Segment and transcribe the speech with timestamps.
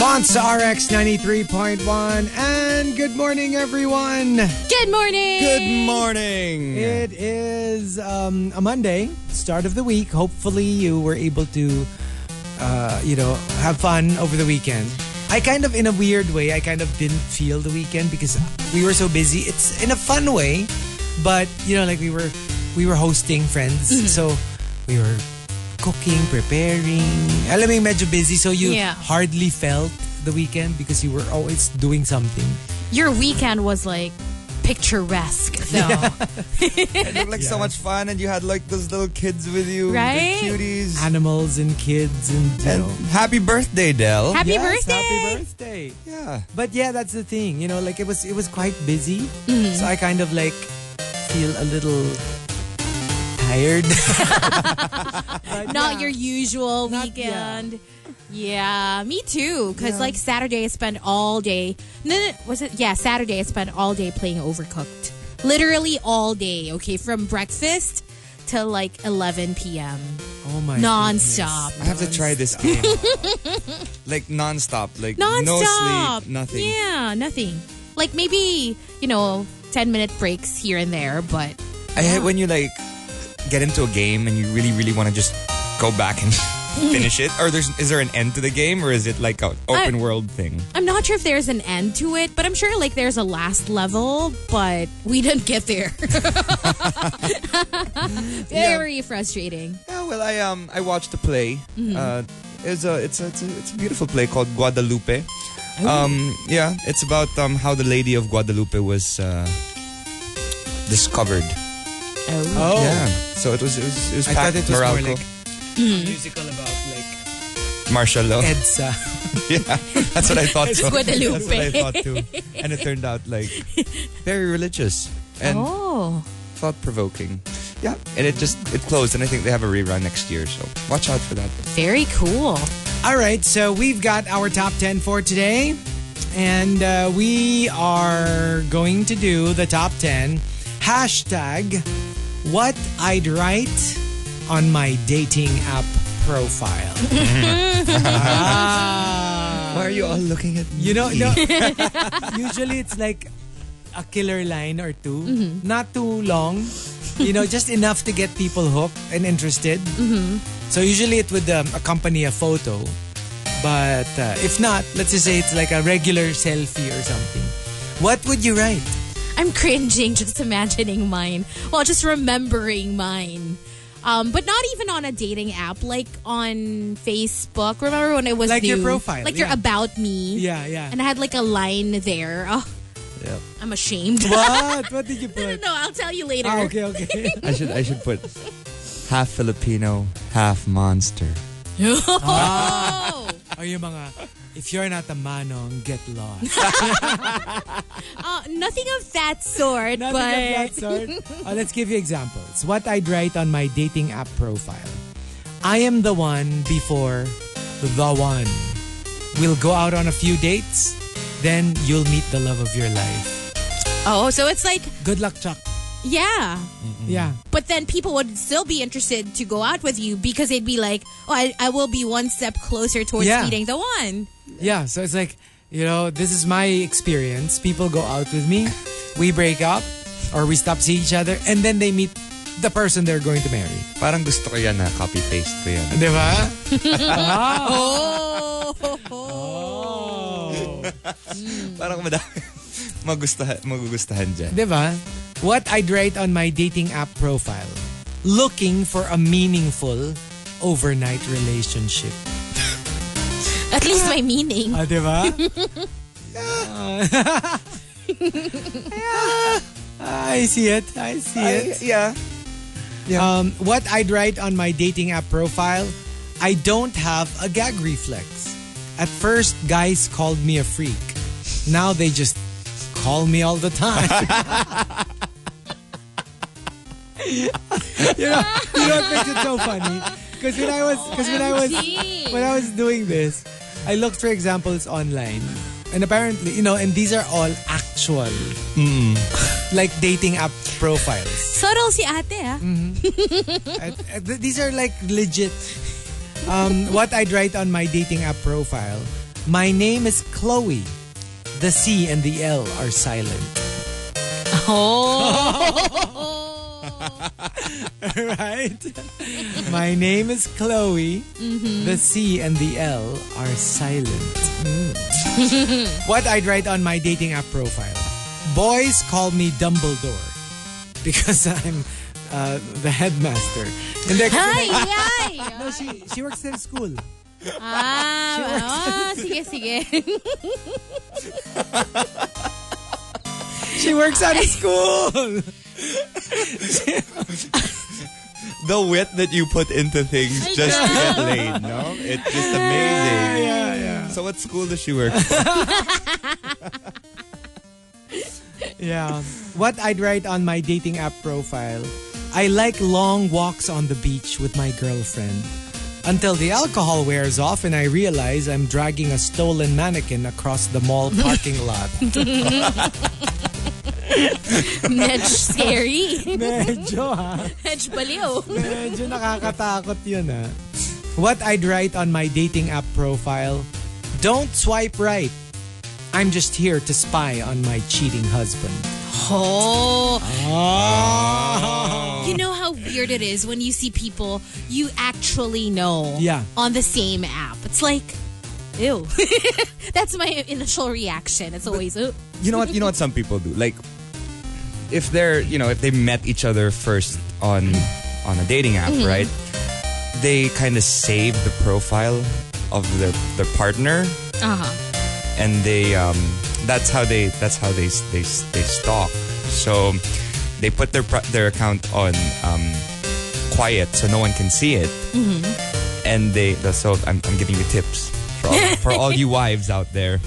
[0.00, 4.36] Monster RX 93.1 and good morning everyone.
[4.36, 5.40] Good morning.
[5.40, 6.76] Good morning.
[6.78, 10.08] It is um, a Monday, start of the week.
[10.08, 11.84] Hopefully you were able to
[12.60, 14.90] uh, you know, have fun over the weekend.
[15.28, 18.40] I kind of in a weird way, I kind of didn't feel the weekend because
[18.72, 19.40] we were so busy.
[19.40, 20.66] It's in a fun way,
[21.22, 22.30] but you know like we were
[22.74, 23.92] we were hosting friends.
[23.92, 24.06] Mm-hmm.
[24.06, 24.34] So
[24.88, 25.18] we were
[25.80, 27.04] cooking, preparing.
[27.50, 28.94] Alam mo yung medyo busy so you Yeah.
[28.94, 29.90] hardly felt
[30.24, 32.46] the weekend because you were always doing something.
[32.92, 34.12] Your weekend was like
[34.62, 35.88] picturesque, though.
[36.60, 39.90] It looked like so much fun, and you had like those little kids with you,
[39.90, 40.38] Right?
[40.38, 41.00] cuties.
[41.02, 44.30] Animals and kids and And happy birthday, Dell.
[44.36, 44.94] Happy Yes, birthday!
[44.94, 45.82] Happy birthday.
[46.06, 46.42] yeah.
[46.54, 47.58] But yeah, that's the thing.
[47.60, 49.26] You know, like it was it was quite busy.
[49.50, 49.74] Mm-hmm.
[49.80, 50.54] So I kind of like
[51.34, 52.04] feel a little
[53.50, 53.84] tired.
[55.50, 55.98] But Not yeah.
[56.00, 57.80] your usual Not- weekend.
[58.30, 59.02] Yeah.
[59.04, 59.72] me too.
[59.74, 61.76] Because like Saturday, I spent all day.
[62.04, 62.74] No, no, was it?
[62.78, 65.12] Yeah, Saturday, I spent all day playing Overcooked.
[65.44, 66.72] Literally all day.
[66.72, 68.04] Okay, from breakfast
[68.46, 69.98] till like 11 p.m.
[70.48, 71.72] Oh my Non-stop.
[71.80, 72.82] I have to try this game.
[74.06, 75.46] like non-stop, like Non-stop.
[75.46, 76.64] no sleep, nothing.
[76.64, 77.58] Yeah, nothing.
[77.96, 81.54] Like maybe you know, 10 minute breaks here and there, but
[81.96, 82.70] I hate when you like
[83.50, 85.34] get into a game and you really, really want to just
[85.80, 86.32] go back and
[86.94, 87.30] finish it.
[87.40, 89.98] Or there's is there an end to the game, or is it like an open
[89.98, 90.60] world thing?
[90.74, 93.24] I'm not sure if there's an end to it, but I'm sure like there's a
[93.24, 95.88] last level, but we didn't get there.
[98.48, 99.78] Very frustrating.
[99.88, 101.58] Yeah, well, I um I watched the play.
[101.76, 102.22] Uh,
[102.64, 105.24] it's a it's a it's a it's a beautiful play called Guadalupe.
[105.86, 109.46] Um, yeah, it's about um how the Lady of Guadalupe was uh,
[110.88, 111.44] discovered.
[112.56, 115.18] Oh, Yeah, so it was it was it was I thought it was more like
[115.76, 118.42] a musical about like martial law.
[118.42, 118.90] EDSA.
[119.50, 119.76] yeah,
[120.14, 120.68] that's what I thought.
[120.74, 120.90] So.
[120.90, 121.38] Guadalupe.
[121.38, 122.16] That's what I thought too,
[122.56, 123.48] and it turned out like
[124.24, 125.08] very religious
[125.40, 126.22] and Oh.
[126.56, 127.40] thought provoking.
[127.82, 130.46] Yeah, and it just it closed, and I think they have a rerun next year.
[130.46, 131.48] So watch out for that.
[131.74, 132.58] Very cool.
[133.04, 135.74] All right, so we've got our top 10 for today.
[136.36, 140.38] And uh, we are going to do the top 10
[140.78, 141.80] hashtag
[142.48, 143.98] what I'd write
[144.48, 145.84] on my dating app
[146.26, 146.94] profile.
[148.04, 149.72] ah.
[149.76, 150.82] Why are you all looking at me?
[150.82, 151.30] You know, no,
[152.36, 153.30] usually it's like
[153.96, 156.64] a killer line or 2 Not too long.
[157.18, 159.78] You know, just enough to get people hooked and interested.
[160.70, 162.78] So usually it would um, accompany a photo.
[163.62, 167.42] But uh, if not, let's just say it's like a regular selfie or something.
[168.02, 168.80] What would you write?
[169.40, 171.46] I'm cringing just imagining mine.
[171.72, 173.56] Well, just remembering mine.
[174.04, 176.56] Um, but not even on a dating app, like on
[177.00, 177.80] Facebook.
[177.80, 180.36] Remember when it was Like your profile, like your about me.
[180.36, 180.90] Yeah, yeah.
[180.92, 182.46] And I had like a line there.
[182.50, 182.66] Oh,
[183.24, 183.38] Yeah.
[183.62, 184.24] I'm ashamed.
[184.28, 184.92] what?
[184.92, 185.36] What did you put?
[185.36, 185.60] no, no, put?
[185.64, 185.72] no.
[185.72, 186.48] I'll tell you later.
[186.52, 187.32] Ah, okay, okay.
[187.42, 188.20] I should I should put
[189.08, 191.28] half Filipino, half monster.
[191.80, 193.30] Oh.
[193.60, 194.08] Or yung mga,
[194.56, 196.56] if you're not a manong, get lost.
[198.16, 201.08] Uh, nothing of that sort, Nothing but of that sort.
[201.46, 202.64] Uh, let's give you examples.
[202.64, 204.88] What I'd write on my dating app profile.
[205.62, 207.26] I am the one before
[207.82, 208.48] the one.
[209.38, 210.96] We'll go out on a few dates,
[211.42, 213.52] then you'll meet the love of your life.
[214.06, 215.58] oh, so it's like Good luck, Chuck.
[216.04, 216.58] Yeah.
[217.06, 217.32] Yeah.
[217.50, 220.78] But then people would still be interested to go out with you because they'd be
[220.78, 223.44] like, "Oh, I, I will be one step closer towards Yeah.
[223.44, 224.26] meeting the one."
[224.60, 225.36] Yeah, so it's like,
[225.70, 227.58] you know, this is my experience.
[227.58, 228.68] People go out with me,
[229.18, 229.82] we break up,
[230.34, 232.10] or we stop seeing each other, and then they meet
[232.60, 233.80] the person they're going to marry.
[233.96, 235.86] Parang gusto ko yan na copy-paste ko yan.
[235.96, 236.28] Di ba?
[237.08, 237.58] Ah.
[237.72, 238.74] Oh.
[239.10, 240.82] Oh.
[241.80, 242.42] Parang madami
[243.04, 244.52] magustuhan, magugustuhan dyan.
[244.52, 244.92] Di ba?
[245.40, 247.68] What I'd write on my dating app profile.
[248.24, 250.12] Looking for a meaningful
[250.60, 252.12] overnight relationship.
[253.72, 254.76] At least my meaning.
[254.76, 255.24] Ah, di ba?
[260.00, 260.84] I see it.
[260.96, 261.80] I see it.
[261.80, 262.14] yeah.
[263.16, 265.88] Um, what I'd write on my dating app profile,
[266.40, 268.54] I don't have a gag reflex.
[268.98, 271.00] At first, guys called me a freak.
[271.64, 272.36] Now they just
[272.94, 274.08] call me all the time.
[277.26, 278.42] you know,
[278.76, 280.00] you know what makes it so funny?
[280.32, 281.70] Because when I was, because when I was,
[282.32, 283.44] when I was doing this,
[283.86, 285.42] I looked for examples online,
[285.92, 288.28] and apparently, you know, and these are all actual,
[289.74, 291.28] like dating app profiles.
[291.28, 292.58] Subtle si ate, ah.
[294.24, 295.52] Th- these are like legit.
[296.48, 299.00] Um, what I'd write on my dating app profile.
[299.46, 300.82] My name is Chloe.
[301.60, 303.44] The C and the L are silent.
[304.64, 306.36] Oh.
[308.16, 308.76] right?
[309.70, 311.20] My name is Chloe.
[311.84, 314.36] The C and the L are silent.
[316.06, 317.96] what I'd write on my dating app profile.
[318.54, 320.26] Boys call me Dumbledore
[321.04, 321.84] because I'm
[322.32, 323.64] uh, the headmaster.
[324.06, 326.92] Hindi, kasi Ay, like- no, she, she works in school.
[327.60, 329.80] Ah, oh, sige, sige.
[333.80, 335.40] She works at a school.
[338.66, 341.94] The wit that you put into things I just to get laid, no?
[341.96, 343.44] It's just amazing.
[343.48, 344.08] Yeah, yeah.
[344.08, 346.82] So what school does she work for?
[348.78, 349.22] Yeah.
[349.56, 351.82] What I'd write on my dating app profile.
[352.32, 355.44] I like long walks on the beach with my girlfriend.
[356.06, 360.80] Until the alcohol wears off and I realize I'm dragging a stolen mannequin across the
[360.80, 361.90] mall parking lot.
[364.90, 366.18] Medj scary.
[366.36, 367.46] Medyo ha.
[367.64, 368.42] Medj baliw.
[368.50, 370.44] Medyo nakakatakot yun ha.
[371.16, 373.64] What I'd write on my dating app profile.
[374.20, 375.30] Don't swipe right.
[376.12, 378.74] I'm just here to spy on my cheating husband.
[379.32, 380.18] Oh.
[380.46, 382.24] Oh.
[382.26, 386.42] You know how weird it is when you see people you actually know Yeah.
[386.56, 387.56] on the same app.
[387.64, 388.02] It's like,
[388.78, 389.06] ew.
[389.94, 391.54] That's my initial reaction.
[391.54, 392.12] It's always, oh.
[392.42, 392.74] you know what?
[392.74, 393.50] You know what some people do?
[393.54, 393.74] Like,
[394.92, 397.72] if they're, you know, if they met each other first on
[398.26, 399.06] on a dating app, Mm-hmm.
[399.06, 399.28] right?
[400.22, 402.22] They kind of save the profile
[402.72, 404.04] of their their partner,
[404.42, 404.72] Uh-huh.
[405.38, 406.16] and they um,
[406.66, 408.22] that's how they that's how they they
[408.52, 409.10] they stalk.
[409.48, 409.92] So
[410.60, 411.02] they put their
[411.32, 412.12] their account on
[412.44, 412.60] um,
[413.56, 414.90] quiet so no one can see it,
[416.04, 418.10] and they so I'm, I'm giving you tips
[418.40, 420.20] for all, for all you wives out there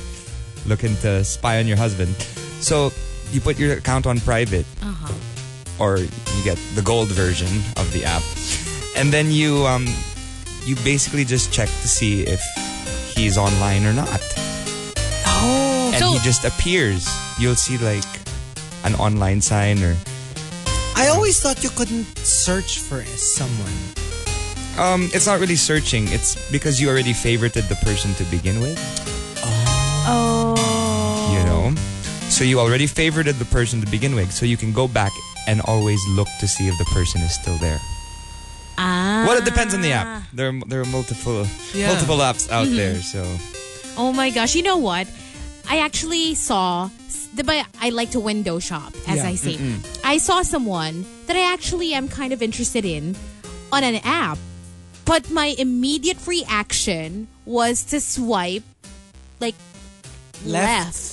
[0.66, 2.16] looking to spy on your husband.
[2.62, 2.92] So
[3.34, 5.84] you put your account on private, Uh-huh.
[5.84, 8.24] or you get the gold version of the app,
[8.96, 9.86] and then you um,
[10.66, 12.40] you basically just check to see if
[13.18, 14.22] he's online or not
[15.26, 15.92] Oh.
[15.94, 17.04] and so, he just appears.
[17.38, 18.06] You'll see like
[18.86, 19.96] an online sign or
[20.96, 23.76] I always thought you couldn't search for someone.
[24.78, 26.08] um it's not really searching.
[26.10, 28.78] It's because you already favorited the person to begin with,
[29.44, 30.56] oh.
[30.56, 30.63] you know?
[32.34, 35.12] So you already favorited the person to begin with, so you can go back
[35.48, 37.80] and always look to see if the person is still there.
[38.78, 39.26] Ah.
[39.28, 40.24] Well, it depends on the app.
[40.34, 41.46] There are, there are multiple
[41.76, 41.90] Yeah.
[41.94, 43.22] multiple apps out there, so
[43.98, 44.56] Oh my gosh.
[44.56, 45.06] You know what?
[45.70, 46.90] I actually saw,
[47.38, 49.30] diba, I like to window shop, as Yeah.
[49.30, 49.60] I say.
[50.04, 53.16] I saw someone that I actually am kind of interested in
[53.72, 54.40] on an app,
[55.06, 58.64] but my immediate reaction was to swipe
[59.40, 59.56] like
[60.44, 60.66] left.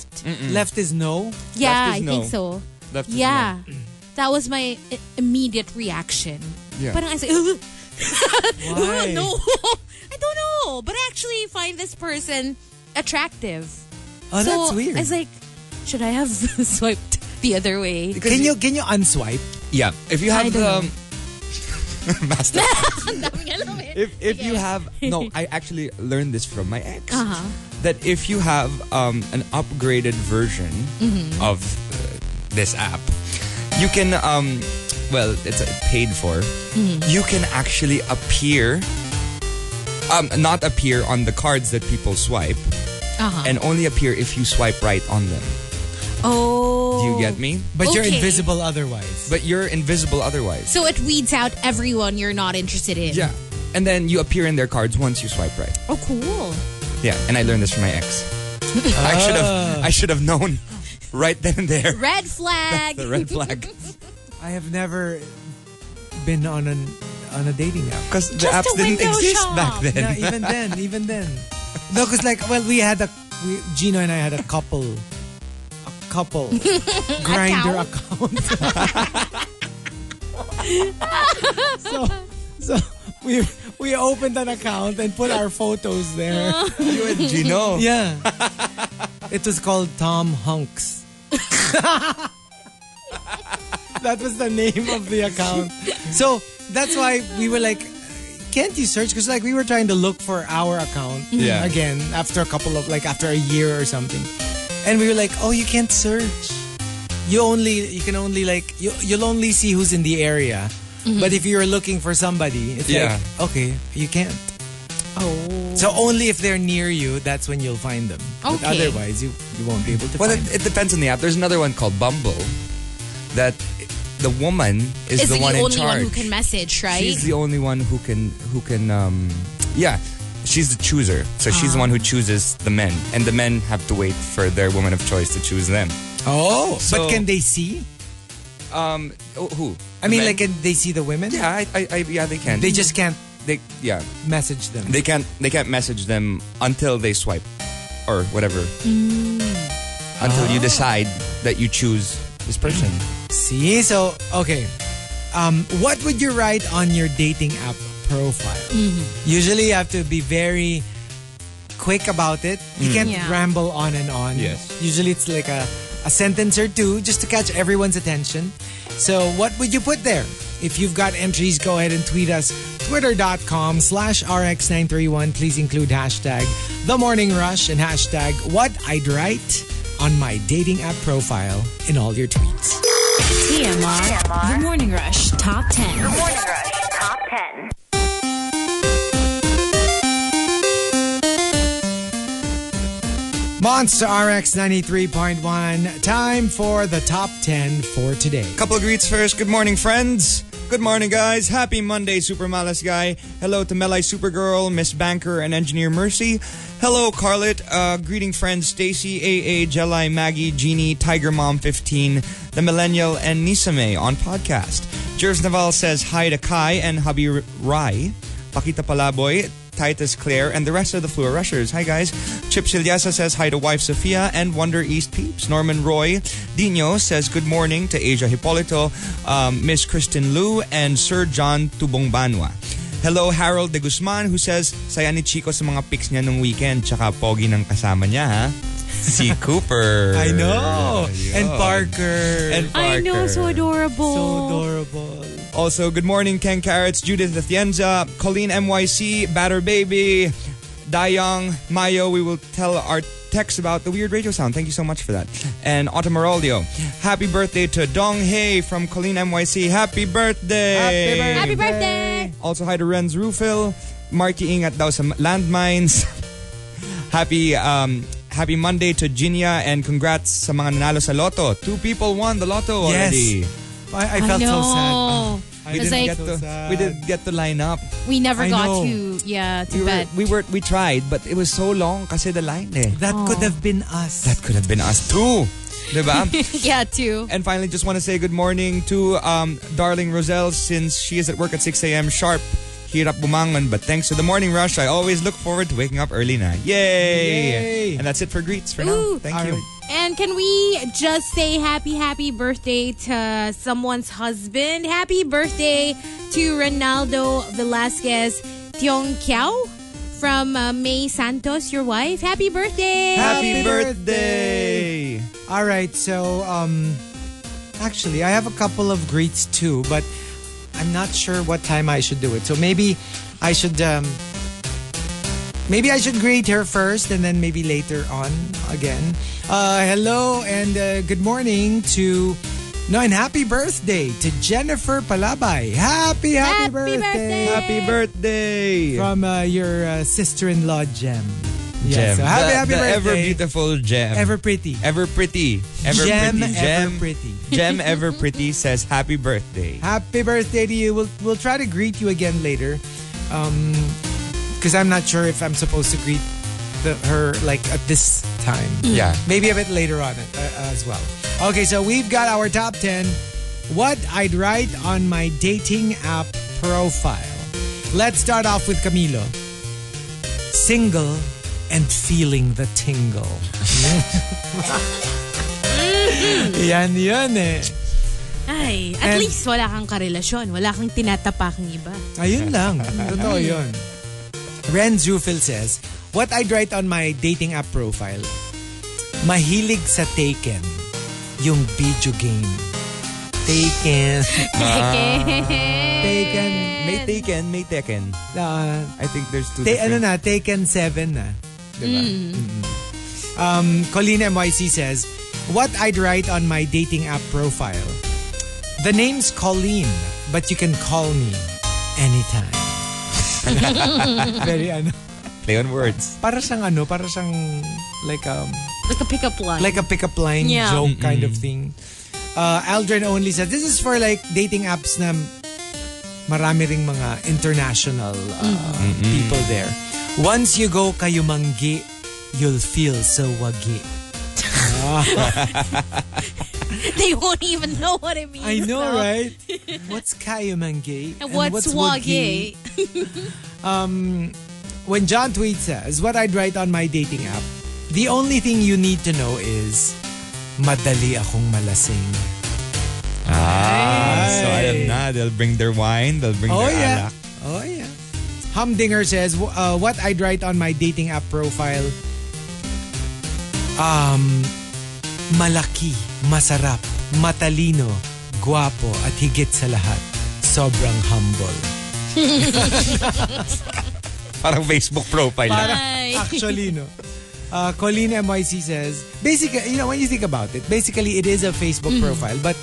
[0.51, 1.31] Left is no.
[1.55, 2.61] Yeah, Left is I think so.
[2.93, 3.59] left is Yeah.
[4.15, 6.39] That was my i- immediate reaction.
[6.79, 6.93] Yeah.
[6.93, 7.31] But I was like,
[8.75, 9.11] Why?
[9.15, 9.39] no,
[10.11, 10.81] I don't know.
[10.81, 12.55] But I actually find this person
[12.95, 13.71] attractive.
[14.33, 14.97] Oh, so that's weird.
[14.97, 15.27] I was like,
[15.85, 16.29] should I have
[16.77, 18.13] swiped the other way?
[18.13, 19.41] Can you can you unswipe?
[19.71, 20.93] Yeah, if you I have don't the know.
[22.27, 22.59] master.
[23.09, 27.11] Ang daming alam if if you have no i actually learned this from my ex.
[27.13, 27.35] Uh-huh.
[27.83, 30.69] that if you have um, an upgraded version
[31.41, 31.57] of
[31.93, 31.97] uh,
[32.53, 33.01] this app
[33.81, 34.61] you can um
[35.11, 36.39] well it's uh, paid for.
[37.11, 38.79] You can actually appear
[40.13, 42.59] um not appear on the cards that people swipe
[43.21, 43.45] Uh-huh.
[43.45, 45.43] and only appear if you swipe right on them.
[46.25, 46.60] Oh.
[47.01, 47.39] Do you get oh.
[47.39, 49.29] me But you're invisible otherwise.
[49.29, 53.13] but you're invisible otherwise So it weeds out everyone you're not interested in.
[53.13, 53.31] yeah
[53.73, 56.53] and then you appear in their cards once you swipe right Oh, cool.
[57.03, 58.21] Yeah, and I learned this from my ex.
[58.61, 59.81] I should have ah.
[59.83, 60.59] I should have known
[61.11, 62.95] right then and there Red flag.
[63.01, 63.67] the red flag
[64.41, 65.19] I have never
[66.25, 66.85] been on an
[67.33, 68.03] on a dating app.
[68.05, 69.55] because the apps didn't exist shop.
[69.55, 70.03] back then.
[70.03, 71.29] No, even then, even then.
[71.95, 73.09] No, because like, well, we had a
[73.45, 74.97] we, Gino and I had a couple, a
[76.11, 76.49] couple
[77.23, 78.35] Grindr account.
[81.79, 82.07] so,
[82.59, 82.75] so
[83.23, 83.41] we
[83.79, 86.51] we opened an account and put our photos there.
[86.79, 87.77] you and Gino.
[87.77, 88.15] Yeah,
[89.31, 91.05] it was called Tom Hunks.
[94.03, 95.71] that was the name of the account.
[96.11, 96.41] So
[96.71, 97.79] that's why we were like,
[98.51, 99.09] can't you search?
[99.09, 101.63] Because like we were trying to look for our account Yeah.
[101.63, 104.21] again after a couple of like after a year or something,
[104.85, 106.51] and we were like, oh, you can't search.
[107.29, 110.69] You only you can only like you you'll only see who's in the area.
[111.19, 113.17] But if you're looking for somebody, it's Yeah.
[113.39, 114.35] like okay, you can't.
[115.17, 115.31] Oh.
[115.75, 118.19] So only if they're near you, that's when you'll find them.
[118.43, 118.65] But Okay.
[118.67, 121.19] otherwise, you, you won't be able to Well, find it, it depends on the app.
[121.19, 122.37] There's another one called Bumble
[123.35, 123.55] that
[124.19, 125.73] the woman is Is the the one in charge.
[125.75, 126.99] the only one who can message, right?
[127.01, 129.29] She's the only one who can who can um
[129.75, 129.97] yeah.
[130.45, 131.23] She's the chooser.
[131.37, 131.81] So she's the Ah.
[131.85, 132.93] one who chooses the men.
[133.13, 135.87] And the men have to wait for their woman of choice to choose them.
[136.25, 137.83] Oh, So- but can they see?
[138.73, 139.75] Um oh, who?
[140.01, 140.27] I mean, Men?
[140.27, 141.29] like, can they see the women?
[141.31, 142.59] Yeah, I, I, I yeah, they can.
[142.61, 144.01] They just can't they yeah.
[144.27, 144.85] message them.
[144.89, 147.43] They can't they can't message them until they swipe
[148.07, 148.63] or whatever.
[150.21, 151.07] Until you decide
[151.43, 152.89] that you choose this person.
[153.29, 153.81] See?
[153.81, 154.67] So, okay.
[155.33, 157.75] Um, what would you write on your dating app
[158.11, 158.61] profile?
[158.75, 159.29] Mm-hmm.
[159.29, 160.83] Usually you have to be very
[161.79, 162.59] quick about it.
[162.77, 162.93] You mm.
[162.93, 163.31] can't Yeah.
[163.31, 164.37] ramble on and on.
[164.37, 164.67] Yes.
[164.81, 165.63] Usually it's like a,
[166.05, 168.51] a sentence or two just to catch everyone's attention.
[168.99, 170.25] So what would you put there?
[170.61, 172.51] If you've got entries, go ahead and tweet us.
[172.87, 175.33] Twitter.com slash RX931.
[175.33, 176.45] Please include hashtag
[176.85, 179.65] The Morning Rush and hashtag What I'd Write
[179.99, 182.77] on my dating app profile in all your tweets.
[183.49, 184.57] TMR.
[184.57, 185.85] The Morning Rush Top 10.
[185.97, 187.80] Morning Rush Top 10.
[193.61, 196.01] Monster RX 93.1.
[196.01, 198.51] Time for the top 10 for today.
[198.57, 199.37] Couple of greets first.
[199.37, 200.41] Good morning, friends.
[200.67, 201.47] Good morning, guys.
[201.47, 203.17] Happy Monday, Super Malas guy.
[203.39, 206.39] Hello to Melai Supergirl, Miss Banker, and Engineer Mercy.
[206.79, 207.61] Hello, Carlet.
[207.71, 213.95] Uh, greeting friends Stacy, AA, Jelai, Maggie, Jeannie, Tiger Mom 15, The Millennial, and Nisame
[213.95, 214.87] on podcast.
[215.19, 218.11] Jervis Naval says hi to Kai and hubby Rai.
[218.53, 221.69] Pakita Palaboy, Titus Claire, and the rest of the Fluor Rushers.
[221.69, 222.40] Hi, guys.
[222.51, 225.47] Chip Silyasa says hi to wife Sophia and Wonder East Peeps.
[225.47, 226.19] Norman Roy.
[226.57, 228.91] Dino says good morning to Asia Hipolito,
[229.23, 232.51] um, Miss Kristen Liu, and Sir John Tubong Banwa.
[233.07, 236.83] Hello, Harold de Guzman, who says, saya ni Chico sa mga pics niya nung weekend,
[236.83, 238.45] tsaka pogi ng kasama niya, ha?
[239.01, 240.13] Si Cooper.
[240.19, 241.07] I know.
[241.33, 241.57] And Ayun.
[241.57, 242.51] Parker.
[242.51, 243.55] And I know, so Parker.
[243.55, 244.13] adorable.
[244.13, 245.25] so adorable.
[245.55, 250.29] Also, good morning, Ken Carrots, Judith Atienza, Colleen MYC, Batter Baby,
[250.91, 252.09] Dayong, Mayo.
[252.09, 254.53] We will tell our text about the weird radio sound.
[254.53, 255.27] Thank you so much for that.
[255.63, 256.63] And Automorolio.
[256.99, 259.69] Happy birthday to Dong Hae from Colleen NYC.
[259.69, 261.17] Happy birthday!
[261.39, 262.31] Happy birthday!
[262.43, 263.73] Also, hi to Renz Rufil.
[264.11, 266.03] Marky ingat daw sa landmines.
[267.15, 271.53] happy um, Happy Monday to Jinya and congrats sa mga nanalo sa Lotto.
[271.55, 273.11] Two people won the Lotto Yes.
[273.11, 273.43] already.
[273.91, 275.50] I, I felt so sad.
[275.65, 275.71] Know.
[275.71, 276.69] We didn't like- get So to sad.
[276.69, 277.79] we didn't get to line up.
[278.07, 278.83] We never I got know.
[278.83, 282.31] to, yeah, to We were, we were we tried, but it was so long kasi
[282.31, 282.91] the line eh.
[282.99, 284.25] That could have been us.
[284.25, 285.45] That could have been us too.
[285.91, 286.23] Diba?
[286.63, 287.27] yeah, too.
[287.29, 291.27] and finally, just want to say good morning to um, darling Roselle since she is
[291.27, 292.07] at work at 6 a.m.
[292.09, 292.39] sharp.
[292.91, 296.11] Hirap bumangon, but thanks to the morning rush, I always look forward to waking up
[296.11, 296.51] early na.
[296.67, 297.95] Yay!
[297.95, 297.95] Yay!
[297.95, 299.13] And that's it for greets for Ooh.
[299.15, 299.19] now.
[299.19, 299.53] Thank All you.
[299.55, 299.63] right.
[299.93, 304.85] And can we just say happy, happy birthday to someone's husband?
[304.85, 305.93] Happy birthday
[306.31, 309.67] to Ronaldo Velasquez Tiong Kiao
[310.17, 312.21] from uh, May Santos, your wife.
[312.21, 313.15] Happy birthday!
[313.15, 315.21] Happy, birthday!
[315.49, 316.95] All right, so um
[317.81, 320.05] actually I have a couple of greets too, but
[320.75, 322.43] I'm not sure what time I should do it.
[322.43, 322.95] So maybe
[323.41, 324.05] I should um
[325.71, 328.29] maybe I should greet her first and then maybe later on
[328.69, 329.01] again.
[329.49, 332.35] Uh hello and uh, good morning to
[332.89, 335.71] no, and happy birthday to Jennifer Palabay.
[335.71, 336.99] Happy, happy, Happy birthday.
[336.99, 337.45] birthday.
[337.45, 338.97] Happy birthday!
[338.97, 341.23] From uh, your uh, sister-in-law, Jem.
[341.85, 342.17] Yeah, Gem.
[342.17, 342.91] so happy, the, happy the birthday.
[342.99, 344.17] ever beautiful Gem.
[344.17, 344.75] Ever pretty.
[344.83, 345.61] Ever pretty.
[345.85, 346.57] Ever Gem, pretty.
[346.57, 347.33] ever pretty.
[347.55, 349.77] Gem Ever Pretty says happy birthday.
[349.79, 350.91] Happy birthday to you.
[350.93, 352.75] We'll we'll try to greet you again later.
[353.31, 353.71] Um
[354.61, 356.21] because I'm not sure if I'm supposed to greet
[356.85, 358.69] the, her like at this time.
[358.85, 359.17] Yeah.
[359.27, 361.01] Maybe a bit later on uh, as well.
[361.49, 363.09] Okay, so we've got our top 10
[363.73, 366.27] what I'd write on my dating app
[366.61, 367.17] profile.
[367.95, 369.25] Let's start off with Camilo.
[370.53, 371.17] Single
[371.73, 373.25] and feeling the tingle.
[376.61, 377.65] yan yun eh.
[378.45, 380.53] Ay, at And- least wala kang karelasyon.
[380.53, 381.95] Wala kang tinatapakang iba.
[382.21, 382.77] Ayun lang.
[383.09, 383.73] Totoo yun.
[384.71, 385.79] Renz Rufil says,
[386.13, 388.21] What I'd write on my dating app profile,
[389.27, 390.63] mahilig sa Tekken,
[391.43, 392.47] yung video game.
[393.43, 394.23] Tekken.
[396.05, 396.51] Tekken.
[396.87, 398.15] May Tekken, may Tekken.
[398.35, 400.07] Uh, I think there's two ta- ano different.
[400.07, 401.27] na, Tekken 7 na.
[401.81, 401.99] Diba?
[401.99, 402.63] Mm-mm.
[403.35, 405.03] Um, Colleen MYC says,
[405.51, 407.87] What I'd write on my dating app profile,
[408.87, 409.89] the name's Colleen,
[410.31, 411.33] but you can call me
[411.99, 412.70] anytime.
[414.47, 414.91] Very ano.
[415.43, 416.17] Play on words.
[416.21, 417.31] Para siyang ano, para siyang
[418.05, 418.49] like um
[418.89, 419.61] Like a pickup line.
[419.63, 420.69] like a pickup line Yeah.
[420.69, 421.73] joke kind of thing.
[422.35, 425.11] Uh, Aldrin only said this is for like dating apps na
[426.27, 428.71] marami ring mga international uh,
[429.03, 429.67] people there.
[430.19, 431.83] Once you go kayo manggi,
[432.37, 433.79] you'll feel so wagi.
[436.97, 438.45] they won't even know what it means.
[438.45, 438.97] I know, though.
[438.97, 439.31] right?
[439.87, 441.19] What's kayo manggi?
[441.21, 442.55] And what's, wagi?
[444.87, 447.43] When John tweets says, what I'd write on my dating app,
[447.91, 449.93] the only thing you need to know is,
[450.57, 452.01] madali akong malasing.
[453.29, 455.11] Ah, so alam na.
[455.13, 456.19] They'll bring their wine.
[456.19, 457.07] They'll bring Oh their yeah.
[457.07, 457.13] alak.
[457.45, 457.87] Oh yeah.
[458.57, 461.85] Humdinger says, uh, what I'd write on my dating app profile,
[463.79, 464.43] um,
[465.37, 465.93] malaki,
[466.29, 466.79] masarap,
[467.19, 467.87] matalino,
[468.41, 469.99] guwapo, at higit sa lahat,
[470.41, 471.57] sobrang humble.
[474.41, 475.49] Parang Facebook profile.
[475.53, 475.69] lang.
[475.71, 476.15] Ay.
[476.17, 476.85] Actually, no.
[477.51, 481.43] Uh, Colleen MYC says, basically, you know, when you think about it, basically it is
[481.43, 482.55] a Facebook profile, but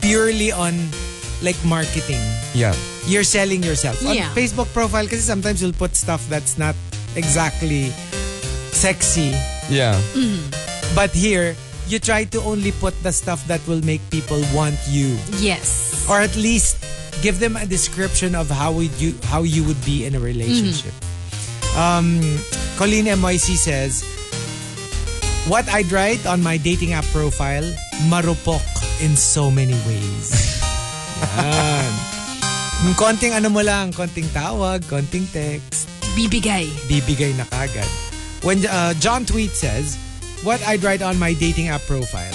[0.00, 0.76] purely on
[1.42, 2.20] like marketing.
[2.54, 2.74] Yeah.
[3.08, 3.96] You're selling yourself.
[4.04, 4.28] On Yeah.
[4.36, 6.76] Facebook profile, kasi sometimes you'll put stuff that's not
[7.16, 7.90] exactly
[8.70, 9.32] sexy.
[9.72, 9.96] Yeah.
[10.94, 11.56] But here,
[11.90, 15.18] you try to only put the stuff that will make people want you.
[15.42, 16.06] Yes.
[16.08, 16.78] Or at least
[17.22, 20.94] give them a description of how would you how you would be in a relationship.
[21.76, 22.18] Um,
[22.78, 24.02] Colleen MYC says,
[25.46, 27.66] What I'd write on my dating app profile,
[28.10, 28.62] marupok
[29.02, 30.30] in so many ways.
[31.36, 31.92] Yan.
[32.96, 36.66] Konting ano mo lang, konting tawag, konting text, Bibigay.
[36.88, 37.86] bibigay na kagad.
[38.42, 40.00] When uh, John Tweet says,
[40.42, 42.32] what I'd write on my dating app profile,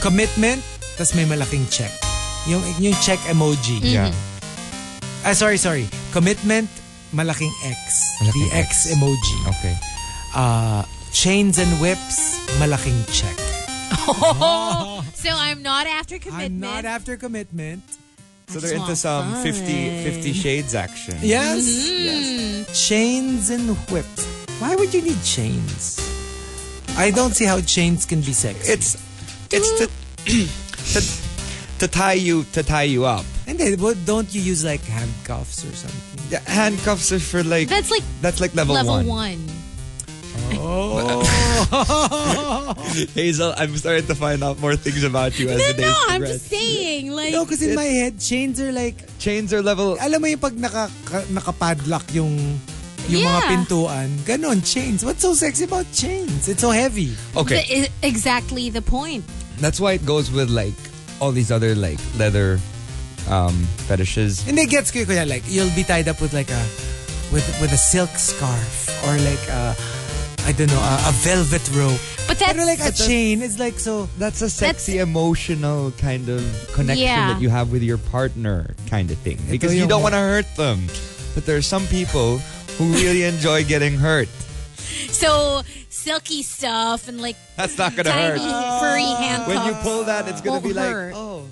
[0.00, 0.62] commitment,
[0.96, 1.90] tas may malaking check.
[2.48, 3.80] Yung, yung check emoji.
[3.82, 4.12] Yeah.
[5.24, 5.88] Ah, sorry, sorry.
[6.12, 6.68] Commitment,
[7.12, 8.16] malaking X.
[8.20, 8.96] Malaking the X, X.
[8.96, 9.36] emoji.
[9.58, 9.76] Okay.
[10.34, 13.36] Uh, chains and whips, malaking check.
[15.20, 16.42] So I'm not after commitment.
[16.42, 16.74] I'm commitment.
[16.74, 17.82] not after commitment.
[18.48, 19.42] So they're into some fun.
[19.44, 21.18] 50, 50 shades action.
[21.20, 21.60] Yes.
[21.60, 22.04] Mm-hmm.
[22.64, 22.88] yes.
[22.88, 24.24] Chains and whips.
[24.58, 26.09] Why would you need chains?
[27.00, 28.68] I don't see how chains can be sexy.
[28.72, 29.00] It's
[29.50, 29.88] it's to,
[30.92, 31.00] to
[31.80, 33.24] to tie you to tie you up.
[33.48, 36.20] And then, what, don't you use like handcuffs or something?
[36.30, 39.08] Yeah, handcuffs are for like That's like that's like level, level one.
[39.08, 39.40] one.
[43.14, 45.94] Hazel, I'm starting to find out more things about you as No, the days no,
[46.08, 46.32] I'm progress.
[46.38, 47.10] just saying.
[47.10, 49.96] Like, No, because in my head, chains are like, Chains are level.
[50.00, 52.60] alam mo yung pag naka, ka- nakapadlock yung
[53.10, 53.50] yung mga Yeah.
[53.50, 55.04] pintuan, ganon, chains.
[55.04, 56.48] What's so sexy about chains?
[56.48, 57.12] It's so heavy.
[57.36, 59.24] Okay, the- exactly the point.
[59.60, 60.72] that's why it goes with like
[61.20, 62.56] all these other like leather
[63.28, 63.52] um
[63.84, 64.40] fetishes.
[64.48, 66.62] And it gets ko kuya, like, you'll be tied up with like a,
[67.30, 69.76] with with a silk scarf or like a,
[70.48, 72.00] I don't know, a, a velvet rope.
[72.26, 76.40] But that's Pero like a chain, it's like so, That's a sexy emotional kind of
[76.72, 77.34] connection Yeah.
[77.34, 79.36] that you have with your partner kind of thing.
[79.50, 80.86] Because you don't want to hurt them.
[81.34, 82.40] But there are some people
[82.80, 84.28] who really enjoy getting hurt.
[85.10, 88.80] so silky stuff and like That's not gonna tiny hurt.
[88.80, 89.48] furry handcuffs.
[89.48, 91.12] When you pull that, it's gonna Won't be like, hurt.
[91.14, 91.44] oh,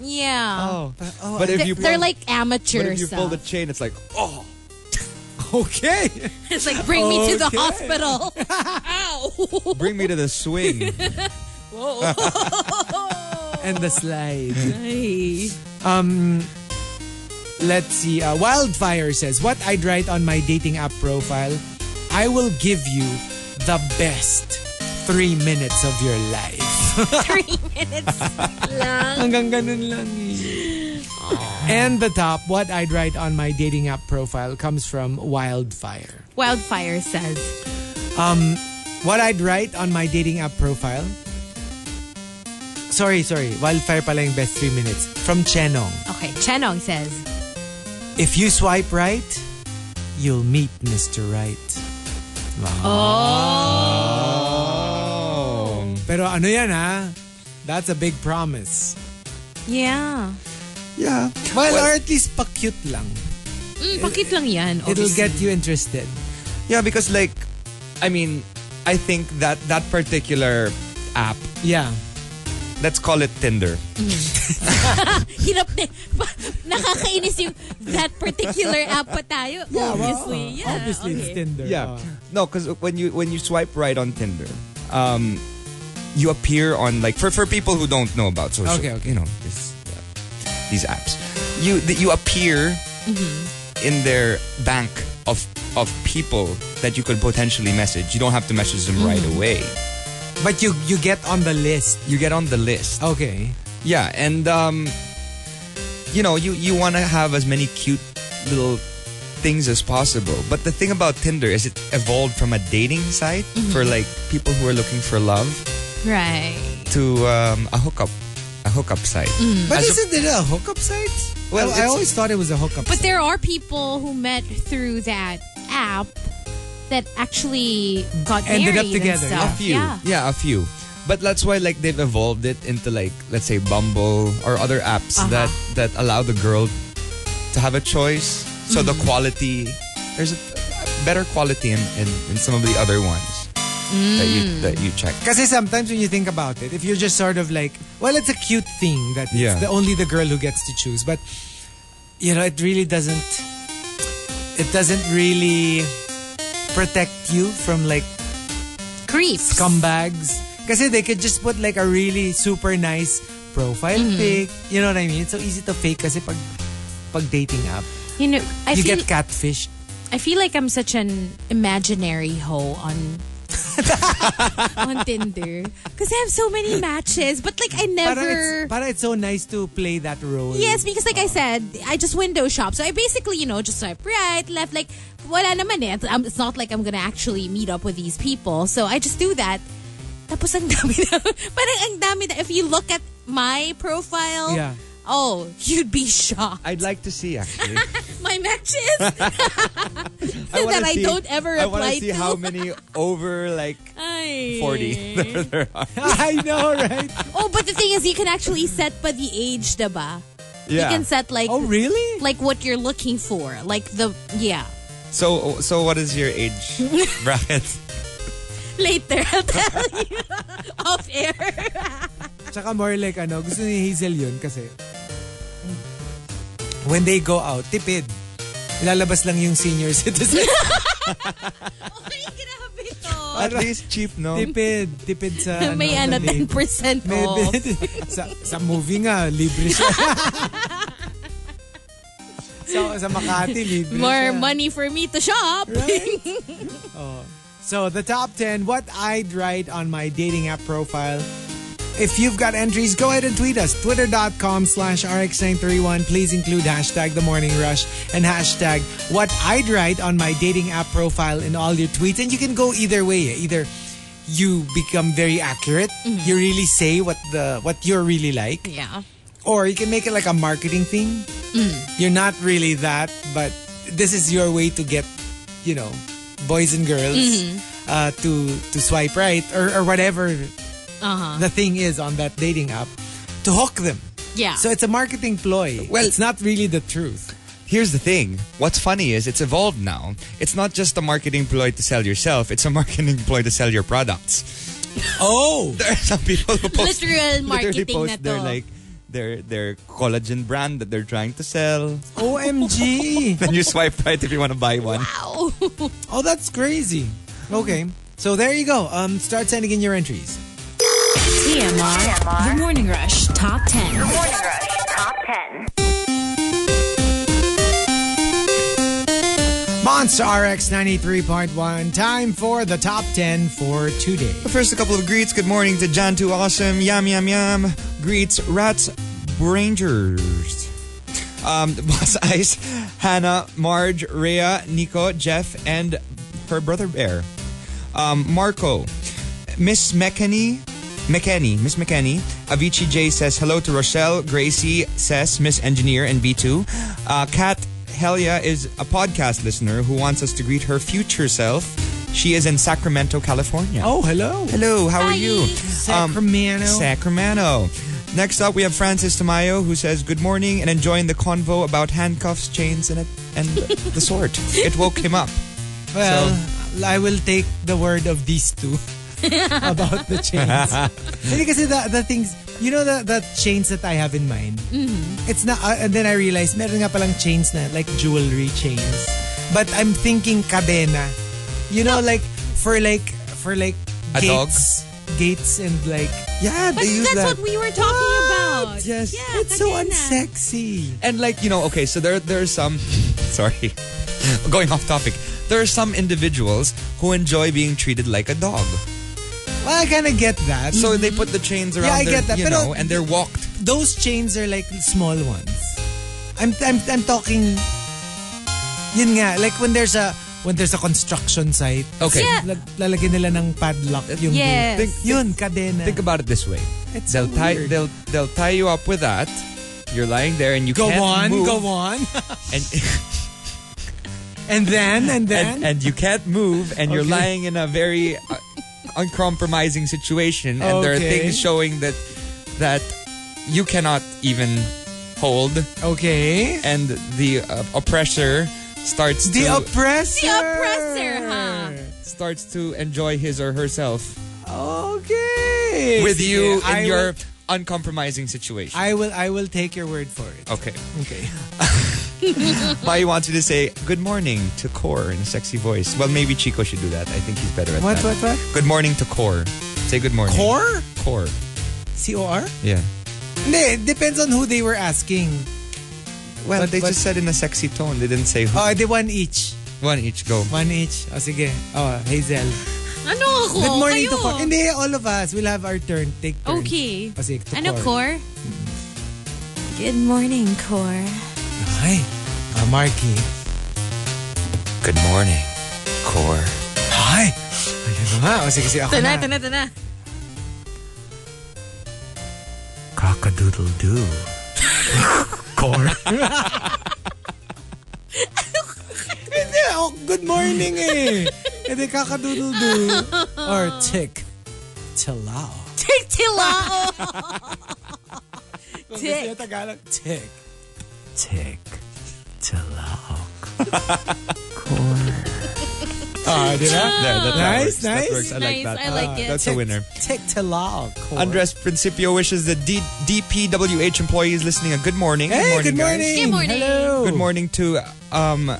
[0.00, 0.58] yeah.
[0.70, 0.94] oh.
[1.22, 3.80] oh, But if They- you they're pull, like but if you pull the chain, it's
[3.80, 4.44] like, oh.
[5.54, 6.08] okay.
[6.50, 8.32] It's like bring me to the hospital.
[8.50, 9.74] Ow.
[9.74, 10.92] Bring me to the swing.
[11.72, 12.00] Whoa.
[13.62, 14.54] and the slide.
[14.56, 15.50] Ay.
[15.84, 16.40] Um,
[17.62, 18.22] let's see.
[18.22, 21.56] Uh, Wildfire says, What I'd write on my dating app profile,
[22.12, 23.06] I will give you
[23.64, 24.58] the best
[25.06, 26.60] three minutes of your life.
[27.24, 28.20] Three minutes
[28.76, 29.16] lang.
[29.16, 31.00] Hanggang ganun lang eh.
[31.64, 36.20] And the top, what I'd write on my dating app profile comes from Wildfire.
[36.36, 37.38] Wildfire says,
[39.02, 41.04] What I'd write on my dating app profile,
[42.92, 45.06] sorry, sorry, Wildfire pala yung best three minutes.
[45.24, 45.90] From Chenong.
[46.18, 47.08] okay, Chenong says,
[48.18, 49.24] If you swipe right,
[50.18, 51.24] you'll meet Mr.
[51.32, 51.58] Right.
[54.52, 55.94] Oh.
[56.06, 57.08] Pero ano yan ha?
[57.66, 58.94] That's a big promise.
[59.66, 60.30] yeah.
[60.98, 61.30] Yeah.
[61.56, 63.08] Well, Well- or at least pa-cute lang.
[63.80, 64.74] Mm, pakit lang yan.
[64.84, 65.16] It'll obviously.
[65.16, 66.06] get you interested.
[66.68, 67.32] Yeah, because like,
[68.04, 68.44] I mean,
[68.86, 70.70] I think that that particular
[71.16, 71.88] app, Yeah.
[72.82, 73.76] Let's call it Tinder.
[75.42, 75.86] Hirap na.
[76.66, 77.54] Nakakainis yung
[77.94, 79.64] that particular app pa tayo.
[79.70, 80.60] obviously.
[80.60, 80.76] yeah.
[80.76, 81.34] Obviously, it's okay.
[81.34, 81.66] Tinder.
[81.66, 81.96] Yeah.
[81.98, 82.02] Oh.
[82.32, 84.48] No, because when you when you swipe right on Tinder,
[84.90, 85.38] um,
[86.16, 89.08] you appear on like for for people who don't know about social, Okay, okay.
[89.08, 91.16] you know, this, uh, these apps,
[91.62, 92.74] you th- you appear
[93.84, 94.90] in their bank
[95.26, 95.38] of
[95.76, 96.46] of people
[96.82, 98.12] that you could potentially message.
[98.14, 99.62] You don't have to message them right away.
[100.42, 101.98] But you you get on the list.
[102.08, 103.02] You get on the list.
[103.02, 103.50] Okay.
[103.84, 104.88] Yeah, and um,
[106.12, 108.00] you know, you you want to have as many cute
[108.50, 108.76] little
[109.42, 110.34] things as possible.
[110.50, 114.52] But the thing about Tinder is it evolved from a dating site for like people
[114.52, 115.46] who are looking for love
[116.06, 116.54] Right.
[116.94, 118.10] to um, a hookup,
[118.64, 119.30] a hookup site.
[119.68, 121.10] But As isn't it a hookup site?
[121.50, 123.02] Well, Well, I always thought it was a hookup But site.
[123.02, 125.38] there are people who met through that
[125.70, 126.06] app
[126.92, 129.54] that actually got Ended up together, And stuff.
[129.54, 129.80] A few.
[130.04, 130.28] Yeah.
[130.28, 130.68] a few.
[131.08, 135.18] But that's why like they've evolved it into like let's say Bumble or other apps
[135.18, 135.32] Uh-huh.
[135.34, 136.68] that that allow the girl
[137.52, 138.44] to have a choice.
[138.70, 139.04] So the Mm-hmm.
[139.08, 139.56] quality
[140.14, 140.40] there's a
[141.08, 143.48] better quality in, in, in some of the other ones
[144.20, 144.62] that you Mm.
[144.62, 145.12] that you check.
[145.26, 148.30] Kasi sometimes when you think about it, if you're just sort of like, well, it's
[148.30, 149.58] a cute thing that it's Yeah.
[149.58, 151.02] the, only the girl who gets to choose.
[151.04, 151.18] But,
[152.22, 153.26] you know, it really doesn't,
[154.56, 155.84] it doesn't really
[156.74, 158.04] protect you from like
[159.08, 159.52] Creeps.
[159.58, 160.40] scumbags.
[160.66, 163.20] Kasi they could just put like a really super nice
[163.52, 164.16] profile Mm-hmm.
[164.16, 164.48] pic.
[164.70, 165.22] You know what I mean?
[165.22, 166.36] It's so easy to fake kasi pag,
[167.12, 167.84] pag dating app.
[168.18, 169.68] You know, I you feel get catfish.
[170.12, 172.96] I feel like I'm such an imaginary hoe on
[174.76, 178.30] on Tinder because I have so many matches, but like I Para never.
[178.62, 180.56] it's, para it's so nice to play that role.
[180.56, 182.74] Yes, because like I said, I just window shop.
[182.74, 184.88] So I basically, you know, just swipe right, left, like,
[185.28, 185.96] wala naman eh.
[186.08, 188.66] Um, It's not like I'm gonna actually meet up with these people.
[188.66, 189.60] So I just do that.
[190.28, 191.18] Tapos ang dami na,
[191.56, 194.74] parang ang dami na, if you look at my profile, Yeah.
[195.06, 196.62] Oh, you'd be shocked.
[196.64, 197.74] I'd like to see actually.
[198.22, 201.62] My matches I wanna that I don't ever apply to.
[201.62, 204.58] I want apply to see how many over like Ay.
[204.60, 205.86] 40 there are.
[205.96, 207.10] I know, right?
[207.34, 210.22] Oh, but the thing is, you can actually set by the age, diba?
[210.68, 210.88] Yeah.
[210.90, 212.20] You can set like Oh, really?
[212.20, 214.64] like what you're looking for, like the yeah.
[215.10, 216.78] So so what is your age
[217.24, 217.66] bracket?
[218.78, 220.18] Later, I'll tell you
[220.86, 222.08] off air.
[222.52, 224.68] Tsaka more like ano, gusto ni Hazel yun kasi
[226.84, 228.04] when they go out, tipid.
[228.82, 230.42] Ilalabas lang yung senior citizen.
[232.04, 233.14] Ay, grabe to.
[233.38, 234.34] At least cheap, no?
[234.36, 234.90] tipid.
[235.06, 236.44] Tipid sa May ano, sa late.
[236.50, 237.54] 10% May- off.
[238.18, 239.86] sa, sa movie nga, libre siya.
[242.66, 244.38] sa, sa Makati, libre More siya.
[244.38, 245.70] money for me to shop.
[247.62, 251.22] So, the top 10, what I'd write on my dating app profile.
[251.98, 253.80] If you've got entries, go ahead and tweet us.
[253.82, 256.04] Twitter.com slash RX931.
[256.04, 258.80] Please include hashtag The Morning Rush and hashtag
[259.12, 262.18] what I'd write on my dating app profile in all your tweets.
[262.18, 263.34] And you can go either way.
[263.36, 263.66] Either
[264.26, 266.18] you become very accurate, mm-hmm.
[266.28, 269.02] you really say what the what you're really like, yeah.
[269.44, 271.08] or you can make it like a marketing thing.
[271.52, 272.00] Mm.
[272.00, 273.52] You're not really that, but
[273.90, 275.04] this is your way to get,
[275.64, 275.90] you know,
[276.46, 277.58] boys and girls mm-hmm.
[277.88, 280.32] uh, to to swipe right or, or whatever
[281.02, 281.38] Uh-huh.
[281.38, 282.88] the thing is on that dating app
[283.44, 283.98] to hook them.
[284.34, 284.54] Yeah.
[284.54, 285.86] So it's a marketing ploy.
[285.90, 287.34] Well- it's not really the truth.
[287.66, 288.38] Here's the thing.
[288.58, 290.14] What's funny is it's evolved now.
[290.40, 292.50] It's not just a marketing ploy to sell yourself.
[292.50, 294.44] It's a marketing ploy to sell your products.
[295.20, 298.22] Oh, There are some people who post Literal literally marketing post na to.
[298.22, 298.64] their like
[299.08, 301.96] their their collagen brand that they're trying to sell.
[302.20, 303.38] OMG.
[303.40, 305.00] Then you swipe right if you want to buy one.
[305.00, 305.52] Wow.
[306.12, 307.08] oh, that's crazy.
[307.50, 307.86] Okay.
[308.20, 308.88] So there you go.
[308.92, 310.36] Um, start sending in your entries.
[311.16, 312.54] TMR.
[312.54, 313.98] The Morning Rush Top 10.
[313.98, 315.66] The Morning Rush Top 10.
[319.84, 321.94] Monster RX 93.1.
[321.94, 324.32] Time for the top 10 for today.
[324.32, 325.32] First, a couple of greets.
[325.32, 326.80] Good morning to John Too Awesome.
[326.80, 327.66] Yum, yum, yum.
[328.00, 328.90] Greets, Rats
[329.38, 330.68] Rangers.
[331.44, 332.54] Um, Boss Ice,
[332.98, 335.98] Hannah, Marge, Rhea, Nico, Jeff, and
[336.48, 337.22] her brother Bear.
[337.94, 338.86] Um, Marco,
[339.58, 340.60] Miss McKinney,
[341.08, 342.18] McKenny, Miss McKenny.
[342.46, 344.22] Avicii J says hello to Rochelle.
[344.22, 346.64] Gracie says Miss Engineer and B2.
[347.08, 351.64] Uh, Kat Helia is a podcast listener who wants us to greet her future self.
[352.14, 353.82] She is in Sacramento, California.
[353.84, 354.46] Oh, hello.
[354.50, 355.14] Hello, how are Hi.
[355.14, 355.46] you?
[355.46, 356.66] Sacramento.
[356.66, 357.68] Um, Sacramento.
[358.14, 361.90] Next up, we have Francis Tamayo who says, Good morning and enjoying the convo about
[361.90, 363.00] handcuffs, chains, and,
[363.36, 364.38] and the sort.
[364.54, 365.28] It woke him up.
[365.94, 366.34] Well,
[366.82, 368.78] I will take the word of these two
[369.62, 370.70] about the chains.
[371.30, 374.60] Hindi kasi the, the things, you know the, the chains that I have in mind?
[375.28, 379.06] It's not, uh, and then I realized, meron nga palang chains na, like jewelry chains.
[379.54, 381.06] But I'm thinking cadena.
[381.70, 382.20] You know, like,
[382.58, 383.04] for like,
[383.40, 383.74] for like,
[384.14, 384.48] A dog?
[384.48, 384.84] gates.
[385.18, 386.08] Gates and like,
[386.40, 387.36] Yeah, But they use that's that.
[387.36, 388.80] what we were talking about.
[388.84, 389.12] Yes.
[389.14, 390.90] Yeah, it's so unsexy.
[391.02, 392.78] And like, you know, okay, so there there's some
[393.32, 393.72] sorry.
[394.50, 395.12] Going off topic.
[395.50, 398.64] there are some individuals who enjoy being treated like a dog.
[399.64, 400.74] Well, I kind of get that.
[400.74, 402.38] So they put the chains around Yeah, I their, get that.
[402.38, 403.46] you Pero- know, and they're walked.
[403.64, 405.54] those chains are like small ones.
[406.40, 407.54] I'm I'm I'm talking
[408.98, 410.10] yun nga like when there's a
[410.42, 411.86] when there's a construction site.
[412.02, 412.26] Okay.
[412.26, 412.42] Yeah.
[412.42, 414.82] lag- Lalagyan nila ng padlock yung Yes.
[414.82, 414.94] gate.
[415.06, 415.86] Yun kadena.
[415.86, 416.58] Think about it this way.
[416.98, 419.30] It's they'll so tie they'll they'll tie you up with that.
[419.94, 421.46] You're lying there and you go can't on, move.
[421.46, 422.02] go on.
[422.02, 422.36] Go on.
[422.50, 422.62] and,
[424.50, 428.16] and then and then and and you can't move and you're lying in a very
[428.18, 428.36] uh,
[428.96, 431.18] uncompromising situation and there are Okay.
[431.20, 431.94] things showing that
[432.58, 432.82] that
[433.48, 434.48] you cannot even
[435.18, 435.52] hold
[435.82, 436.60] okay.
[436.64, 440.26] and the uh, oppressor starts The to oppressor.
[440.26, 441.70] The oppressor, huh?
[442.02, 446.02] starts to enjoy his or herself Okay.
[446.02, 447.14] with Sige, you in I your will-
[447.48, 448.78] uncompromising situation.
[448.78, 450.50] I will I will take your word for it.
[450.50, 450.72] okay.
[451.02, 451.28] Okay.
[452.86, 455.98] Mai wants you to say good morning to Core in a sexy voice.
[455.98, 457.08] Well, maybe Chico should do that.
[457.10, 458.14] I think he's better at What that.
[458.22, 458.54] what what?
[458.54, 459.44] Good morning to Core.
[459.90, 460.36] Say good morning.
[460.36, 460.82] Core?
[461.02, 461.26] Core.
[461.98, 462.46] C O R?
[462.62, 462.80] Yeah.
[463.42, 465.34] Hindi, it depends on who they were asking.
[466.46, 467.98] Well, But- they but- just said in a sexy tone.
[467.98, 468.54] They didn't say who.
[468.54, 469.54] Oh, the one each.
[469.82, 470.22] One each.
[470.28, 470.42] Go.
[470.54, 471.10] One each.
[471.10, 471.50] O sige.
[471.74, 472.46] Oh, Hazel.
[473.02, 473.58] Ano ako?
[473.66, 474.10] Good morning Kayo.
[474.14, 474.38] to Core.
[474.38, 475.34] Hindi, all of us.
[475.34, 476.14] We'll have our turn.
[476.22, 476.62] Take turns.
[476.62, 477.10] Okay.
[477.18, 477.82] O sige, to Ano, Core.
[477.82, 478.14] Core?
[478.14, 478.58] Mm.
[479.82, 481.02] Good morning, Core.
[481.82, 481.98] Ay.
[482.56, 483.14] Ah, Marky.
[484.86, 485.42] Good morning,
[486.06, 486.42] Core.
[487.10, 487.34] Ay.
[487.86, 488.34] Ayun na nga.
[488.46, 488.82] O sige, sige.
[488.86, 489.22] Ako Tana, na.
[489.22, 489.62] tana, tana.
[492.94, 494.06] Cock-a-doodle-doo.
[495.58, 495.90] Core.
[499.32, 501.26] Hindi, oh, good morning eh.
[501.66, 503.02] Hindi, kakadoodle-doo.
[503.42, 504.22] Or tick.
[504.94, 505.50] Tilao.
[505.74, 506.94] Take tilao.
[508.86, 509.08] Kung Tick.
[509.10, 510.22] gusto niya Tagalog, tick.
[511.16, 511.58] Tick.
[512.40, 513.18] Tilao.
[516.24, 516.70] Ah, di ba?
[516.70, 517.76] There, that, that Nice, works.
[517.82, 518.10] That nice.
[518.12, 518.30] works.
[518.32, 518.78] I like Nice, that.
[518.78, 519.28] I like it.
[519.28, 519.80] That's a winner.
[520.00, 520.94] Tick Tilao.
[521.18, 522.78] Andres Principio wishes the D-
[523.10, 525.30] DPWH employees listening a good morning.
[525.30, 525.98] Hey, good guys.
[525.98, 526.14] morning.
[526.24, 526.50] Good morning.
[526.62, 527.04] Hello.
[527.04, 527.80] Good morning to
[528.12, 528.54] um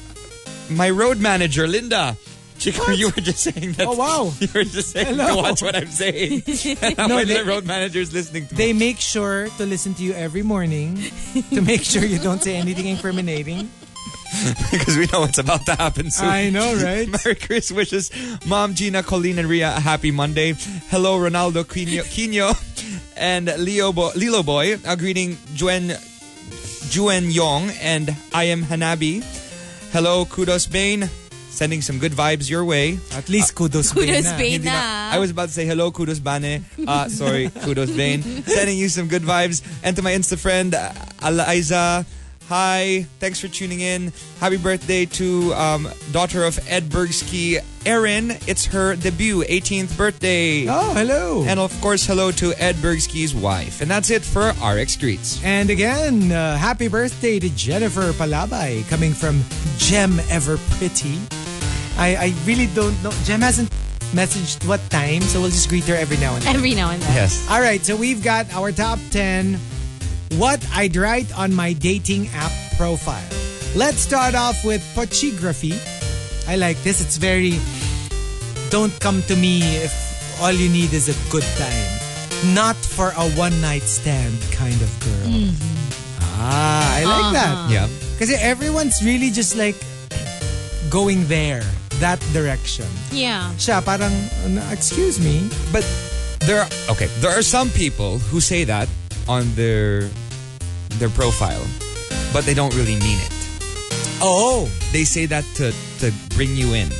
[0.71, 2.17] my road manager, Linda.
[2.63, 3.87] Chico, you were just saying that.
[3.89, 4.33] Oh, wow.
[4.41, 5.29] You were just saying Hello.
[5.29, 6.43] to watch what I'm saying.
[6.99, 8.79] No, my they- road manager is listening to They me.
[8.79, 10.97] make sure to listen to you every morning
[11.51, 13.69] to make sure you don't say anything incriminating.
[14.71, 16.29] because we know it's about to happen soon.
[16.29, 17.07] I know, right?
[17.07, 18.11] Merry Chris wishes
[18.47, 20.55] Mom Gina, Colleen, and Ria a happy Monday.
[20.89, 22.57] Hello, Ronaldo Quino, Quino
[23.17, 24.79] and Leo Bo- Lilo Boy.
[24.87, 25.91] A greeting, Juen,
[26.89, 29.23] Juen Yong, and I am Hanabi.
[29.93, 31.11] Hello, Kudos Bane.
[31.53, 32.99] Sending some good vibes your way.
[33.13, 34.39] At least kudos, Kudos, na.
[34.39, 34.53] Bane.
[34.53, 36.65] Hindi na- I was about to say hello, Kudos Bane.
[36.89, 38.23] Uh, sorry, Kudos Bane.
[38.49, 39.61] Sending you some good vibes.
[39.85, 40.91] And to my Insta friend, uh,
[41.23, 42.07] Eliza.
[42.49, 44.13] Hi, thanks for tuning in.
[44.41, 48.33] Happy birthday to um, daughter of Ed Bergsky, Erin.
[48.49, 50.67] It's her debut, 18th birthday.
[50.69, 51.45] Oh, hello.
[51.47, 53.81] And of course, hello to Ed Bergsky's wife.
[53.81, 55.41] And that's it for RX Greets.
[55.45, 59.41] And again, uh, happy birthday to Jennifer Palabay coming from
[59.79, 61.17] Gem Ever Pretty.
[61.99, 63.13] I, I really don't know.
[63.25, 63.71] Gem hasn't
[64.13, 66.57] messaged what time, so we'll just greet her every now and then.
[66.57, 67.15] Every now and then.
[67.15, 67.49] Yes.
[67.51, 69.59] All right, so we've got our top 10
[70.39, 73.29] what I'd write on my dating app profile.
[73.77, 75.75] Let's start off with photography.
[76.49, 77.01] I like this.
[77.01, 77.59] It's very
[78.71, 79.93] don't come to me if
[80.41, 82.55] all you need is a good time.
[82.55, 85.53] Not for a one night stand kind of girl.
[86.41, 87.71] Ah, I like that.
[87.71, 87.89] Yeah.
[88.13, 89.77] Because everyone's really just like
[90.91, 91.63] going there,
[92.03, 92.87] that direction.
[93.15, 93.55] Yeah.
[93.57, 94.11] Siya parang,
[94.45, 95.87] "Uh, excuse me, But
[96.43, 98.91] there are okay, there are some people who say that
[99.31, 100.11] on their
[100.99, 101.63] their profile,
[102.35, 103.33] but they don't really mean it.
[104.21, 105.71] oh, They say that to
[106.05, 106.91] to bring you in.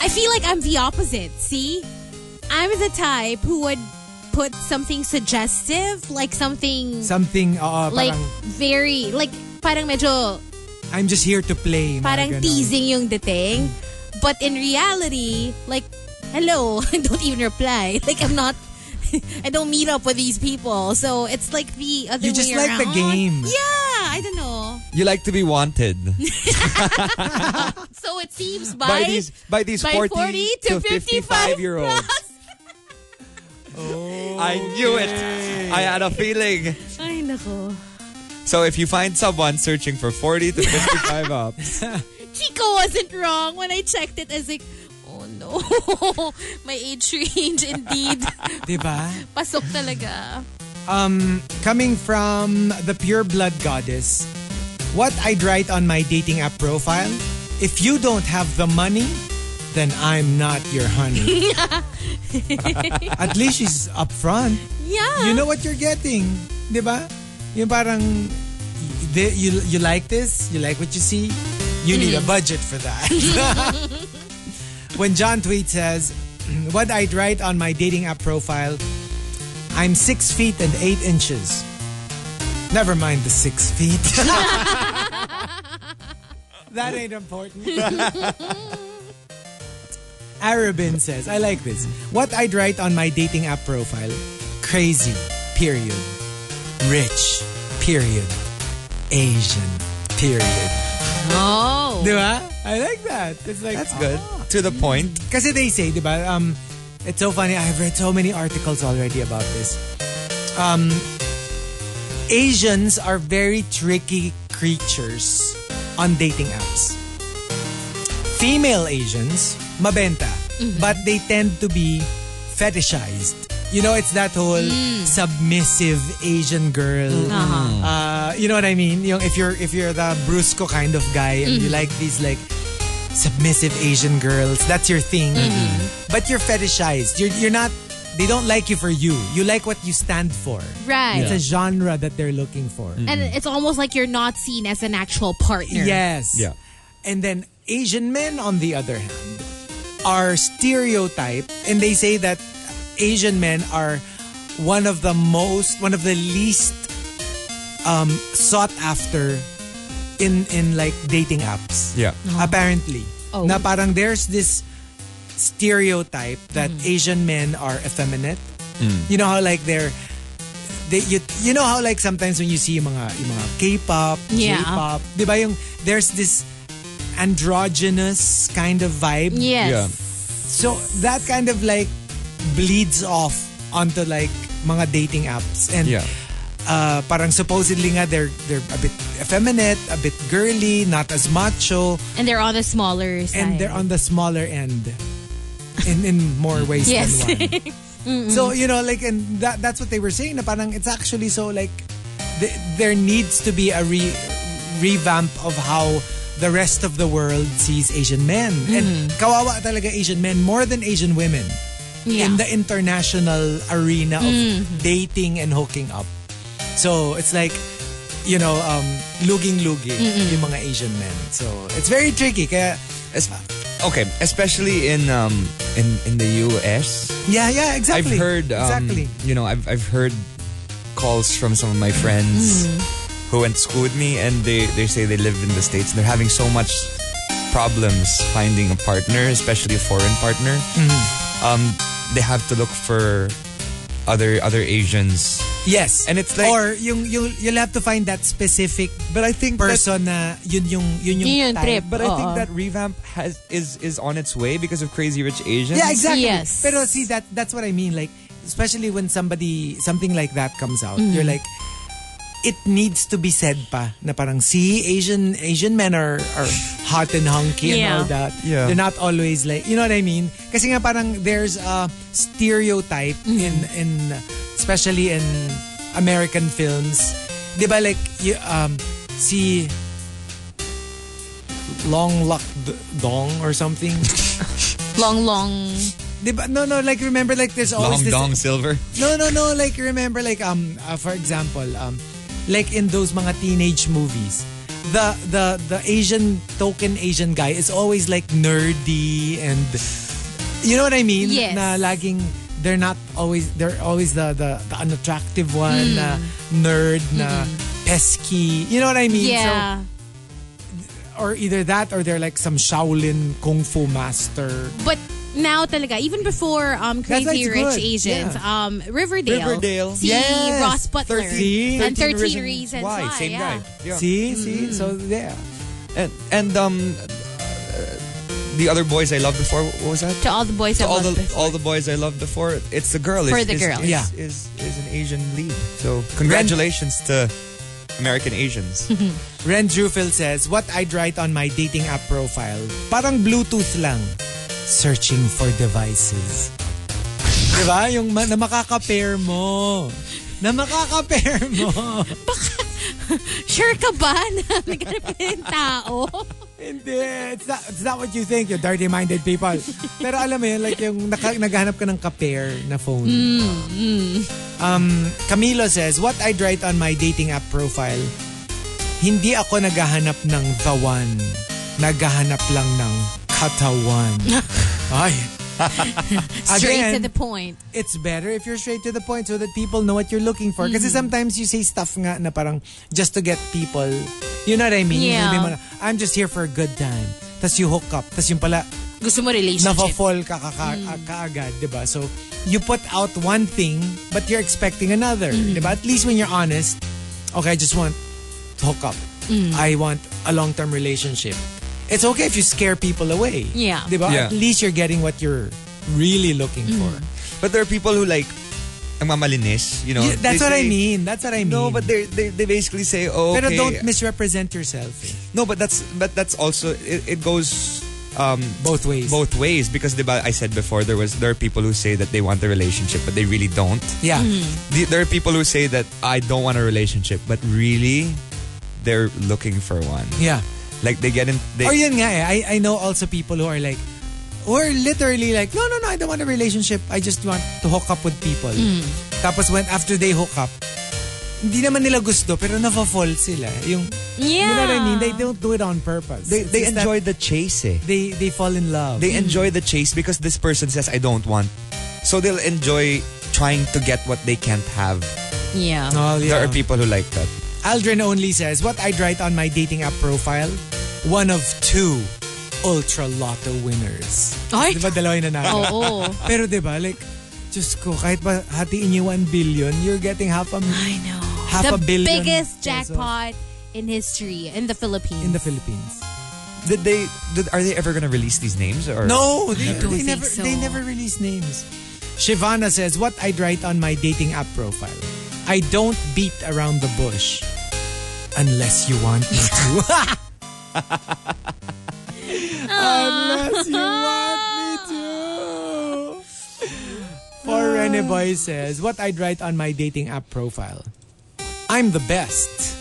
[0.00, 1.30] I feel like I'm the opposite.
[1.36, 1.82] See?
[2.50, 3.80] I'm the type who would
[4.32, 8.24] put something suggestive, like something something, uh, like parang,
[8.58, 9.30] very like
[9.62, 10.38] parang medyo
[10.92, 11.98] I'm just here to play.
[11.98, 13.66] parang teasing yung dating.
[14.22, 15.84] But in reality, like
[16.32, 18.00] hello, I don't even reply.
[18.06, 18.54] Like I'm not
[19.44, 20.94] I don't meet up with these people.
[20.94, 23.42] So it's like the other You way just like the game.
[23.44, 24.80] Yeah, I don't know.
[24.92, 25.96] You like to be wanted
[27.92, 32.02] So it seems by, by these by these by 40, 40 to 55 year olds.
[32.02, 32.30] plus.
[34.38, 35.10] I knew it.
[35.72, 36.76] I had a feeling.
[37.00, 37.74] Ay, nako.
[38.44, 41.54] So if you find someone searching for 40 to 55 up,
[42.34, 44.30] Chico wasn't wrong when I checked it.
[44.32, 44.62] I was like,
[45.08, 45.62] oh no.
[46.66, 48.20] My age range indeed.
[48.68, 49.08] Diba?
[49.34, 50.42] Pasok talaga.
[50.90, 54.26] Um, coming from the pure blood goddess,
[54.92, 57.08] what I'd write on my dating app profile,
[57.62, 59.08] if you don't have the money,
[59.72, 61.50] then I'm not your honey.
[63.18, 64.58] At least she's upfront.
[64.84, 65.26] Yeah.
[65.26, 66.28] You know what you're getting.
[66.70, 67.08] Di ba?
[67.54, 68.02] Yung parang,
[69.14, 70.52] you, you like this?
[70.52, 71.30] You like what you see?
[71.84, 72.26] You need a hmm.
[72.26, 73.08] budget for that.
[74.96, 76.12] when John Tweet says,
[76.72, 78.78] what I'd write on my dating app profile,
[79.72, 81.62] I'm six feet and eight inches.
[82.72, 84.00] Never mind the six feet.
[86.72, 87.64] that ain't important.
[90.40, 91.86] Arabin says, I like this.
[92.10, 94.10] What I'd write on my dating app profile,
[94.62, 95.14] crazy,
[95.54, 95.94] period.
[96.88, 97.42] Rich,
[97.80, 98.26] period.
[99.10, 99.70] Asian,
[100.16, 100.93] period.
[101.32, 102.02] Oh.
[102.04, 102.42] Di ba?
[102.64, 103.36] I like that.
[103.46, 104.20] It's like, That's good.
[104.50, 105.20] To the point.
[105.30, 106.56] Kasi they say, di ba, um,
[107.06, 107.56] it's so funny.
[107.56, 109.76] I've read so many articles already about this.
[110.58, 110.90] Um,
[112.30, 115.56] Asians are very tricky creatures
[115.98, 116.96] on dating apps.
[118.38, 120.30] Female Asians, mabenta,
[120.80, 122.00] but they tend to be
[122.54, 123.43] fetishized.
[123.74, 125.02] You know, it's that whole mm.
[125.02, 127.10] submissive Asian girl.
[127.10, 127.26] Mm.
[127.26, 127.82] Uh-huh.
[127.82, 129.02] Uh, you know what I mean?
[129.02, 131.82] Yung if you're if you're the brusco kind of guy and you mm-hmm.
[131.82, 132.38] like these like
[133.10, 135.34] submissive Asian girls, that's your thing.
[135.34, 136.06] Mm-hmm.
[136.14, 137.18] But you're fetishized.
[137.18, 137.74] You're you're not.
[138.14, 139.18] They don't like you for you.
[139.34, 140.62] You like what you stand for.
[140.86, 141.26] Right.
[141.26, 142.94] It's a genre that they're looking for.
[142.94, 143.34] And mm-hmm.
[143.34, 145.82] it's almost like you're not seen as an actual partner.
[145.82, 146.38] Yes.
[146.38, 146.54] Yeah.
[147.02, 149.42] And then Asian men, on the other hand,
[150.06, 152.38] are stereotyped, and they say that
[152.98, 153.98] Asian men are
[154.62, 156.74] one of the most, one of the least
[157.86, 159.38] um, sought after
[160.18, 161.96] in in like dating apps.
[161.98, 162.14] Yeah.
[162.28, 162.44] Uh-huh.
[162.46, 163.02] Apparently,
[163.34, 163.42] Oh.
[163.50, 164.62] na parang there's this
[165.34, 166.86] stereotype that mm-hmm.
[166.94, 168.38] Asian men are effeminate.
[168.78, 169.10] Mm.
[169.10, 169.90] You know how like they're
[170.90, 174.18] they, you, you know how like sometimes when you see yung mga yung mga K-pop,
[174.30, 174.62] Yeah.
[174.62, 176.46] J-pop, 'di ba yung there's this
[177.18, 179.34] androgynous kind of vibe.
[179.34, 179.70] Yes.
[179.74, 179.86] Yeah.
[180.46, 181.90] So that kind of like
[182.52, 183.34] bleeds off
[183.72, 184.30] onto like
[184.68, 186.04] mga dating apps and Yeah.
[186.68, 191.98] uh, parang supposedly nga they're they're a bit effeminate, a bit girly, not as macho,
[192.16, 193.36] And they're on the smaller side.
[193.40, 194.88] and they're on the smaller end
[195.86, 197.24] in in more ways Yes.
[197.24, 197.38] than
[198.06, 198.30] one.
[198.36, 201.32] so you know like and that that's what they were saying na parang it's actually
[201.32, 201.72] so like
[202.40, 204.12] th- there needs to be a re-
[204.84, 205.88] revamp of how
[206.40, 210.84] the rest of the world sees Asian men and kawawa talaga Asian men more than
[210.84, 211.46] Asian women
[212.04, 212.26] Yeah.
[212.28, 214.36] in the international arena of
[214.84, 216.04] dating and hooking up
[216.76, 217.52] so it's like
[218.28, 218.84] you know um
[219.24, 219.96] luging-lugi
[220.32, 221.44] yung mga Asian men so
[221.76, 222.76] it's very tricky kaya
[223.14, 223.30] Es-
[223.86, 225.30] okay, especially in um
[225.78, 227.14] in in the US.
[227.30, 228.18] Yeah, yeah, exactly.
[228.18, 229.06] I've heard um, exactly.
[229.22, 230.10] you know, I've I've heard
[230.98, 232.66] calls from some of my friends
[233.30, 235.94] who went to school with me and they they say they live in the states
[235.94, 236.74] and they're having so much
[237.54, 240.58] problems finding a partner, especially a foreign partner.
[241.46, 241.62] Um
[242.12, 243.28] they have to look for
[244.06, 245.40] other other Asians.
[245.64, 249.32] Yes, And it's like- or yung yung you'll have to find that specific But I
[249.32, 251.64] think that- person na yun yung yun yung, Yun type.
[251.64, 251.84] trip.
[251.88, 252.36] but I think Oo.
[252.36, 255.80] that revamp has is is on its way because of Crazy Rich Asians.
[255.80, 256.28] Yeah, exactly.
[256.28, 256.60] Yes.
[256.60, 258.12] Pero see that that's what I mean like
[258.44, 261.00] especially when somebody something like that comes out.
[261.00, 261.16] Mm-hmm.
[261.16, 261.40] You're like
[262.44, 266.50] it needs to be said pa na parang see Asian Asian men are are
[266.84, 268.36] hot and hunky and all that.
[268.44, 268.68] Yeah.
[268.68, 270.28] They're not always like you know what I mean?
[270.52, 273.40] Kasi nga parang there's a stereotype Mm-hmm.
[273.40, 273.88] in in
[274.54, 275.24] especially in
[275.96, 277.00] American films.
[277.56, 278.76] 'Di ba like y- um
[279.08, 279.64] si
[281.88, 282.42] Long Luck
[283.00, 283.92] Dong or something.
[285.00, 285.52] long, long.
[286.24, 286.48] Diba?
[286.48, 288.72] No, no, like remember like there's always Long this Dong Silver.
[288.96, 292.00] No, no, no, like remember like um uh, for example, um
[292.48, 294.44] like in those mga teenage movies,
[294.92, 299.60] the the the Asian token Asian guy is always like nerdy and
[300.64, 301.30] you know what I mean?
[301.30, 301.54] Yes.
[301.54, 302.20] Na laging
[302.64, 306.64] they're not always they're always the the, the unattractive one na mm.
[306.64, 307.44] nerd na
[307.84, 308.64] pesky.
[308.68, 309.36] You know what I mean?
[309.36, 309.84] So, Yeah.
[311.14, 314.50] or either that or they're like some Shaolin kung fu master.
[314.84, 314.98] But
[315.36, 317.78] now talaga, even before um, Crazy like Rich good.
[317.80, 318.40] Asians, Yeah.
[318.66, 319.48] um, Riverdale.
[319.48, 319.94] Riverdale.
[319.96, 320.62] Si Yes.
[320.62, 321.22] Ross Butler.
[321.22, 323.02] 13 and 13 Reasons Reasons, Why?
[323.02, 323.18] Why.
[323.18, 323.38] Same yeah.
[323.38, 323.56] guy.
[323.84, 323.96] Yeah.
[323.96, 325.34] See, see, so yeah.
[325.96, 327.98] And and um uh,
[328.56, 330.14] the other boys I loved before, what was that?
[330.22, 331.38] To all the boys To I all the before.
[331.38, 333.26] all the boys I loved before, it's the girl.
[333.26, 333.80] For is, the is, girl.
[333.82, 334.06] is, Yeah.
[334.16, 335.52] is, is an Asian lead.
[335.82, 337.26] So congratulations to
[337.98, 338.86] American Asians.
[339.46, 342.58] Renz Rufil says, what I'd write on my dating app profile,
[342.90, 344.00] parang Bluetooth lang.
[344.64, 346.48] Searching for devices.
[347.54, 347.92] Diba?
[347.92, 349.86] Yung ma- na makaka-pair mo.
[350.40, 351.70] Na makaka-pair mo.
[353.48, 356.08] Sure ka ba na naghanap ka ng tao?
[356.56, 356.96] Hindi.
[357.36, 359.56] It's not, it's not what you think, you dirty-minded people.
[360.00, 363.08] Pero alam mo yun, like yung naka, naghahanap ka ng ka-pair na phone.
[364.60, 364.88] Um,
[365.28, 368.00] Camilo says, what I'd write on my dating app profile,
[369.00, 371.12] hindi ako naghahanap ng the one.
[371.80, 372.94] Naghahanap lang ng
[373.34, 374.14] katawan.
[374.94, 375.14] Ay.
[376.58, 377.54] Straight Again, to the point.
[377.72, 380.50] it's better if you're straight to the point so that people know what you're looking
[380.50, 380.66] for.
[380.66, 382.58] Kasi sometimes you say stuff nga na parang
[382.90, 383.86] just to get people,
[384.50, 385.14] you know what I mean?
[385.14, 385.30] Yeah.
[385.30, 387.06] Sabi mo na, I'm just here for a good time.
[387.38, 388.02] Tapos you hook up.
[388.10, 388.66] Tapos yung pala,
[388.98, 389.78] Gusto mo relationship.
[389.78, 391.84] napa-fall ka, ka, ka, kaagad, di ba?
[391.86, 392.02] So,
[392.48, 393.78] you put out one thing,
[394.10, 395.30] but you're expecting another.
[395.30, 395.76] Di ba?
[395.76, 396.82] At least when you're honest,
[397.36, 397.92] okay, I just want
[398.58, 398.96] to hook up.
[399.60, 401.36] I want a long-term relationship.
[401.90, 403.46] It's okay if you scare people away.
[403.54, 403.84] Yeah.
[403.88, 403.96] Di?
[403.98, 404.26] Yeah.
[404.26, 405.48] At least you're getting what you're
[405.96, 406.92] really looking for.
[407.40, 408.26] But there are people who like,
[409.02, 410.02] ang mamalinis, you know.
[410.02, 411.04] Yeah, that's they what I mean.
[411.04, 411.50] That's what I mean.
[411.52, 414.92] No, but they they they basically say, oh, Pero don't misrepresent yourself.
[415.04, 415.12] eh.
[415.34, 417.82] No, but that's but that's also it, it goes
[418.16, 419.10] um Both ways.
[419.10, 422.14] both ways because diba, I said before there was there are people who say that
[422.14, 423.82] they want a relationship but they really don't.
[424.00, 424.22] Yeah.
[424.70, 428.14] The- There are people who say that I don't want a relationship but really
[428.86, 430.06] they're looking for one.
[430.22, 430.40] Yeah.
[430.84, 432.22] Like they get in they Or yun nga eh.
[432.22, 433.80] I, I know also people who are like,
[434.46, 436.80] or literally like, no, no, no, I don't want a relationship.
[436.92, 438.52] I just want to hook up with people.
[439.24, 440.50] Tapos when after they hook up,
[441.40, 443.48] hindi naman nila gusto pero nafa-fall sila.
[443.64, 443.84] Yung,
[444.20, 444.98] you know what I mean?
[445.00, 446.28] They don't do it on purpose.
[446.28, 447.64] they, they enjoy the chase.
[447.64, 447.80] Eh.
[447.84, 449.00] They, they fall in love.
[449.00, 451.48] They enjoy the chase because this person says I don't want.
[452.04, 453.00] So they'll enjoy
[453.32, 455.00] trying to get what they can't have.
[455.54, 455.88] Yeah.
[455.94, 456.28] oh, yeah.
[456.36, 457.28] There are people who like that.
[457.64, 460.50] Aldrin only says, what I'd write on my dating app profile,
[461.08, 462.00] one of two
[462.64, 464.36] Ultra Lotto winners.
[464.52, 464.72] Ay!
[464.76, 465.52] Di ba dalawa yung nanalo?
[465.68, 465.92] Oo.
[466.28, 467.00] Pero di ba, like,
[467.52, 471.20] Diyos ko, kahit ba hatiin niyo 1 billion, you're getting half a I know.
[471.48, 472.92] Half the a billion biggest pesos.
[472.92, 473.32] jackpot
[473.72, 475.22] in history in the Philippines.
[475.24, 476.00] in the Philippines.
[476.66, 477.04] Did they?
[477.36, 480.24] Did, are they ever gonna release these names or No, they, don't they think never
[480.26, 480.42] so.
[480.42, 481.62] they never release names.
[482.16, 484.96] Shivana says, what I'd write on my dating app profile.
[485.46, 487.44] I don't beat around the bush
[488.36, 489.84] unless you want me to.
[492.70, 496.22] unless you want me to.
[497.44, 500.82] For Rene Boy says, what I'd write on my dating app profile.
[501.68, 502.72] I'm the best.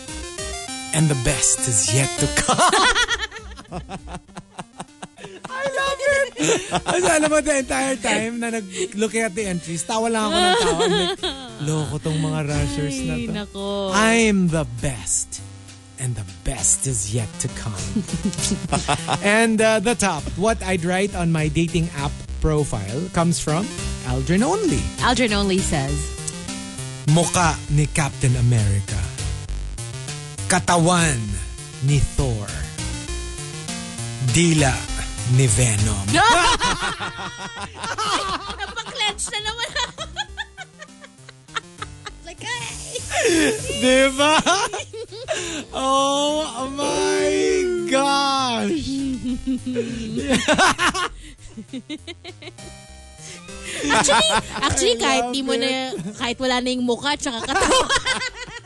[0.95, 4.19] And the best is yet to come.
[5.73, 6.29] Love it!
[6.85, 10.37] Kasi alam mo, the entire time na nag looking at the entries, tawa lang ako
[10.37, 10.81] ng tawa.
[10.81, 11.21] I'm like,
[11.65, 13.31] loko tong mga rushers na to.
[13.33, 13.65] nako.
[13.93, 15.41] I'm the best.
[15.97, 17.79] And the best is yet to come.
[19.23, 22.11] and uh, the top, what I'd write on my dating app
[22.41, 23.63] profile comes from
[24.11, 24.83] Aldrin Only.
[24.99, 25.95] Aldrin only says,
[27.15, 28.99] Muka ni Captain America.
[30.51, 31.19] Katawan
[31.87, 32.47] ni Thor.
[34.35, 34.75] Dila
[35.33, 36.05] ni Venom.
[38.59, 39.67] Napaklench na naman
[42.27, 42.69] like, ay.
[43.81, 44.37] Diba?
[45.73, 47.33] Oh my
[47.89, 48.85] gosh!
[53.83, 54.31] Actually,
[54.61, 57.89] actually kahit di mo na, kahit wala na yung mukha tsaka katawan.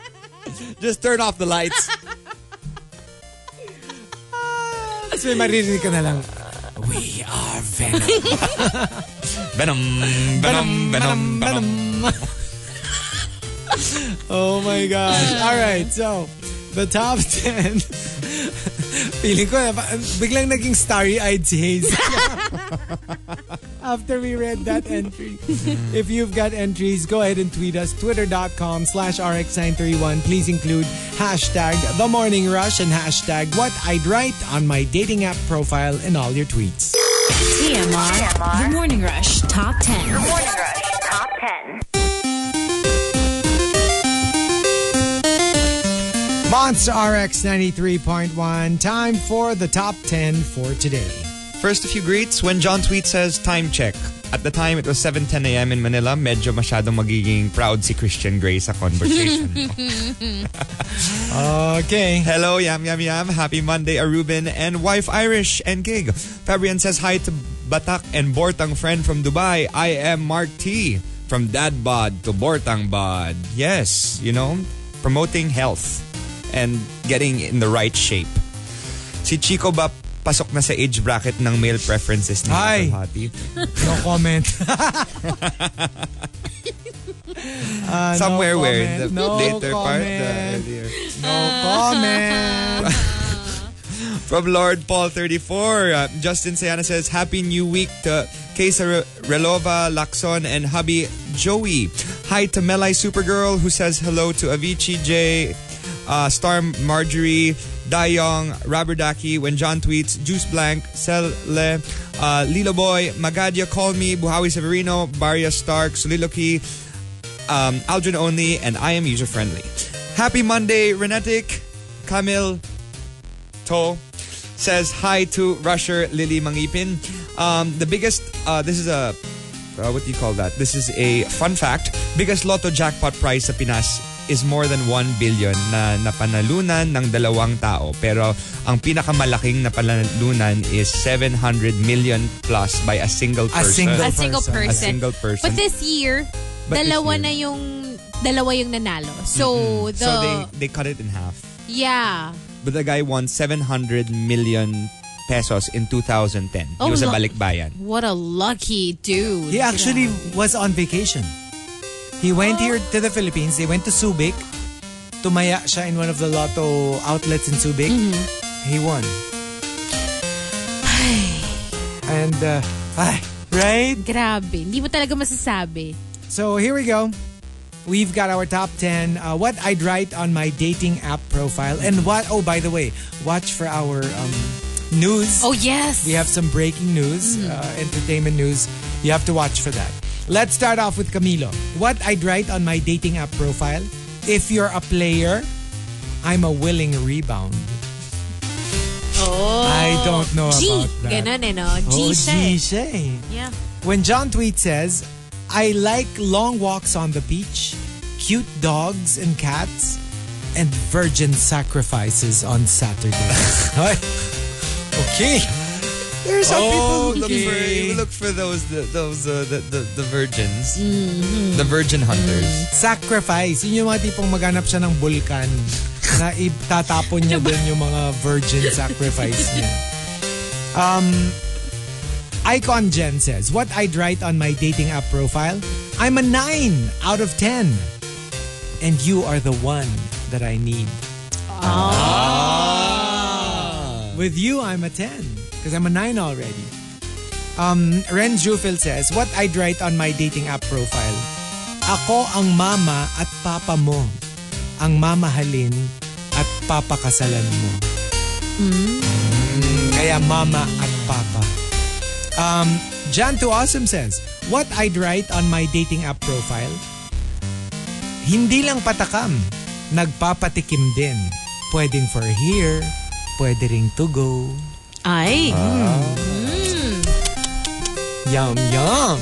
[0.84, 1.88] Just turn off the lights.
[5.08, 6.20] Tapos may maririnig ka na lang,
[6.86, 7.62] We are
[9.58, 9.58] Venom.
[9.58, 9.82] Venom,
[10.42, 12.04] venom, venom, venom.
[14.30, 15.34] oh my gosh.
[15.42, 16.30] All right, so
[16.74, 17.80] the top 10.
[19.22, 21.98] Feeling ko, ba- biglang naging starry-eyed si Hazel.
[23.88, 25.38] After we read that entry.
[25.48, 27.98] if you've got entries, go ahead and tweet us.
[27.98, 30.20] Twitter.com slash RX931.
[30.26, 30.86] Please include
[31.16, 36.18] hashtag The Morning Rush and hashtag What I'd Write on my dating app profile in
[36.18, 36.94] all your tweets.
[37.62, 38.68] TMR.
[38.68, 40.12] The Morning Rush Top 10.
[40.12, 41.80] The Morning Rush Top 10.
[46.52, 48.80] Monster RX 93.1.
[48.82, 51.10] Time for the top 10 for today.
[51.62, 52.44] First, a few greets.
[52.44, 53.96] When John Tweet says time check.
[54.32, 55.72] At the time, it was 7.10 a.m.
[55.72, 56.14] in Manila.
[56.14, 59.50] Medyo masyadong magiging proud si Christian Grey sa conversation.
[61.78, 62.18] Okay.
[62.26, 63.28] Hello, Yam Yam Yam.
[63.30, 66.10] Happy Monday, Aruben and wife Irish and gig.
[66.14, 67.32] Fabian says hi to
[67.70, 69.70] Batak and Bortang friend from Dubai.
[69.74, 70.98] I am Mark T.
[71.28, 73.36] From Dad Bod to Bortang Bod.
[73.54, 74.58] Yes, you know,
[75.04, 76.02] promoting health
[76.56, 78.32] and getting in the right shape.
[79.22, 79.92] Si Chico ba
[80.28, 82.92] pasok na sa age bracket ng male preferences ni Ay.
[82.92, 83.32] Hati?
[83.56, 84.44] No comment.
[87.88, 90.90] No Somewhere where in the no later part, the earlier.
[91.22, 92.92] No comment.
[94.28, 98.28] From Lord Paul 34, uh, Justin Sayana says, Happy New Week to
[98.60, 101.88] Kesa Relova, Lakson, and hubby Joey.
[102.28, 105.56] Hi to Melai Supergirl, who says hello to Avicii J,
[106.10, 107.56] uh, Star Marjorie,
[107.90, 111.80] Dayong, Raberdaki, When John Tweets, Juice Blank, Sel Le,
[112.20, 116.58] uh, Lilo Boy, Magadia Call Me, Buhawi Severino, Barria Stark, Soliloquy,
[117.50, 119.64] um, Aldrin Only, and I am user friendly.
[120.16, 121.62] Happy Monday, Renetic,
[122.06, 122.60] Camille,
[123.66, 123.98] To
[124.58, 126.98] says hi to Rusher Lily Mangipin.
[127.38, 129.14] Um, the biggest, uh, this is a,
[129.78, 130.54] uh, what do you call that?
[130.56, 131.96] This is a fun fact.
[132.18, 137.56] Biggest lotto jackpot prize sa Pinas is more than 1 billion na napanalunan ng dalawang
[137.60, 137.92] tao.
[138.00, 141.36] Pero ang pinakamalaking napanalunan is 700
[141.84, 143.74] million plus by a single A person.
[143.88, 144.54] single A single person.
[144.54, 144.70] person.
[144.70, 145.44] A single person.
[145.44, 146.28] But this year,
[146.68, 147.60] But this dalawa year- na yung
[148.18, 149.14] dalawa yung nanalo.
[149.24, 149.46] So
[149.92, 151.36] the so they, they cut it in half.
[151.68, 152.34] yeah.
[152.66, 154.76] But the guy won 700 million
[155.30, 156.68] pesos in 2010.
[156.80, 157.72] Oh, he was a balikbayan.
[157.80, 159.52] What a lucky dude.
[159.56, 161.24] He actually was on vacation.
[162.22, 163.58] He went here to the Philippines.
[163.58, 164.34] They went to Subic.
[165.22, 167.94] Tumaya siya in one of the lotto outlets in Subic.
[168.66, 169.06] He won.
[172.08, 172.62] And, uh,
[172.98, 173.96] ay, right?
[174.00, 174.64] Grabe.
[174.64, 175.94] Hindi mo talaga masasabi.
[176.32, 177.12] So here we go.
[177.86, 179.18] We've got our top 10.
[179.18, 181.78] Uh, what I'd write on my dating app profile.
[181.80, 182.92] And what, oh, by the way,
[183.24, 184.34] watch for our um,
[184.92, 185.44] news.
[185.44, 186.06] Oh, yes.
[186.06, 188.68] We have some breaking news, uh, entertainment news.
[189.04, 189.92] You have to watch for that.
[190.30, 191.54] Let's start off with Camilo.
[191.80, 193.84] What I'd write on my dating app profile.
[194.28, 195.42] If you're a player,
[196.26, 197.56] I'm a willing rebound.
[199.20, 199.64] Oh.
[199.72, 200.68] I don't know G.
[200.68, 201.24] about that.
[201.24, 201.68] Ganon eh, no?
[201.80, 202.14] G oh, eh.
[202.14, 203.16] G siya eh.
[203.32, 203.52] Yeah.
[203.84, 205.08] When John Tweet says,
[205.50, 207.76] I like long walks on the beach,
[208.20, 209.96] cute dogs and cats,
[210.58, 213.72] and virgin sacrifices on Saturdays.
[215.16, 215.67] okay.
[216.28, 217.88] There are some Oh, people look who for, okay.
[217.88, 221.56] you look for those the, those uh, the, the the virgins, Mm-hmm.
[221.56, 222.52] the virgin hunters.
[222.76, 223.64] sacrifice.
[223.64, 225.48] Yun yung mga tipong maghanap siya ng bulkan
[226.20, 229.72] na itatapon niya dun yung mga virgin sacrifice niya.
[230.76, 231.08] Um,
[232.44, 235.60] Icon Jen says, What I'd write on my dating app profile?
[235.98, 236.36] I'm a 9
[237.08, 237.72] out of 10.
[238.84, 239.90] And you are the one
[240.30, 240.86] that I need.
[242.38, 244.14] Ah.
[244.16, 245.47] With you, I'm a 10.
[245.58, 246.66] Because I'm a 9 already.
[247.58, 251.18] Um, Ren Jufil says, What I'd write on my dating app profile?
[251.88, 254.06] Ako ang mama at papa mo.
[254.78, 255.74] Ang mamahalin
[256.38, 257.72] at papakasalan mo.
[258.62, 259.02] Mm,
[259.98, 261.42] Kaya mama at papa.
[262.38, 262.70] Um,
[263.10, 264.22] Jan to Awesome says,
[264.54, 266.72] What I'd write on my dating app profile?
[268.28, 269.34] Hindi lang patakam,
[269.96, 271.18] nagpapatikim din.
[271.72, 272.84] Pwedeng for here,
[273.40, 274.52] pwede ring to go.
[275.08, 275.56] Ay.
[275.56, 276.04] Ah.
[276.52, 277.00] Mm.
[278.28, 279.18] Yum, yum.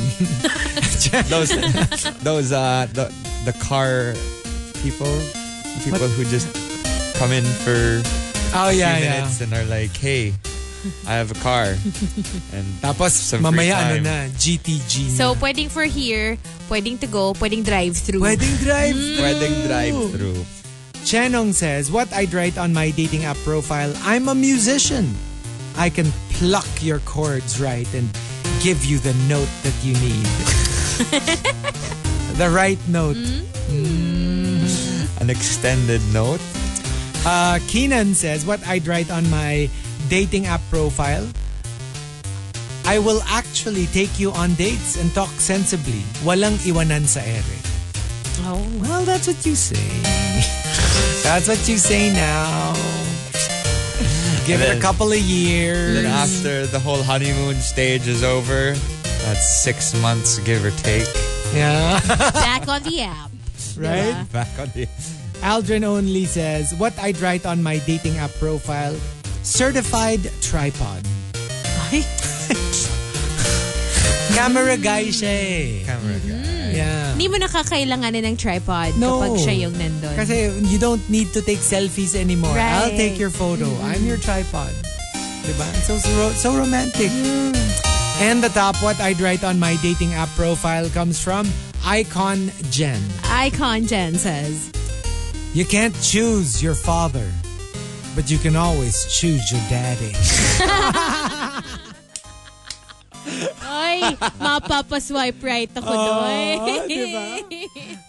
[1.29, 1.53] Those
[2.25, 3.07] those uh the
[3.45, 4.17] the car
[4.81, 5.13] people
[5.85, 6.49] people who just
[7.15, 8.01] come in for
[8.57, 9.09] Oh, a few yeah, yeah.
[9.21, 10.33] minutes and are like, hey,
[11.07, 11.75] I have a car,
[12.55, 15.17] and Tapos, Some free mamaya ano na, GTG na.
[15.17, 16.37] So, pwedeng for here,
[16.71, 18.21] pwedeng to go, pwedeng drive-through.
[18.23, 18.95] Pwedeng drive.
[18.95, 19.19] Mm.
[19.21, 20.39] wedding drive through.
[21.03, 25.11] Chenong says, What I'd write on my dating app profile, I'm a musician.
[25.77, 28.09] I can pluck your chords right and
[28.61, 30.25] give you the note that you need.
[32.37, 33.17] the right note.
[35.19, 36.41] An extended note.
[37.25, 39.69] Uh, Keenan says, What I'd write on my
[40.09, 41.27] dating app profile,
[42.85, 46.05] I will actually take you on dates and talk sensibly.
[46.21, 47.57] Walang iwanan sa ere.
[48.45, 48.61] Oh.
[48.79, 49.81] Well, that's what you say.
[51.23, 53.04] that's what you say now.
[54.45, 55.95] Give it a couple of years.
[55.95, 58.73] Then after the whole honeymoon stage is over,
[59.25, 61.07] that's six months give or take.
[61.53, 61.99] yeah.
[62.33, 63.31] Back on the app.
[63.77, 64.13] right?
[64.13, 64.31] Diba?
[64.31, 64.85] Back on the
[65.41, 68.95] Aldrin only says, What I'd write on my dating app profile,
[69.41, 71.03] certified tripod.
[74.35, 75.83] Camera guy siya eh.
[75.85, 76.54] camera guy.
[76.75, 77.11] Yeah.
[77.15, 79.19] Hindi mo nakakailanganin ng tripod No.
[79.23, 80.15] kapag siya yung nandun.
[80.15, 82.53] Kasi you don't need to take selfies anymore.
[82.53, 82.97] I'll Right.
[82.99, 83.65] take your photo.
[83.81, 84.71] I'm your tripod.
[85.45, 85.67] Diba?
[85.85, 87.09] So, so, so romantic.
[88.19, 91.45] And the top, what I'd write on my dating app profile comes from
[91.85, 92.97] Icon Jen.
[93.29, 94.71] Icon Jen says,
[95.53, 97.29] You can't choose your father,
[98.15, 100.11] but you can always choose your daddy.
[103.65, 106.57] Ay, mapapaswipe right ako doon.
[106.91, 107.25] diba?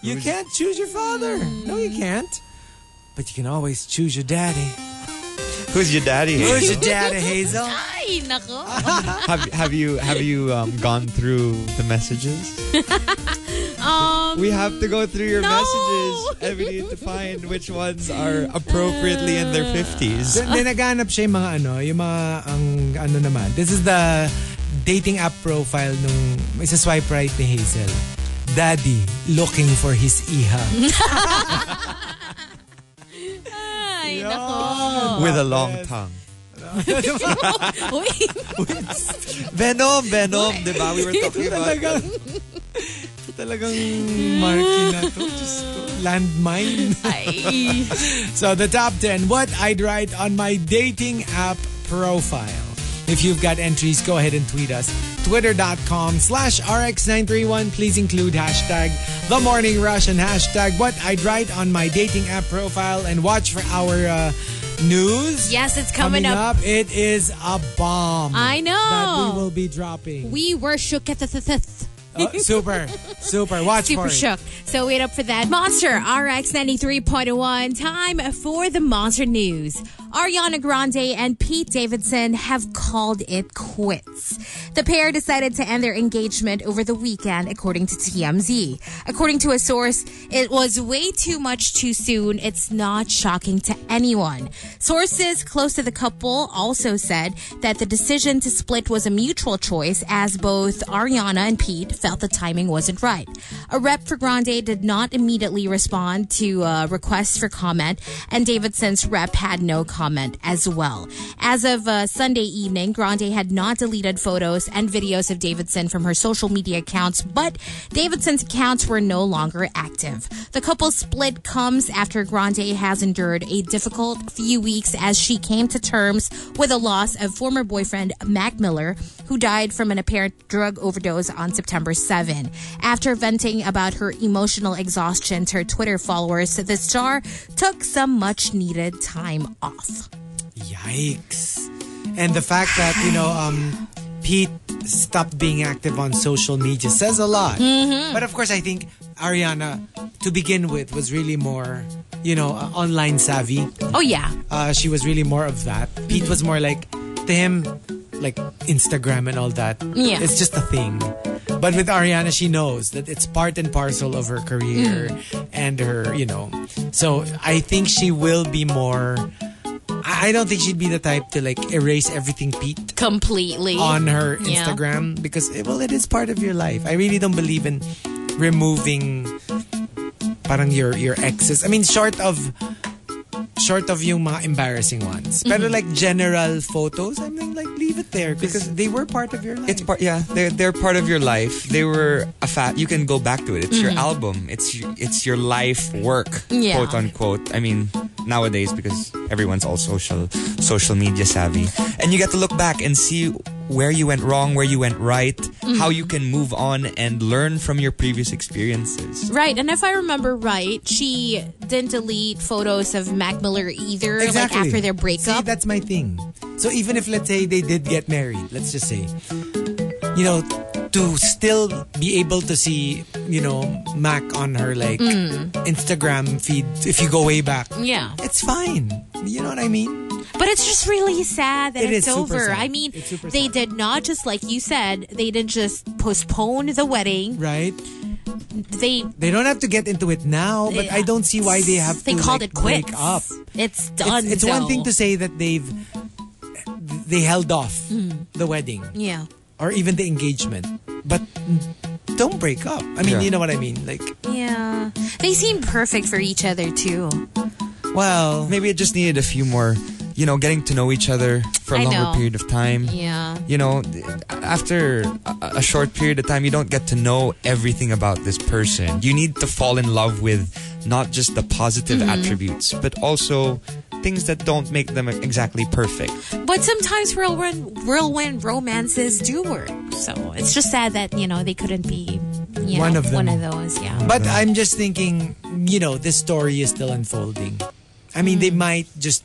[0.01, 1.37] You can't choose your father.
[1.65, 2.29] No, you can't.
[3.15, 4.69] But you can always choose your daddy.
[5.73, 6.37] Who's your daddy?
[6.39, 7.65] Who's your daddy, Hazel?
[7.65, 8.65] Ay, nako.
[9.29, 12.55] have have you have you um, gone through the messages?
[13.77, 15.53] Um, We have to go through your No.
[15.53, 20.33] messages and we need to find which ones are appropriately in their 50s.
[20.33, 22.63] Then naghanap siya yung mga ano, yung mga ang
[22.97, 23.47] ano naman.
[23.55, 24.27] This is the
[24.87, 27.91] dating app profile nung isa swipe right ni Hazel.
[28.55, 29.03] Daddy
[29.35, 30.63] looking for his iha.
[33.51, 35.19] ay, nako.
[35.27, 36.15] With a long tongue.
[37.91, 38.11] Uy,
[39.59, 40.95] Venom, Venom, di ba?
[40.95, 42.03] We were talking about talagang
[43.35, 43.75] talagang
[44.39, 45.19] marky na to.
[45.27, 45.67] Just
[45.99, 46.95] landmine.
[47.03, 47.83] ay.
[48.31, 51.59] So the top 10, what I'd write on my dating app
[51.91, 52.66] profile.
[53.07, 54.91] If you've got entries, go ahead and tweet us.
[55.23, 57.71] Twitter.com slash RX931.
[57.71, 58.91] Please include hashtag
[59.29, 63.53] The Morning Rush and hashtag what I'd write on my dating app profile and watch
[63.53, 64.31] for our uh,
[64.83, 65.51] news.
[65.51, 66.57] Yes, it's coming, up.
[66.63, 68.33] It is a bomb.
[68.35, 68.71] I know.
[68.73, 70.29] That we will be dropping.
[70.31, 71.61] We were shook at the th- th-
[72.19, 72.87] Oh, super.
[73.19, 73.63] Super.
[73.63, 74.11] Watch Super for it.
[74.11, 74.39] shook.
[74.65, 75.49] So wait up for that.
[75.49, 77.79] Monster RX 93.1.
[77.79, 79.81] Time for the Monster News.
[80.11, 84.69] Ariana Grande and Pete Davidson have called it quits.
[84.73, 88.79] The pair decided to end their engagement over the weekend, according to TMZ.
[89.07, 92.39] According to a source, it was way too much too soon.
[92.39, 94.49] It's not shocking to anyone.
[94.79, 99.57] Sources close to the couple also said that the decision to split was a mutual
[99.57, 103.27] choice as both Ariana and Pete felt the timing wasn't right.
[103.69, 107.99] A rep for Grande did not immediately respond to uh, requests for comment,
[108.31, 111.09] and Davidson's rep had no comment as well.
[111.41, 116.05] As of uh, Sunday evening, Grande had not deleted photos and videos of Davidson from
[116.05, 117.57] her social media accounts, but
[117.89, 120.29] Davidson's accounts were no longer active.
[120.53, 125.67] The couple's split comes after Grande has endured a difficult few weeks as she came
[125.67, 128.95] to terms with the loss of former boyfriend Mac Miller,
[129.27, 132.49] who died from an apparent drug overdose on September 7.
[132.81, 137.21] After venting about her emotional exhaustion to her Twitter followers, the star
[137.55, 140.09] took some much needed time off.
[140.55, 141.67] Yikes.
[142.17, 143.87] And the fact that, you know, um,
[144.21, 144.49] Pete
[144.85, 147.59] stopped being active on social media says a lot.
[147.59, 148.87] But of course, I think
[149.17, 149.81] Ariana,
[150.19, 151.83] to begin with, was really more,
[152.23, 153.67] you know, uh, online savvy.
[153.93, 154.31] Oh, yeah.
[154.49, 155.89] Uh, she was really more of that.
[156.07, 157.63] Pete was more like, to him,
[158.13, 158.35] like
[158.65, 159.81] Instagram and all that.
[159.95, 160.19] Yeah.
[160.21, 161.01] It's just a thing.
[161.47, 165.09] But with Ariana, she knows that it's part and parcel of her career
[165.51, 166.51] and her, you know.
[166.91, 169.17] So I think she will be more.
[169.89, 173.77] I I don't think she'd be the type to like erase everything Pete Completely.
[173.77, 174.63] on her Yeah.
[174.65, 176.85] Instagram because eh, well, it is part of your life.
[176.85, 177.81] I really don't believe in
[178.37, 179.25] removing
[180.43, 181.63] parang your your exes.
[181.63, 182.37] I mean, short of
[183.59, 185.43] short of yung mga embarrassing ones.
[185.43, 185.51] Mm-hmm.
[185.51, 189.43] Pero like general photos, I mean, like leave it there because they were part of
[189.43, 189.69] your life.
[189.69, 190.21] It's part, yeah.
[190.33, 191.63] They're they're part of your life.
[191.69, 192.77] They were a fat.
[192.77, 193.65] You can go back to it.
[193.65, 194.47] It's your album.
[194.49, 196.75] It's y- it's your life work, Yeah.
[196.77, 197.53] quote unquote.
[197.55, 197.89] I mean,
[198.25, 200.27] nowadays because everyone's all social
[200.59, 201.67] social media savvy,
[201.99, 203.33] and you get to look back and see
[203.67, 205.75] where you went wrong, where you went right, mm-hmm.
[205.75, 209.31] how you can move on and learn from your previous experiences.
[209.31, 214.55] Right, and if I remember right, she didn't delete photos of Mac Miller either, like
[214.55, 215.45] after their See, breakup.
[215.45, 216.19] that's my thing.
[216.57, 219.07] So even if let's say they did get married, let's just say,
[220.15, 220.41] you know,
[220.97, 223.61] to still be able to see, you know,
[223.95, 225.51] Mac on her like Mm.
[225.69, 228.13] Instagram feed if you go way back, yeah.
[228.19, 228.89] it's fine.
[229.25, 230.09] You know what I mean?
[230.33, 232.49] But it's just really sad that It it's over.
[232.49, 232.57] sad.
[232.57, 232.91] I mean,
[233.29, 233.51] they sad.
[233.53, 237.37] did not just like you said, they didn't just postpone the wedding.
[237.39, 237.73] Right?
[238.81, 241.77] They They don't have to get into it now, but I don't see why they
[241.77, 242.89] have they to called like, it quits.
[242.89, 243.23] break up.
[243.53, 244.25] It's done.
[244.25, 245.65] It's, it's one thing to say that they've
[247.07, 247.73] they held off
[248.33, 249.25] the wedding yeah.
[249.59, 250.65] Or even the engagement,
[251.05, 251.21] but
[252.17, 252.81] don't break up.
[252.97, 253.21] I mean, Yeah.
[253.21, 253.85] you know what I mean?
[253.85, 254.91] Like, Yeah.
[255.19, 257.09] They seem perfect for each other too.
[257.95, 259.75] well, Maybe it just needed a few more,
[260.15, 262.13] you know, getting to know each other for a I longer know.
[262.13, 262.87] period of time.
[262.91, 263.37] Yeah.
[263.47, 263.81] you know,
[264.29, 268.37] after a, a short period of time, you don't get to know everything about this
[268.37, 269.01] person.
[269.01, 270.53] You need to fall in love with
[270.85, 272.09] not just the positive Mm-hmm.
[272.09, 273.59] attributes, but also
[274.03, 276.11] things that don't make them exactly perfect.
[276.45, 279.69] But sometimes whirlwind, whirlwind romances do work.
[279.93, 282.19] So it's just sad that, you know, they couldn't be
[282.61, 283.13] you One know, of them.
[283.13, 283.97] One of those, yeah.
[284.07, 285.35] but I'm just thinking,
[285.65, 287.61] you know, this story is still unfolding.
[288.15, 288.41] I mean, Mm.
[288.41, 289.23] they might just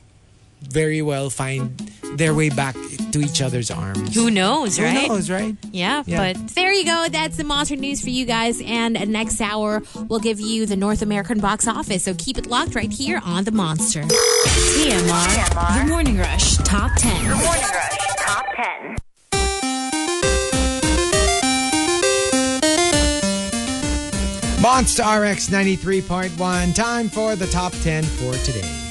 [0.68, 1.76] very well find
[2.16, 2.74] their way back
[3.12, 4.14] to each other's arms.
[4.14, 5.08] Who knows, Who right?
[5.08, 5.56] knows, right?
[5.70, 6.32] Yeah, Yeah.
[6.34, 7.06] but there you go.
[7.10, 8.60] That's the monster news for you guys.
[8.64, 12.04] And next hour, we'll give you the North American box office.
[12.04, 14.02] So keep it locked right here on The Monster.
[14.02, 15.82] TMR.
[15.82, 17.28] The Morning Rush Top 10.
[17.28, 18.96] The Morning Rush Top 10.
[24.60, 26.72] Monster RX 93.1.
[26.74, 28.81] Time for the top 10 for today.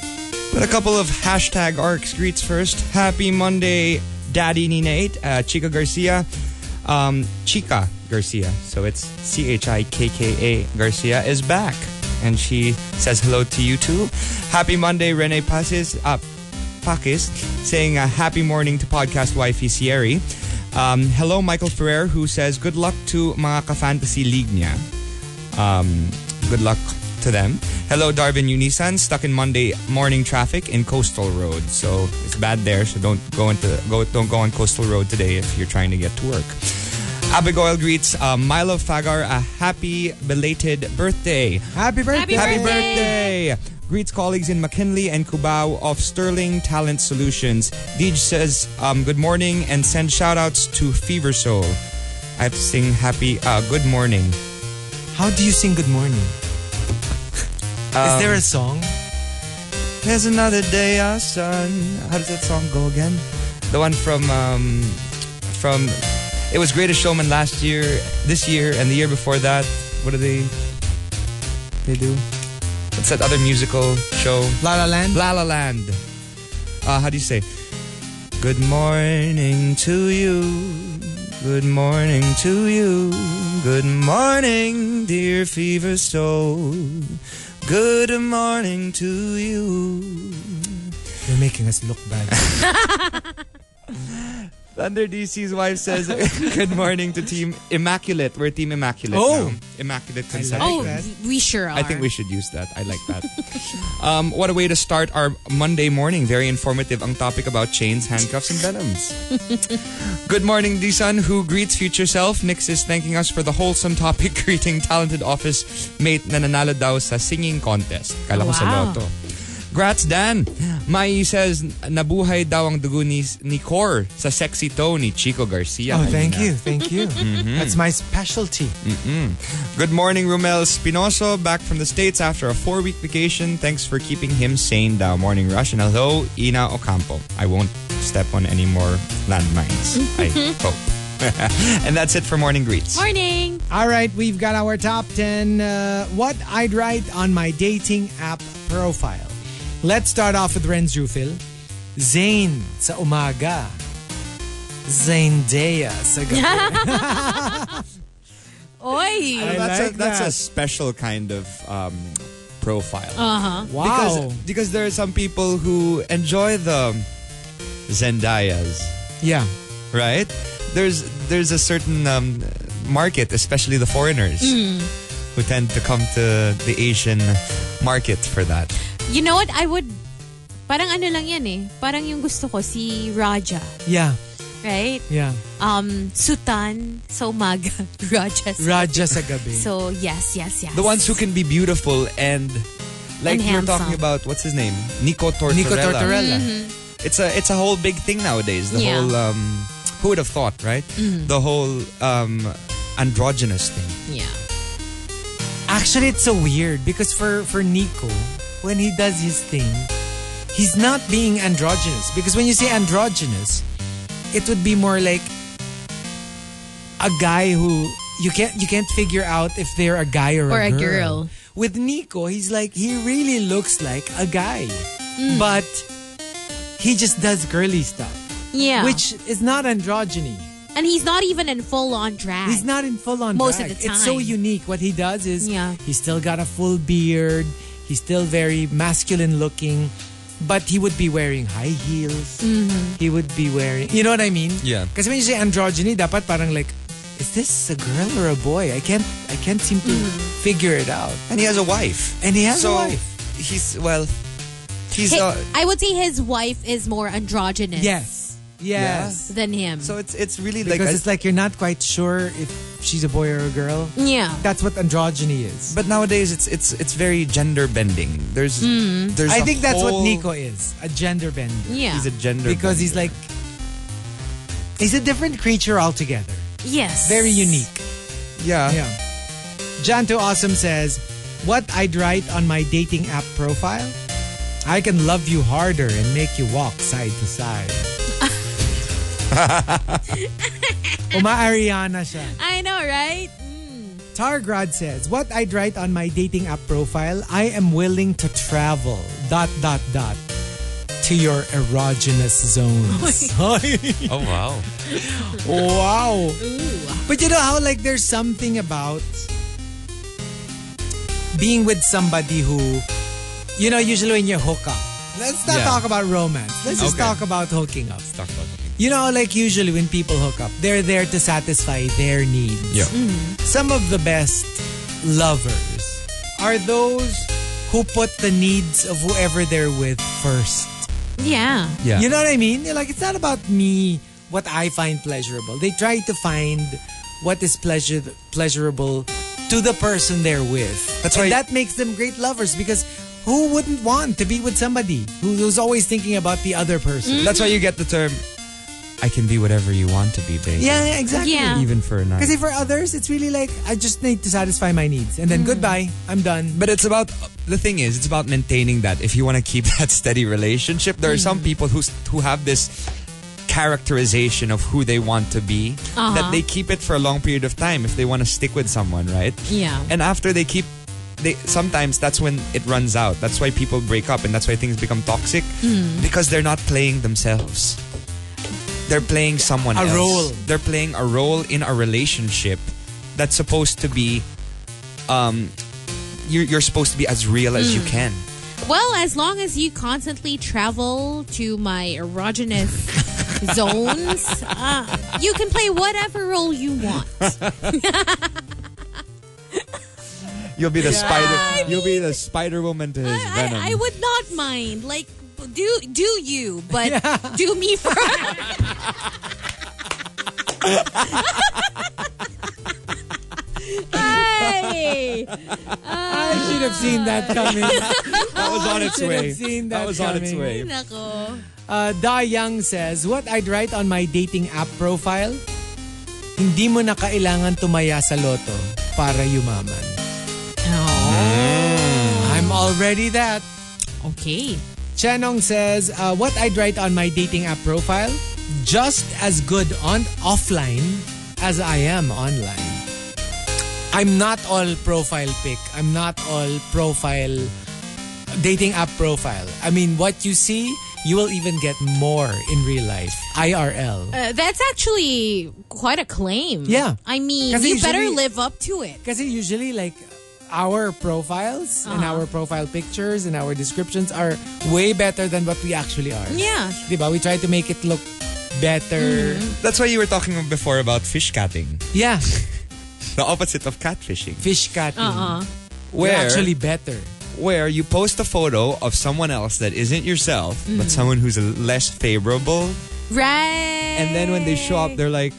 [0.52, 2.78] But a couple of hashtag ARCs greets first.
[2.92, 4.00] Happy Monday,
[4.32, 6.26] Daddy ni Nate, uh, Chikka Garcia.
[6.84, 11.74] Um, Chikka Garcia, so it's C H I K K A Garcia, is back.
[12.22, 14.08] And she says hello to you too.
[14.50, 16.18] Happy Monday, Rene Pasis, uh,
[16.82, 17.30] Pakis,
[17.64, 20.20] saying a happy morning to podcast wifey Sierra.
[20.76, 24.72] Um, hello, Michael Ferrer, who says good luck to mga ka-fantasy league niya.
[25.58, 26.10] Um,
[26.50, 26.78] good luck
[27.22, 27.58] to them.
[27.88, 31.62] Hello, Darvin Unisan, stuck in Monday morning traffic in Coastal Road.
[31.62, 32.84] So it's bad there.
[32.84, 35.96] So don't go into go don't go on Coastal Road today if you're trying to
[35.96, 36.44] get to work.
[37.32, 41.58] Abigail greets uh, Milo Fagar a happy belated birthday.
[41.74, 42.34] Happy birthday.
[42.34, 43.56] Happy Happy birthday!
[43.88, 47.70] Greets colleagues in McKinley and Cubao of Sterling Talent Solutions.
[47.98, 51.64] Deej says, um, good morning and send shout outs to Fever Soul.
[52.38, 54.24] I have to sing happy, uh, good morning.
[55.14, 56.24] How do you sing good morning?
[57.92, 58.80] Is there a song?
[60.02, 61.68] There's another day, our sun.
[62.08, 63.12] How does that song go again?
[63.70, 64.80] The one from, um,
[65.60, 65.88] from,
[66.54, 67.82] it was Greatest Showman last year,
[68.24, 69.66] this year, and the year before that.
[70.04, 70.40] What do they,
[71.84, 72.14] they do?
[72.96, 74.40] What's that other musical show?
[74.62, 75.14] La La Land?
[75.14, 75.84] La La Land.
[76.86, 77.42] Uh, how do you say?
[78.40, 80.40] Good morning to you.
[81.44, 83.12] Good morning to you.
[83.62, 86.74] Good morning, dear fever soul.
[87.68, 90.32] Good morning to you.
[91.28, 93.46] You're making us look bad.
[94.74, 96.08] Thunder DC's wife says,
[96.56, 98.36] Good morning to Team Immaculate.
[98.38, 99.48] We're Team Immaculate Oh.
[99.52, 99.58] now.
[99.78, 100.66] Immaculate like Conception.
[100.66, 101.04] Oh, that.
[101.26, 101.76] we sure are.
[101.76, 102.68] I think we should use that.
[102.74, 103.22] I like that.
[104.02, 106.24] um, what a way to start our Monday morning.
[106.24, 109.12] Very informative ang topic about chains, handcuffs, and venoms.
[110.28, 112.42] Good morning, Disan, who greets future self.
[112.42, 115.68] Nix is thanking us for the wholesome topic, greeting talented office
[116.00, 118.16] mate na nanalo daw sa singing contest.
[118.26, 118.84] Kala ko sa Wow.
[118.96, 119.04] loto.
[119.72, 120.44] Grats, Dan.
[120.86, 125.96] Mai says, nabuhay daw ang dugo ni, ni Cor sa sexy toe ni Chico Garcia.
[125.96, 126.44] oh, thank kanina.
[126.44, 126.52] you.
[126.52, 127.06] Thank you.
[127.58, 128.68] That's my specialty.
[129.78, 133.56] Good morning, Romel Spinoso, back from the States after a four week vacation.
[133.56, 135.72] Thanks for keeping him sane down morning rush.
[135.72, 137.16] And hello, Ina Ocampo.
[137.38, 137.70] I won't
[138.04, 138.92] step on any more
[139.24, 139.96] landmines.
[140.20, 140.28] I
[140.60, 140.76] hope.
[141.86, 142.98] and that's it for morning greets.
[142.98, 143.62] Morning.
[143.70, 148.42] All right, we've got our top 10 uh, what I'd write on my dating app
[148.68, 149.31] profile.
[149.82, 151.34] Let's start off with Renz Rufil.
[151.98, 153.66] Zayn sa umaga.
[154.86, 157.84] Zendaya sa gabi.
[158.84, 159.42] Oi.
[159.42, 160.28] I that's, like a, that's that.
[160.28, 161.94] a special kind of um,
[162.60, 163.10] profile.
[163.16, 163.66] Uh-huh.
[163.72, 163.82] wow.
[163.84, 166.94] Because, because there are some people who enjoy the
[167.90, 168.82] Zendayas.
[169.22, 169.44] yeah.
[169.92, 170.26] right?
[170.74, 172.40] There's there's a certain um,
[172.88, 177.20] market, especially the foreigners, who tend to come to the Asian
[177.84, 178.72] market for that.
[179.12, 179.50] You know what?
[179.52, 179.84] I would...
[180.68, 181.60] Parang ano lang yan eh.
[181.80, 183.60] Parang yung gusto ko, si Raja.
[183.86, 184.14] Yeah.
[184.64, 185.02] Right?
[185.10, 185.32] Yeah.
[185.60, 187.68] Um, Sutan sa umaga.
[188.14, 189.52] Raja sa Raja sa gabi.
[189.52, 190.72] So, yes, yes, yes.
[190.72, 192.48] The ones who can be beautiful and
[193.20, 193.78] like And you're handsome.
[193.78, 195.56] talking about what's his name, Nico Tortorella.
[195.56, 196.38] Nico Tortorella.
[197.04, 198.70] It's a it's a whole big thing nowadays.
[198.70, 199.02] The Yeah.
[199.02, 199.66] whole um,
[200.00, 200.86] who would have thought, right?
[201.26, 202.46] The whole um,
[202.98, 203.90] androgynous thing.
[204.22, 204.30] Yeah.
[205.68, 208.06] Actually, it's so weird because for for Nico,
[208.62, 209.68] when he does his thing,
[210.54, 212.10] he's not being androgynous.
[212.14, 213.62] Because when you say androgynous,
[214.34, 215.22] it would be more like
[217.00, 217.88] a guy who
[218.22, 220.78] you can't you can't figure out if they're a guy or, Or a, a girl.
[220.80, 221.28] girl.
[221.54, 224.66] With Nico, he's like he really looks like a guy,
[225.18, 225.38] Mm.
[225.38, 225.64] but
[226.78, 228.14] he just does girly stuff,
[228.52, 228.84] Yeah.
[228.84, 230.36] which is not androgyny.
[230.74, 232.48] and he's not even in full on drag.
[232.48, 233.72] He's not in full on Most drag.
[233.72, 233.92] of the time.
[233.96, 234.62] It's so unique.
[234.66, 235.74] What he does is Yeah.
[235.84, 237.44] he's still got a full beard.
[237.92, 239.90] He's still very masculine looking,
[240.48, 242.40] but he would be wearing high heels.
[242.40, 242.96] Mm-hmm.
[242.96, 244.48] He would be wearing, you know what I mean?
[244.64, 244.86] Yeah.
[244.88, 246.72] Because when you say androgyny, dapat parang like,
[247.20, 248.72] is this a girl or a boy?
[248.72, 250.40] I can't, I can't seem to Mm-hmm.
[250.40, 251.12] figure it out.
[251.28, 252.16] And he has a wife.
[252.24, 253.04] And he has so a wife.
[253.36, 254.08] He's well.
[254.88, 258.21] He's Hi- uh, I would say his wife is more androgynous Yes,
[258.62, 259.28] yes.
[259.28, 259.80] than him.
[259.80, 262.50] so it's it's really like Because it's like you're not quite sure if
[262.80, 263.88] she's a boy or a girl.
[263.96, 264.34] yeah.
[264.42, 265.74] That's what androgyny is.
[265.74, 268.20] But nowadays, it's it's it's very gender bending.
[268.34, 269.08] There's hmm.
[269.14, 269.32] there's.
[269.32, 271.54] I think that's what Nico is, a gender bender.
[271.68, 271.92] Yeah.
[271.92, 273.10] He's a gender because he's like
[274.82, 276.32] He's a different creature altogether.
[276.64, 277.08] Yes.
[277.08, 277.70] Very unique.
[278.42, 278.72] Yeah.
[278.72, 278.88] Yeah.
[279.86, 280.98] Janto Awesome says,
[281.44, 283.88] What I'd write on my dating app profile?
[284.66, 287.91] I can love you harder and make you walk side to side.
[291.16, 292.24] Uma-Ariana siya.
[292.40, 293.28] I know, right?
[293.40, 293.96] Mm.
[294.14, 298.98] Targrad says, What I'd write on my dating app profile, I am willing to travel,
[299.28, 300.16] dot, dot, dot,
[301.08, 303.32] to your erogenous zones.
[303.38, 303.58] Oh,
[304.10, 304.52] oh wow.
[305.48, 306.30] wow.
[307.08, 309.02] But you know how, like, there's something about
[311.38, 312.80] being with somebody who,
[313.58, 314.76] you know, usually when you hook up,
[315.18, 315.64] let's not Yeah.
[315.64, 316.52] talk about romance.
[316.64, 317.02] Let's just Okay.
[317.04, 318.00] talk about hooking up.
[318.14, 318.60] Talk about it.
[318.82, 322.74] You know, like usually when people hook up, they're there to satisfy their needs.
[322.74, 322.82] Yeah.
[322.90, 323.36] Mm-hmm.
[323.46, 324.42] Some of the best
[325.06, 326.02] lovers
[326.42, 327.14] are those
[327.70, 330.66] who put the needs of whoever they're with first.
[331.22, 331.70] Yeah.
[331.84, 332.00] Yeah.
[332.00, 332.64] You know what I mean?
[332.64, 335.58] You're like, it's not about me, what I find pleasurable.
[335.62, 336.66] They try to find
[337.22, 338.02] what is pleasure
[338.32, 339.04] pleasurable
[339.50, 340.74] to the person they're with.
[341.04, 342.82] That's and why- that makes them great lovers because
[343.24, 347.22] who wouldn't want to be with somebody who- who's always thinking about the other person?
[347.22, 347.24] Mm.
[347.24, 348.10] That's why you get the term,
[349.02, 350.64] I can be whatever you want to be, baby.
[350.64, 351.34] Yeah, exactly.
[351.34, 351.60] Yeah.
[351.60, 352.20] Even for a night.
[352.20, 355.18] Because for others, it's really like, I just need to satisfy my needs.
[355.18, 355.46] And then mm.
[355.46, 356.52] goodbye, I'm done.
[356.56, 357.08] But it's about
[357.46, 359.02] the thing is, it's about maintaining that.
[359.02, 361.44] If you want to keep that steady relationship, there are some mm.
[361.44, 362.70] people who who have this
[363.48, 366.30] characterization of who they want to be that uh-huh.
[366.30, 368.66] they keep it for a long period of time if they want to stick with
[368.66, 369.34] someone, right?
[369.50, 369.82] Yeah.
[369.90, 370.64] And after they keep
[371.16, 373.20] they sometimes that's when it runs out.
[373.20, 376.00] That's why people break up and that's why things become toxic mm.
[376.00, 377.76] because they're not playing themselves.
[378.92, 379.94] They're playing someone A else.
[379.94, 380.28] role.
[380.44, 382.58] They're playing a role in a relationship
[383.16, 384.22] that's supposed to be
[385.08, 385.48] um
[386.28, 388.12] you're, you're supposed to be as real as you can.
[388.68, 392.68] Well, as long as you constantly travel to my erogenous
[393.54, 394.84] zones, uh,
[395.22, 397.08] you can play whatever role you want.
[400.58, 401.70] You'll be the spider.
[401.70, 403.58] You'll be the Spider Woman to his venom.
[403.58, 404.84] I, I would not mind.
[404.84, 405.08] Like,
[405.46, 406.90] do do you, but
[407.36, 407.98] do me first.
[413.92, 415.26] Hey.
[415.86, 417.62] I should have seen that coming.
[417.62, 419.28] that was on its way.
[419.28, 420.40] have seen that that was on its coming.
[420.40, 420.62] way.
[420.64, 421.38] Nako.
[421.68, 425.32] Uh, Da Young says, What I'd write on my dating app profile?
[426.36, 428.56] Hindi mo na kailangan tumaya sa loto
[428.96, 429.84] para yumaman.
[432.32, 433.44] I'm already that.
[434.16, 434.56] Okay.
[435.02, 438.14] Chenong says, uh, What I'd write on my dating app profile?
[438.62, 440.78] Just as good on offline
[441.42, 442.70] as I am online.
[443.90, 445.58] I'm not all profile pic.
[445.74, 447.34] I'm not all profile
[448.46, 449.48] dating app profile.
[449.66, 450.70] I mean, what you see,
[451.04, 453.12] you will even get more in real life.
[453.34, 454.06] IRL.
[454.14, 456.62] Uh, that's actually quite a claim.
[456.70, 456.94] Yeah.
[457.06, 459.02] I mean, Kasi you better live up to it.
[459.02, 459.98] Kasi usually like
[460.52, 462.20] our profiles and uh-huh.
[462.20, 464.36] our profile pictures and our descriptions are
[464.70, 466.28] way better than what we actually are.
[466.32, 466.70] Yeah.
[466.88, 467.10] Diba?
[467.10, 468.00] We try to make it look
[468.60, 469.00] better.
[469.34, 469.62] Mm-hmm.
[469.62, 472.20] That's why you were talking before about fish catting, Yeah.
[473.16, 475.00] the opposite of catfishing, Fish catting.
[475.02, 475.44] Uh-uh.
[475.92, 476.96] We're where actually better.
[477.36, 480.88] where you post a photo of someone else that isn't yourself, but mm-hmm.
[480.88, 482.70] someone who's less favorable,
[483.10, 483.96] Right.
[484.00, 485.32] and then when they show up, they're like,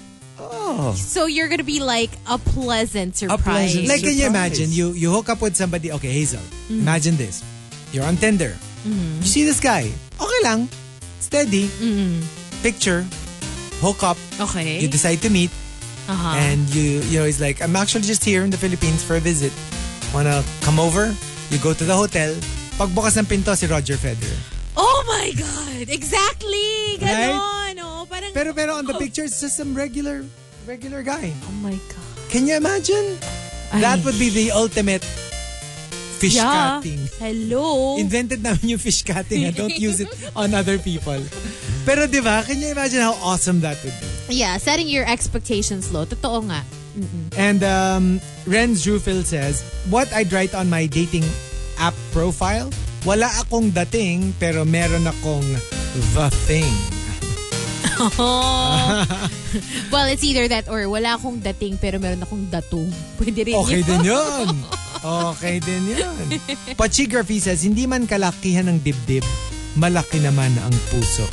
[0.73, 3.77] "Oh, So you're gonna be like a pleasant surprise.
[3.77, 4.73] pleasant Like, can you imagine?
[4.73, 5.93] You you hook up with somebody.
[5.93, 6.41] Okay, Hazel.
[6.41, 6.81] Mm-hmm.
[6.81, 7.45] Imagine this.
[7.93, 8.57] You're on Tinder.
[8.81, 9.21] Mm-hmm.
[9.21, 9.93] You see this guy.
[10.17, 10.65] Okay lang.
[11.21, 11.69] Steady.
[11.77, 12.25] Mm-hmm.
[12.65, 13.05] Picture.
[13.85, 14.17] Hook up.
[14.41, 14.81] Okay.
[14.81, 15.53] You decide to meet.
[16.09, 16.35] uh-huh.
[16.35, 19.23] And you you know, he's like, I'm actually just here in the Philippines for a
[19.23, 19.53] visit.
[20.11, 21.13] Wanna come over?
[21.53, 22.33] You go to the hotel.
[22.81, 24.33] Pagbukas ng pinto si Roger Federer.
[24.73, 25.85] oh my God!
[25.93, 26.97] Exactly!
[26.97, 27.77] Ganon!
[27.77, 30.25] Oh, parang, Pero pero on the picture, it's just some regular
[30.65, 31.33] regular guy.
[31.47, 32.07] oh my God.
[32.29, 33.17] Can you imagine?
[33.73, 35.03] That would be the ultimate
[36.21, 36.79] fish Yeah.
[36.79, 37.09] catting.
[37.19, 37.97] Hello?
[37.97, 39.45] Invented namin yung fish catting.
[39.45, 41.19] I don't use it on other people.
[41.83, 44.07] Pero di ba, can you imagine how awesome that would be?
[44.39, 46.05] yeah, setting your expectations low.
[46.05, 46.61] Totoo nga.
[47.35, 51.25] And um, Renz Drufil says, What I'd write on my dating
[51.81, 52.69] app profile?
[53.03, 55.43] Wala akong dating pero meron akong
[56.13, 56.69] the thing.
[59.93, 62.89] Well, it's either that or wala akong dating pero meron akong datung.
[63.21, 63.87] Pwede rin Okay yun.
[63.87, 64.47] din yun.
[65.03, 66.25] Okay din yun.
[66.79, 69.27] Pachigraphy says, hindi man kalakihan ng dibdib,
[69.75, 71.27] malaki naman ang puso.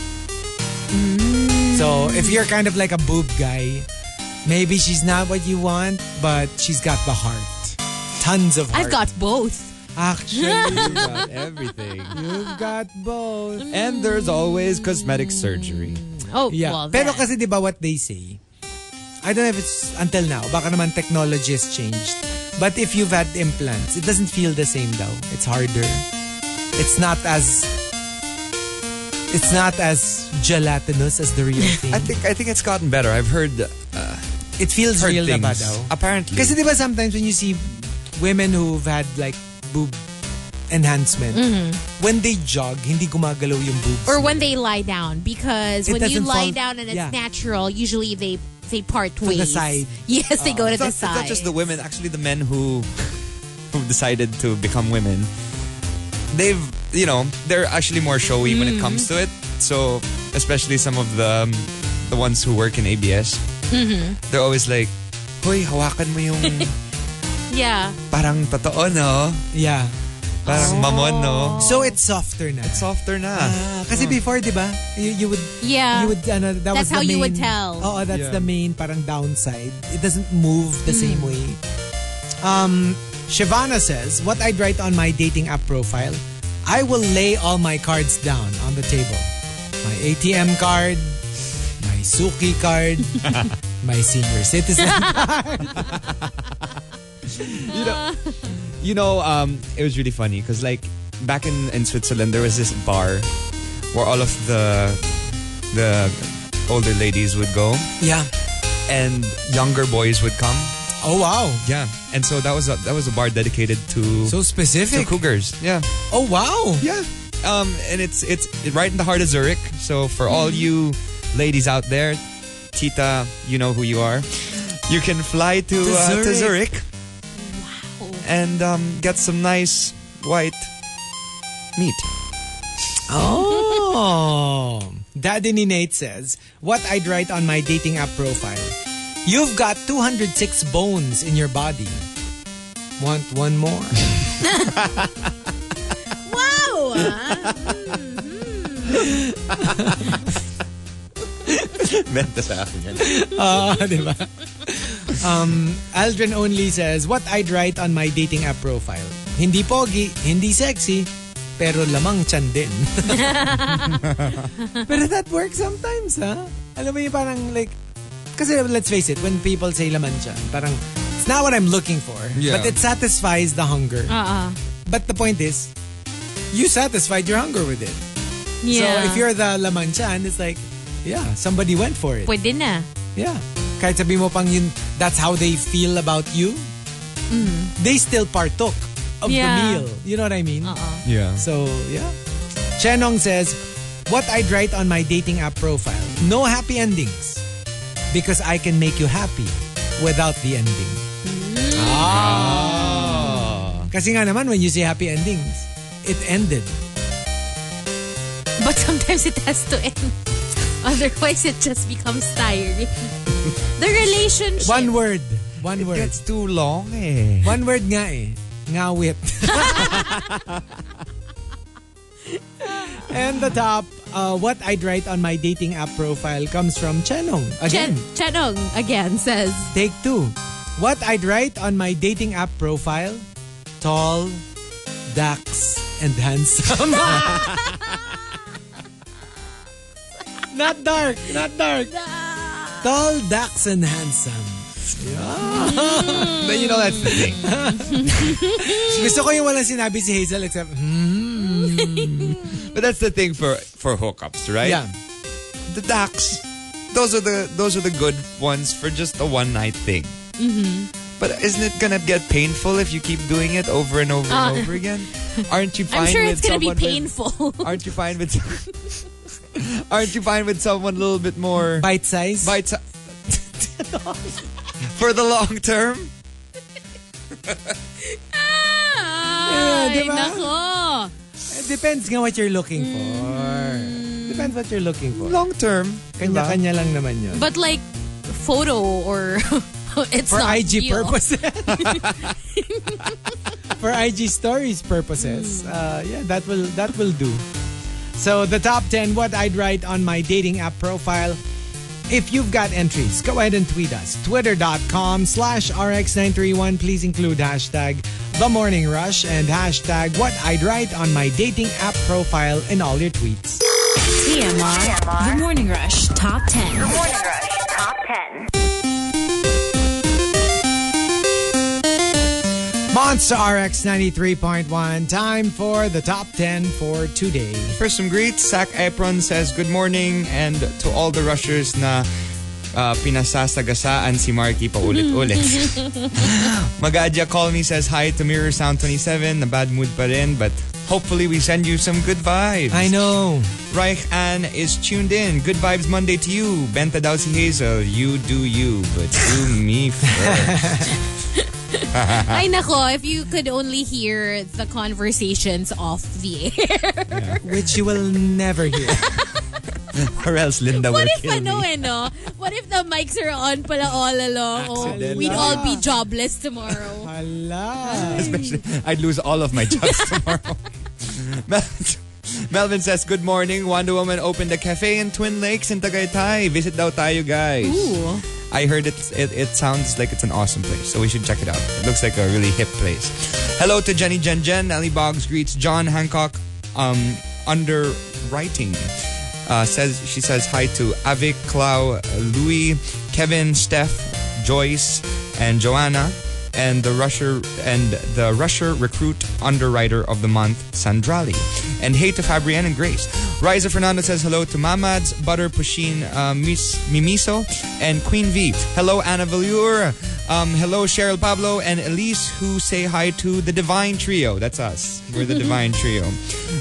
[1.78, 3.78] So, if you're kind of like a boob guy,
[4.50, 7.78] maybe she's not what you want, but she's got the heart.
[8.20, 8.86] Tons of heart.
[8.86, 9.54] I've got both.
[9.94, 13.62] Actually, you got everything." you've got both.
[13.70, 15.94] And there's always cosmetic surgery.
[16.32, 16.72] Oh, Yeah.
[16.72, 17.18] well, Pero then.
[17.18, 18.38] kasi di ba what they say,
[19.22, 22.16] I don't know if it's until now, baka naman technology has changed.
[22.58, 25.08] But if you've had implants, it doesn't feel the same daw.
[25.32, 25.84] It's harder.
[26.80, 27.64] It's not as
[29.32, 31.94] it's not as gelatinous as the real thing.
[31.94, 33.10] I think I think it's gotten better.
[33.10, 34.16] I've heard uh,
[34.58, 35.60] it feels heard real na things.
[35.60, 35.74] ba daw?
[35.90, 36.36] Apparently.
[36.36, 37.54] Kasi di ba sometimes when you see
[38.20, 39.36] women who've had like
[39.72, 39.88] boob
[40.70, 41.34] enhancement,
[42.00, 44.06] when they jog, hindi gumagalaw yung boobs.
[44.08, 47.10] or when they lie down because It when you lie fall- down and it's yeah.
[47.10, 48.38] natural, usually they
[48.70, 49.52] they part the ways.
[49.52, 49.86] side.
[50.06, 51.14] Yes, they go to the not, it's side.
[51.14, 52.82] not just the women, actually the men who
[53.74, 55.22] who decided to become women.
[56.38, 56.62] They've,
[56.94, 58.86] you know, they're actually more showy when it Mm.
[58.86, 59.28] comes to it.
[59.58, 59.98] So,
[60.34, 61.52] especially some of the um,
[62.10, 63.34] the ones who work in ABS,
[63.70, 64.18] Mm-hmm.
[64.30, 64.86] they're always like,
[65.46, 66.38] "Hoy, hawakan mo yung
[67.54, 67.90] yeah.
[68.10, 69.30] parang totoo, no?
[69.54, 69.86] Yeah.
[70.50, 71.36] Parang mamon, no?
[71.62, 72.66] So it's softer na.
[72.66, 74.66] It's softer na." Ah, kasi before, di ba?
[74.98, 76.02] You, you would Yeah.
[76.02, 77.78] you would ano, that That's was how the you would tell.
[77.78, 78.34] Oo, that's Yeah.
[78.34, 79.70] the main parang downside.
[79.94, 81.38] It doesn't move the same way.
[82.42, 82.98] Um
[83.30, 86.10] Shivana says, what I'd write on my dating app profile,
[86.66, 89.14] I will lay all my cards down on the table.
[89.86, 90.98] My ATM card,
[91.86, 92.98] my Suki card,
[93.86, 94.90] my senior citizen.
[95.14, 95.62] card.
[97.70, 98.10] You know,
[99.20, 100.80] um, it was really funny because like
[101.26, 103.18] back in, in Switzerland, there was this bar
[103.94, 104.88] where all of the
[105.74, 106.10] the
[106.70, 108.24] older ladies would go yeah.
[108.88, 110.56] and younger boys would come.
[111.02, 111.48] Oh wow.
[111.66, 115.06] Yeah, and so that was a, that was a bar dedicated to So to specific.
[115.06, 115.60] cougars.
[115.62, 115.80] Yeah,
[116.12, 116.76] Oh wow.
[116.82, 117.02] yeah.
[117.44, 119.58] Um, and it's it's right in the heart of Zurich.
[119.80, 120.92] So for all you
[121.36, 122.14] ladies out there,
[122.72, 124.20] Tita, you know who you are.
[124.90, 126.82] You can fly to To uh, to Zurich.
[128.20, 129.92] Zurich and um, get some nice
[130.24, 130.54] white
[131.78, 131.94] meat.
[133.10, 134.92] Oh.
[135.18, 138.58] Daddy ni Nate says, what I'd write on my dating app profile.
[139.26, 141.88] You've got 206 bones in your body.
[143.02, 143.82] Want one more?
[146.30, 146.94] Wow.
[152.14, 152.96] Benta sa akin yan.
[153.36, 154.14] Ah, di ba?
[155.24, 159.04] Um, Aldrin only says, what I'd write on my dating app profile.
[159.36, 161.04] Hindi pogi, hindi sexy,
[161.60, 162.72] pero lamang tiyan din.
[164.88, 166.48] pero that works sometimes, ha?
[166.76, 167.68] Alam mo yung parang like,
[168.36, 170.72] kasi let's face it, when people say laman tiyan, parang,
[171.16, 172.56] it's not what I'm looking for, Yeah.
[172.56, 174.08] but it satisfies the hunger.
[174.08, 174.52] Uh-uh.
[174.88, 175.68] But the point is,
[176.52, 177.92] you satisfied your hunger with it.
[178.64, 179.04] Yeah.
[179.04, 180.56] So if you're the laman tiyan, it's like,
[181.04, 182.26] yeah, somebody went for it.
[182.26, 182.80] Pwede na.
[183.16, 183.36] Yeah.
[183.80, 184.68] Kahit sabi mo pang yun,
[185.00, 186.52] that's how they feel about you,
[187.32, 187.60] mm.
[187.80, 188.76] they still partook
[189.24, 189.48] of Yeah.
[189.48, 189.88] the meal.
[190.04, 190.68] You know what I mean?
[190.68, 190.94] Uh-uh.
[191.08, 191.32] Yeah.
[191.40, 192.04] So, yeah.
[192.76, 193.56] Chenong says,
[194.12, 195.96] what I'd write on my dating app profile,
[196.28, 197.40] no happy endings.
[198.12, 199.48] Because I can make you happy
[200.04, 200.90] without the ending.
[201.24, 201.72] Mm.
[201.88, 201.96] Ah.
[201.96, 203.88] ah.
[203.90, 205.56] Kasi nga naman, when you say happy endings,
[206.04, 206.62] it ended.
[208.60, 210.12] But sometimes it has to end.
[210.84, 212.88] Otherwise, it just becomes tiring.
[213.80, 214.68] The relationship.
[214.68, 215.20] One word.
[215.62, 215.96] One It word.
[215.96, 217.42] gets too long eh.
[217.44, 218.28] One word nga eh.
[218.72, 219.16] Ngawit.
[223.10, 223.84] and the top,
[224.14, 227.44] uh, what I'd write on my dating app profile comes from Chenong.
[227.60, 230.22] Again, Chen, Chenong again says, take two.
[230.78, 233.18] What I'd write on my dating app profile,
[233.80, 234.30] tall,
[235.14, 236.90] dax, and handsome.
[240.56, 241.88] not dark, not dark.
[242.82, 244.32] Tall, dax, and handsome.
[246.46, 247.34] But you know that's the thing.
[249.04, 251.76] Gusto ko yung walang sinabi si Hazel except, hmm.
[252.74, 254.70] But that's the thing for for hookups, right?
[254.70, 254.86] Yeah.
[255.74, 256.40] The ducks.
[256.94, 260.02] Those are the those are the good ones for just a one night thing.
[260.40, 260.90] Mm-hmm.
[261.20, 264.58] But isn't it gonna get painful if you keep doing it over and over and
[264.58, 265.04] over again?
[265.52, 267.54] Aren't you fine I'm sure with it's going to be someone with- painful.
[267.64, 268.32] aren't you fine with?
[269.90, 272.46] aren't you fine with someone a little bit more Bite size?
[272.46, 272.76] bite si-
[275.00, 275.98] for the long term?
[278.34, 280.14] Ay, di ba?
[280.14, 280.54] nako.
[281.60, 283.78] It depends nga what you're looking for.
[284.30, 285.28] Depends what you're looking for.
[285.28, 287.36] Long term, Kanya-kanya lang naman yun.
[287.38, 287.80] But like,
[288.46, 289.38] photo or
[290.14, 291.02] it's for not IG real.
[291.04, 291.42] purposes.
[293.82, 295.66] for IG stories purposes.
[295.66, 297.30] Uh, yeah, that will that will do.
[298.20, 301.34] So the top 10 what I'd write on my dating app profile.
[302.10, 304.22] If you've got entries, go ahead and tweet us.
[304.26, 306.78] Twitter.com slash RX931.
[306.78, 308.04] Please include hashtag
[308.38, 312.98] The Morning Rush and hashtag what I'd write on my dating app profile in all
[312.98, 313.62] your tweets.
[314.26, 315.32] TMR.
[315.32, 316.78] The Morning Rush Top 10.
[316.78, 317.96] The Morning Rush Top
[318.52, 318.69] 10.
[323.00, 325.08] Monster RX 93.1.
[325.08, 327.54] Time for the top 10 for today.
[327.80, 328.44] First some greets.
[328.50, 332.04] Zach Apron says good morning and to all the rushers na
[332.76, 335.40] uh, pinasasagasaan si Marky paulit-ulit.
[336.84, 339.40] Magadya Call Me says hi to Mirror Sound 27.
[339.40, 340.52] Na bad mood pa rin but
[340.84, 342.76] hopefully we send you some good vibes.
[342.76, 343.40] I know.
[343.72, 345.40] Reich Ann is tuned in.
[345.40, 346.68] Good vibes Monday to you.
[346.76, 347.80] Benta daw si Hazel.
[347.80, 351.48] You do you, but do me first.
[352.30, 357.38] Ay nako, if you could only hear the conversations off the air.
[357.46, 358.90] Which you will never hear.
[360.26, 361.72] or else Linda What will if kill ano me.
[361.72, 362.08] eh, no?
[362.38, 364.66] What if the mics are on pala all along?
[364.70, 367.04] Oh, we'd all be jobless tomorrow.
[367.06, 368.16] Hala.
[368.18, 370.56] Especially, I'd lose all of my jobs tomorrow.
[372.50, 373.66] Melvin, says, Good morning.
[373.66, 376.48] Wonder Woman opened a cafe in Twin Lakes in Tagaytay.
[376.50, 377.66] Visit daw tayo, guys.
[377.66, 378.20] Ooh.
[378.52, 381.40] I heard it, it it sounds like it's an awesome place, so we should check
[381.40, 381.60] it out.
[381.78, 383.06] It looks like a really hip place.
[383.62, 384.70] Hello to Jenny Jen Jen.
[384.70, 386.34] Ellie Boggs greets John Hancock
[386.74, 386.98] um,
[387.46, 388.74] underwriting.
[389.46, 392.02] Uh, says she says hi to Avik, Clau,
[392.34, 392.74] Louis,
[393.12, 393.94] Kevin, Steph,
[394.44, 394.98] Joyce,
[395.40, 396.10] and Joanna,
[396.60, 397.84] and the rusher and
[398.18, 401.32] the rusher recruit underwriter of the month, Sandrali.
[401.82, 403.08] And hey to Fabrienne and Grace.
[403.40, 407.44] Riza Fernando says hello to Mamads, Butter, Pushin, uh, Mis- Mimiso,
[407.80, 408.52] and Queen V.
[408.76, 409.94] Hello Anna Velour.
[410.28, 414.38] Um, hello Cheryl Pablo and Elise who say hi to the Divine Trio.
[414.38, 415.00] That's us.
[415.16, 416.04] We're the Divine Trio.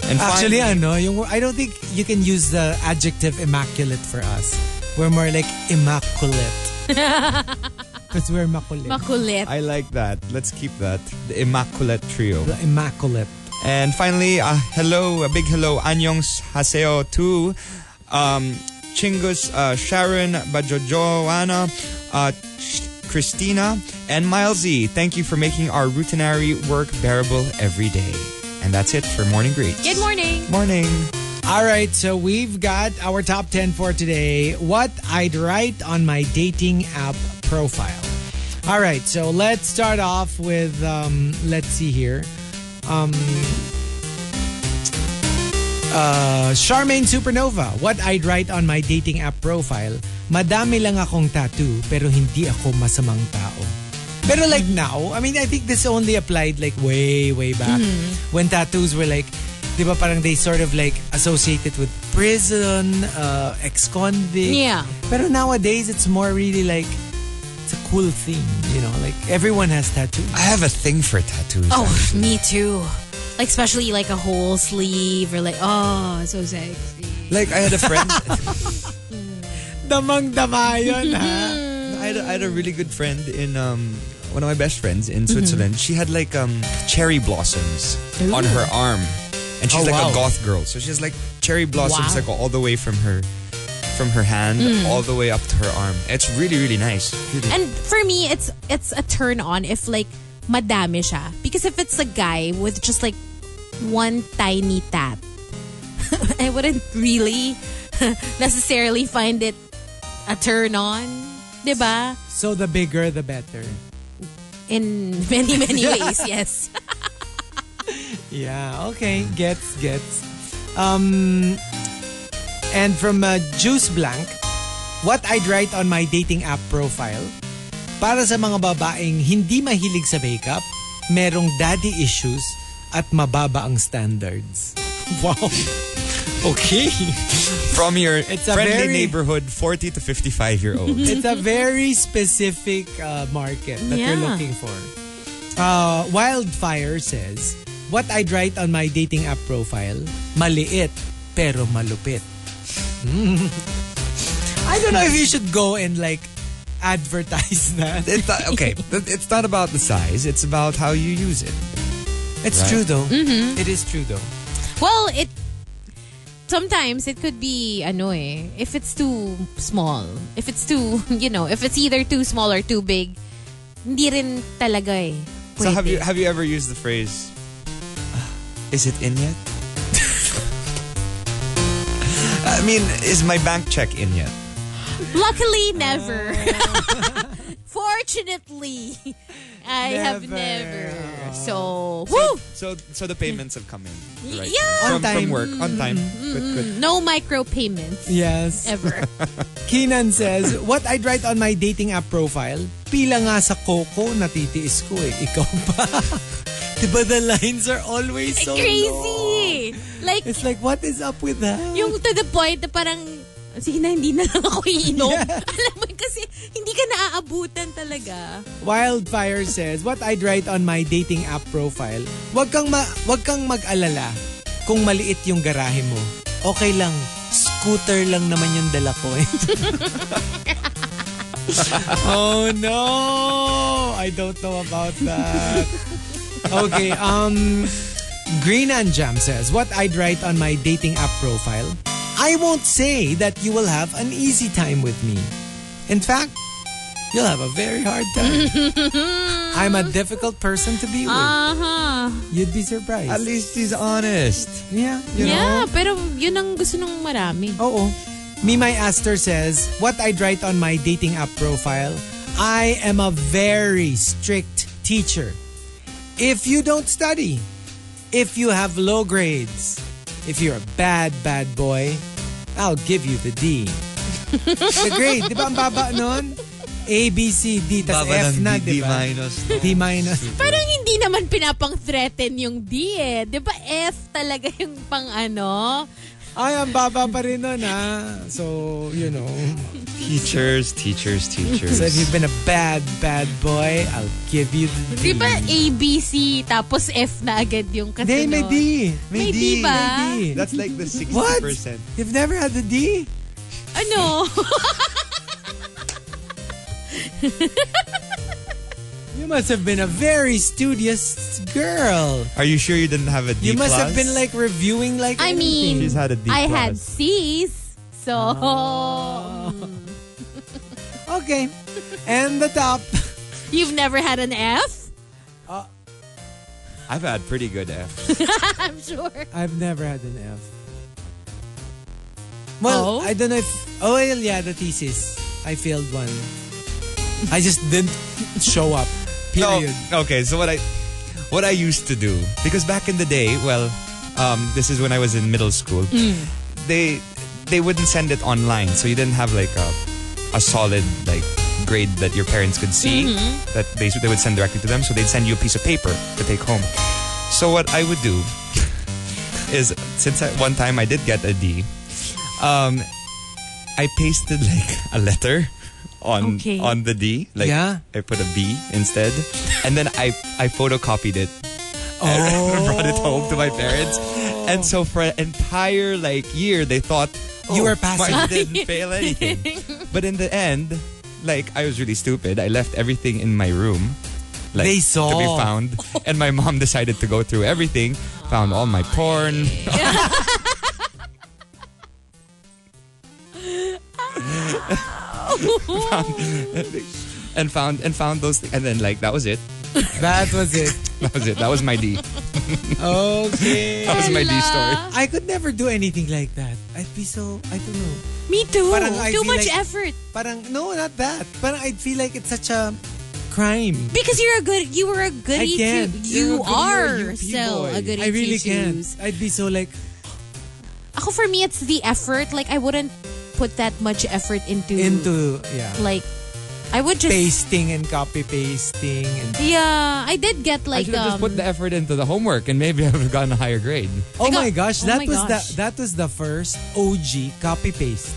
[0.08, 4.22] And Actually, finally- ano, yung, I don't think you can use the adjective immaculate for
[4.40, 4.56] us.
[4.98, 6.58] We're more like immaculate.
[8.10, 8.88] Because we're makulit.
[8.88, 9.46] Makulit.
[9.48, 10.18] I like that.
[10.32, 11.00] Let's keep that.
[11.28, 12.44] The Immaculate Trio.
[12.44, 13.28] The immaculate.
[13.64, 17.54] And finally, uh, hello, a big hello, Anyongs Haseo to
[18.12, 18.54] um,
[18.96, 21.70] Chingus, uh, Sharon, Bajojoana,
[22.12, 22.32] uh,
[23.10, 23.78] Christina,
[24.10, 24.90] and Milesy.
[24.90, 28.14] Thank you for making our routinary work bearable every day.
[28.64, 29.84] And that's it for Morning Greets.
[29.84, 30.50] Good morning.
[30.50, 30.88] Morning.
[31.46, 34.54] All right, so we've got our top 10 for today.
[34.54, 37.16] What I'd write on my dating app
[37.50, 37.98] profile.
[38.70, 42.22] All right, so let's start off with, um, let's see here.
[42.86, 43.10] Um,
[45.90, 47.82] uh, Charmaine Supernova.
[47.82, 49.98] What I'd write on my dating app profile.
[50.30, 53.58] Madami lang akong tattoo, pero hindi ako masamang tao.
[54.30, 57.82] Pero like now, I mean, I think this only applied like way, way back.
[58.30, 59.26] When tattoos were like,
[59.78, 64.54] di ba parang they sort of like associated with prison, uh, ex-convict.
[64.54, 64.86] Yeah.
[65.10, 66.86] Pero nowadays, it's more really like,
[67.90, 68.42] cool thing,
[68.74, 68.92] you know?
[69.02, 70.32] Like, everyone has tattoos.
[70.34, 71.68] I have a thing for tattoos.
[71.72, 72.22] Oh, actually.
[72.22, 72.82] me too.
[73.38, 77.06] Like especially like a whole sleeve or like oh so sexy.
[77.32, 78.10] Like, I had a friend.
[79.90, 82.02] Damang-dama yun, ha?
[82.02, 83.94] I had, a, I had a really good friend in um
[84.32, 85.78] one of my best friends in Switzerland.
[85.80, 87.98] She had like um cherry blossoms
[88.34, 89.00] on her arm,
[89.62, 90.12] and she's Oh, like wow.
[90.12, 90.64] a goth girl.
[90.66, 92.22] So she has like cherry blossoms Wow.
[92.22, 93.22] like all the way from her
[94.00, 95.96] from her hand all the way up to her arm.
[96.08, 97.12] It's really really nice.
[97.36, 97.52] Really.
[97.52, 100.08] And for me, it's it's a turn on if like
[100.48, 101.36] madami siya.
[101.44, 103.16] Because if it's a guy with just like
[103.92, 105.20] one tiny tat,
[106.40, 107.60] I wouldn't really
[108.40, 109.56] necessarily find it
[110.32, 111.04] a turn on.
[111.68, 112.16] Diba?
[112.32, 113.68] So the bigger, the better.
[114.72, 116.72] In many, many ways, yes.
[118.32, 119.28] Yeah, okay.
[119.36, 120.24] Gets, gets.
[120.78, 121.60] Um,
[122.74, 124.28] and from uh, Juice Blank,
[125.04, 127.24] what I'd write on my dating app profile,
[128.00, 130.64] para sa mga babaeng hindi mahilig sa makeup,
[131.12, 132.44] merong daddy issues
[132.94, 134.76] at mababa ang standards.
[135.26, 135.36] Wow.
[136.46, 136.88] Okay.
[137.76, 140.96] From your It's a friendly very- neighborhood, 40 to 55 year olds.
[141.10, 144.24] It's a very specific uh, market that you're Yeah.
[144.24, 144.72] looking for.
[145.60, 147.58] Uh, Wildfire says,
[147.90, 149.98] What I'd write on my dating app profile,
[150.38, 150.94] maliit
[151.34, 152.22] pero malupit.
[153.06, 153.50] Mm.
[154.70, 156.22] I don't know if you should go and like
[156.82, 158.08] advertise that.
[158.08, 158.76] It's not, okay,
[159.10, 160.26] it's not about the size.
[160.26, 161.54] It's about how you use it.
[162.46, 162.70] It's Right.
[162.70, 163.08] true though.
[163.12, 164.22] It is true though.
[164.80, 165.28] Well, it
[166.48, 170.08] sometimes it could be ano eh, if it's too small.
[170.36, 173.12] If it's too, you know, if it's either too small or too big,
[173.84, 175.16] hindi rin talaga eh.
[175.60, 177.28] So have you have you ever used the phrase?
[178.16, 178.24] "Ah,
[178.72, 179.36] Is it in yet?
[182.50, 184.32] I mean, is my bank check in yet?
[185.14, 186.34] Luckily, never.
[187.70, 188.98] Fortunately,
[189.68, 190.90] I have never.
[191.34, 192.42] So, woo!
[192.58, 193.94] So so the payments have come in.
[194.38, 194.50] Right.
[194.50, 194.90] Yeah.
[194.90, 195.16] From, On time.
[195.22, 195.50] from work.
[195.62, 195.98] On time.
[196.20, 196.68] Good, good.
[196.82, 198.66] No micro payments Yes.
[198.68, 199.06] ever.
[199.70, 202.60] Keenan says, what I'd write on my dating app profile,
[202.90, 205.14] pila nga sa Coco, natitiis ko eh.
[205.30, 205.86] Ikaw pa.
[206.82, 208.64] diba the lines are always so long?
[208.66, 209.19] Crazy!
[210.02, 211.60] Like, It's like, what is up with that?
[211.76, 213.00] yung to the point na parang,
[213.60, 215.12] sige na, hindi na lang ako iinom.
[215.60, 216.24] Alam mo, kasi
[216.56, 218.40] hindi ka naaabutan talaga.
[218.64, 222.02] Wildfire says, what I'd write on my dating app profile,
[222.32, 224.08] wag kang, ma- wag kang mag-alala
[224.64, 226.00] kung maliit yung garahe mo.
[226.56, 226.94] Okay lang,
[227.30, 229.28] scooter lang naman yung dala ko eh.
[232.08, 232.80] oh no!
[233.98, 235.68] I don't know about that.
[236.48, 237.68] Okay, um,
[238.44, 241.66] Green and Jam says, what I'd write on my dating app profile,
[242.20, 245.18] I won't say that you will have an easy time with me.
[245.90, 246.32] In fact,
[247.14, 248.48] you'll have a very hard time.
[249.58, 251.16] I'm a difficult person to be with.
[251.16, 252.14] Aha.
[252.32, 253.10] You'd be surprised.
[253.10, 254.48] At least he's honest.
[254.72, 255.02] yeah.
[255.18, 257.58] You Yeah, pero yun ang gusto ng marami.
[257.60, 257.90] Oo.
[258.46, 261.92] Mimay Astor says, what I'd write on my dating app profile,
[262.38, 265.34] I am a very strict teacher.
[266.22, 267.40] If you don't study,
[268.12, 269.78] if you have low grades,
[270.28, 271.96] if you're a bad, bad boy,
[272.58, 273.66] I'll give you the D.
[274.30, 276.38] the grade, di ba ang baba nun?
[276.90, 278.90] A, B, C, D, tas Baba F ng na, D, di D ba?
[278.98, 279.34] minus.
[279.62, 280.20] D minus.
[280.42, 283.30] Parang hindi naman pinapang-threaten yung D eh.
[283.30, 283.54] Di ba
[283.94, 285.86] F talaga yung pang ano?
[286.40, 288.16] Ay, ang baba pa rin nun, ha?
[288.32, 289.28] So, you know.
[290.00, 291.78] Teachers, teachers, teachers.
[291.78, 295.12] So if you've been a bad, bad boy, I'll give you the D.
[295.12, 298.08] Di ba A, B, C, tapos F na agad yung kasunod?
[298.08, 298.56] Hindi, may D.
[299.12, 300.16] May D ba?
[300.16, 300.40] May D.
[300.40, 301.12] That's like the 60%.
[301.12, 301.44] What?
[302.00, 303.04] You've never had the D?
[303.76, 304.24] Ano?
[309.18, 312.26] You must have been a very studious girl.
[312.38, 315.20] Are you sure you didn't have a D You must have been like reviewing like
[315.22, 315.78] I anything.
[315.78, 316.60] mean, She's had a D I plus.
[316.60, 317.76] had C's.
[317.92, 319.70] So, oh.
[321.10, 321.50] Okay.
[322.08, 322.82] And the top.
[323.52, 324.88] you've never had an F?
[325.50, 325.66] Uh.
[326.90, 327.90] I've had pretty good F.
[328.60, 329.12] I'm sure.
[329.34, 330.40] I've never had an F.
[332.62, 333.00] Well, Oh?
[333.02, 333.82] I don't know if...
[333.82, 335.18] Oh, well, yeah, the thesis.
[335.46, 336.10] I failed one.
[337.32, 337.92] I just didn't
[338.42, 338.88] show up.
[339.34, 339.74] Period.
[339.92, 340.58] No, okay, so what I
[341.30, 343.70] what I used to do because back in the day, well,
[344.18, 345.86] um, this is when I was in middle school.
[346.68, 347.00] They
[347.46, 349.70] they wouldn't send it online, so you didn't have like a
[350.34, 351.24] a solid like
[351.66, 353.14] grade that your parents could see
[353.54, 354.82] that they they would send directly to them.
[354.82, 356.62] So they'd send you a piece of paper to take home.
[357.30, 358.18] So what I would do
[359.54, 361.64] is since I, one time I did get a D,
[362.42, 362.82] um,
[363.78, 365.48] I pasted like a letter
[366.02, 366.60] on Okay.
[366.60, 367.28] on the D.
[367.36, 367.80] Like Yeah.
[367.94, 369.12] I put a B instead,
[369.66, 371.30] and then I I photocopied it
[372.02, 373.98] and brought it home to my parents.
[374.50, 377.10] And so for an entire like year, they thought
[377.50, 379.42] You "Oh, were passing." Martin didn't fail anything.
[379.94, 380.78] But in the end,
[381.26, 382.38] like I was really stupid.
[382.40, 383.96] I left everything in my room.
[384.54, 385.14] Like, They saw.
[385.14, 385.78] to be found,
[386.10, 387.94] and my mom decided to go through everything,
[388.34, 389.46] found all my porn,
[397.36, 399.40] and found and found those, and then like that was it.
[400.02, 400.74] That was it.
[401.00, 401.38] That was it.
[401.40, 401.96] That was my D.
[401.96, 403.86] Okay.
[403.88, 404.76] That was my D story.
[405.00, 406.58] I could never do anything like that.
[406.76, 407.40] I'd be so...
[407.48, 407.96] I don't know.
[408.28, 408.68] Me too.
[408.68, 409.94] Parang I Too feel much like- effort.
[410.12, 411.24] Parang, no, not that.
[411.40, 412.76] Parang I'd feel like it's such a
[413.32, 413.80] crime.
[413.96, 415.94] Because you're a good, you were a goody I can't.
[416.04, 416.04] two.
[416.04, 417.72] You're You a goody- you're a are UP still boy.
[417.72, 418.76] a goody I really two can't.
[418.84, 418.98] shoes.
[419.00, 419.70] I'd be so like,
[421.00, 422.34] Ako for me, it's the effort.
[422.36, 422.92] Like I wouldn't
[423.40, 425.72] put that much effort into, into, yeah.
[425.80, 426.04] like,
[426.72, 430.94] I would just pasting and copy pasting and Yeah, I did get I like should
[431.00, 433.40] um, just put the effort into the homework, and maybe I would have gotten a
[433.40, 433.90] higher grade.
[434.20, 435.48] oh got- my gosh oh that my was gosh.
[435.50, 438.14] the that was the first OG copy paste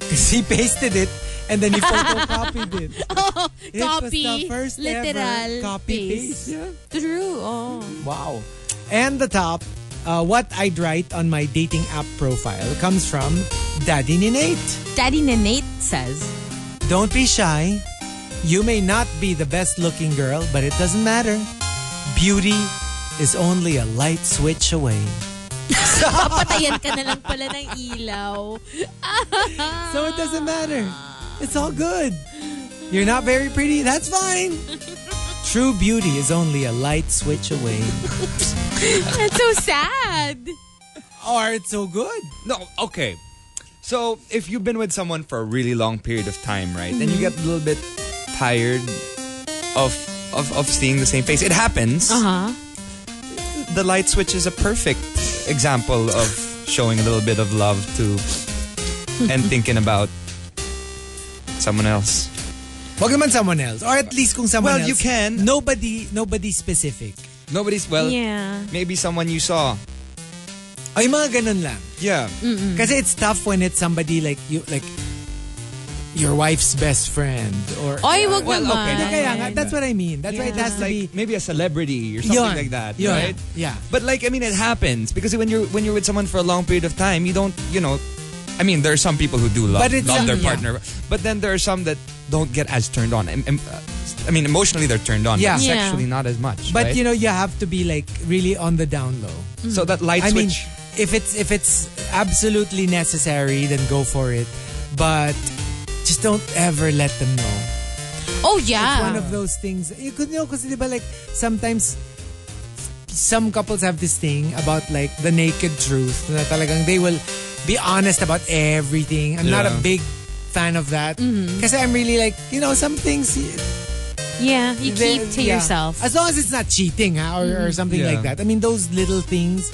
[0.00, 1.08] because he pasted it
[1.48, 2.90] and then he photocopied it
[3.72, 6.50] it was copy, the first literal ever copy paste.
[6.50, 7.38] paste yeah True.
[7.38, 7.78] Oh.
[8.04, 8.42] wow
[8.90, 9.62] and the top
[10.06, 13.34] uh, what I'd write on my dating app profile comes from
[13.84, 16.22] Daddy Ninate Daddy Nanate says,
[16.88, 17.82] don't be shy
[18.44, 21.36] you may not be the best looking girl but it doesn't matter
[22.14, 22.56] beauty
[23.18, 25.02] is only a light switch away
[26.06, 28.54] papatayan ka na lang pala ng ilaw.
[29.90, 30.86] So it doesn't matter.
[31.40, 32.14] It's all good.
[32.90, 33.82] You're not very pretty.
[33.82, 34.54] That's fine.
[35.46, 37.78] True beauty is only a light switch away.
[37.80, 40.48] That's so sad.
[41.26, 42.22] Or it's so good.
[42.46, 43.16] No, okay.
[43.80, 47.08] So if you've been with someone for a really long period of time, right, then
[47.08, 47.78] you get a little bit
[48.36, 48.82] tired
[49.76, 49.94] of
[50.34, 51.42] of, of seeing the same face.
[51.42, 52.10] It happens.
[52.10, 53.74] Uh huh.
[53.74, 55.00] The light switch is a perfect
[55.48, 56.28] example of
[56.66, 58.18] showing a little bit of love to
[59.32, 60.08] and thinking about
[61.58, 62.35] someone else.
[62.96, 63.82] Wag naman someone else.
[63.82, 64.88] Or at least kung someone Well, else.
[64.88, 65.44] you can.
[65.44, 67.12] Nobody, nobody specific.
[67.52, 68.08] Nobody's well.
[68.08, 68.64] Yeah.
[68.72, 69.76] Maybe someone you saw.
[70.96, 71.76] Ay, mga ganun lang.
[72.00, 72.24] Yeah.
[72.76, 74.82] Kasi it's tough when it's somebody like you, like
[76.16, 77.52] your wife's best friend
[77.84, 78.00] or.
[78.00, 78.72] Oy, wag Well, naman.
[78.72, 80.24] okay, Hindi, kaya nga, that's what I mean.
[80.24, 81.10] That's why it has to like be.
[81.12, 82.56] maybe a celebrity or something Yun.
[82.56, 83.12] like that, Yun.
[83.12, 83.36] right?
[83.54, 83.76] Yeah.
[83.92, 86.46] But like I mean, it happens because when you're when you're with someone for a
[86.48, 88.00] long period of time, you don't, you know.
[88.58, 90.48] I mean, there are some people who do love, But love their yeah.
[90.48, 90.80] partner,
[91.12, 92.00] but then there are some that
[92.30, 93.28] don't get as turned on.
[93.28, 93.80] Em- em- uh,
[94.26, 95.56] I mean, emotionally they're turned on, Yeah.
[95.56, 95.74] but Yeah.
[95.86, 96.72] sexually not as much.
[96.72, 96.96] But right?
[96.96, 99.34] you know, you have to be like really on the down low.
[99.70, 100.66] so that light I mean, switch.
[100.98, 104.46] if it's if it's absolutely necessary, then go for it.
[104.96, 105.34] But
[106.06, 107.54] just don't ever let them know.
[108.46, 108.98] Oh yeah.
[108.98, 109.90] it's One of those things.
[109.98, 111.02] You could know, because like
[111.34, 111.96] sometimes
[113.06, 117.16] some couples have this thing about like the naked truth na talagang they will
[117.66, 119.38] be honest about everything.
[119.38, 120.00] I'm not a big
[120.56, 121.20] fan of that.
[121.20, 121.60] Mm-hmm.
[121.60, 123.36] Because I'm really like, you know, some things
[124.40, 125.54] yeah, you they- keep to yeah.
[125.60, 126.00] yourself.
[126.02, 127.70] As long as it's not cheating ha, or, or mm-hmm.
[127.76, 128.16] something Yeah.
[128.16, 128.40] like that.
[128.40, 129.68] I mean, those little things,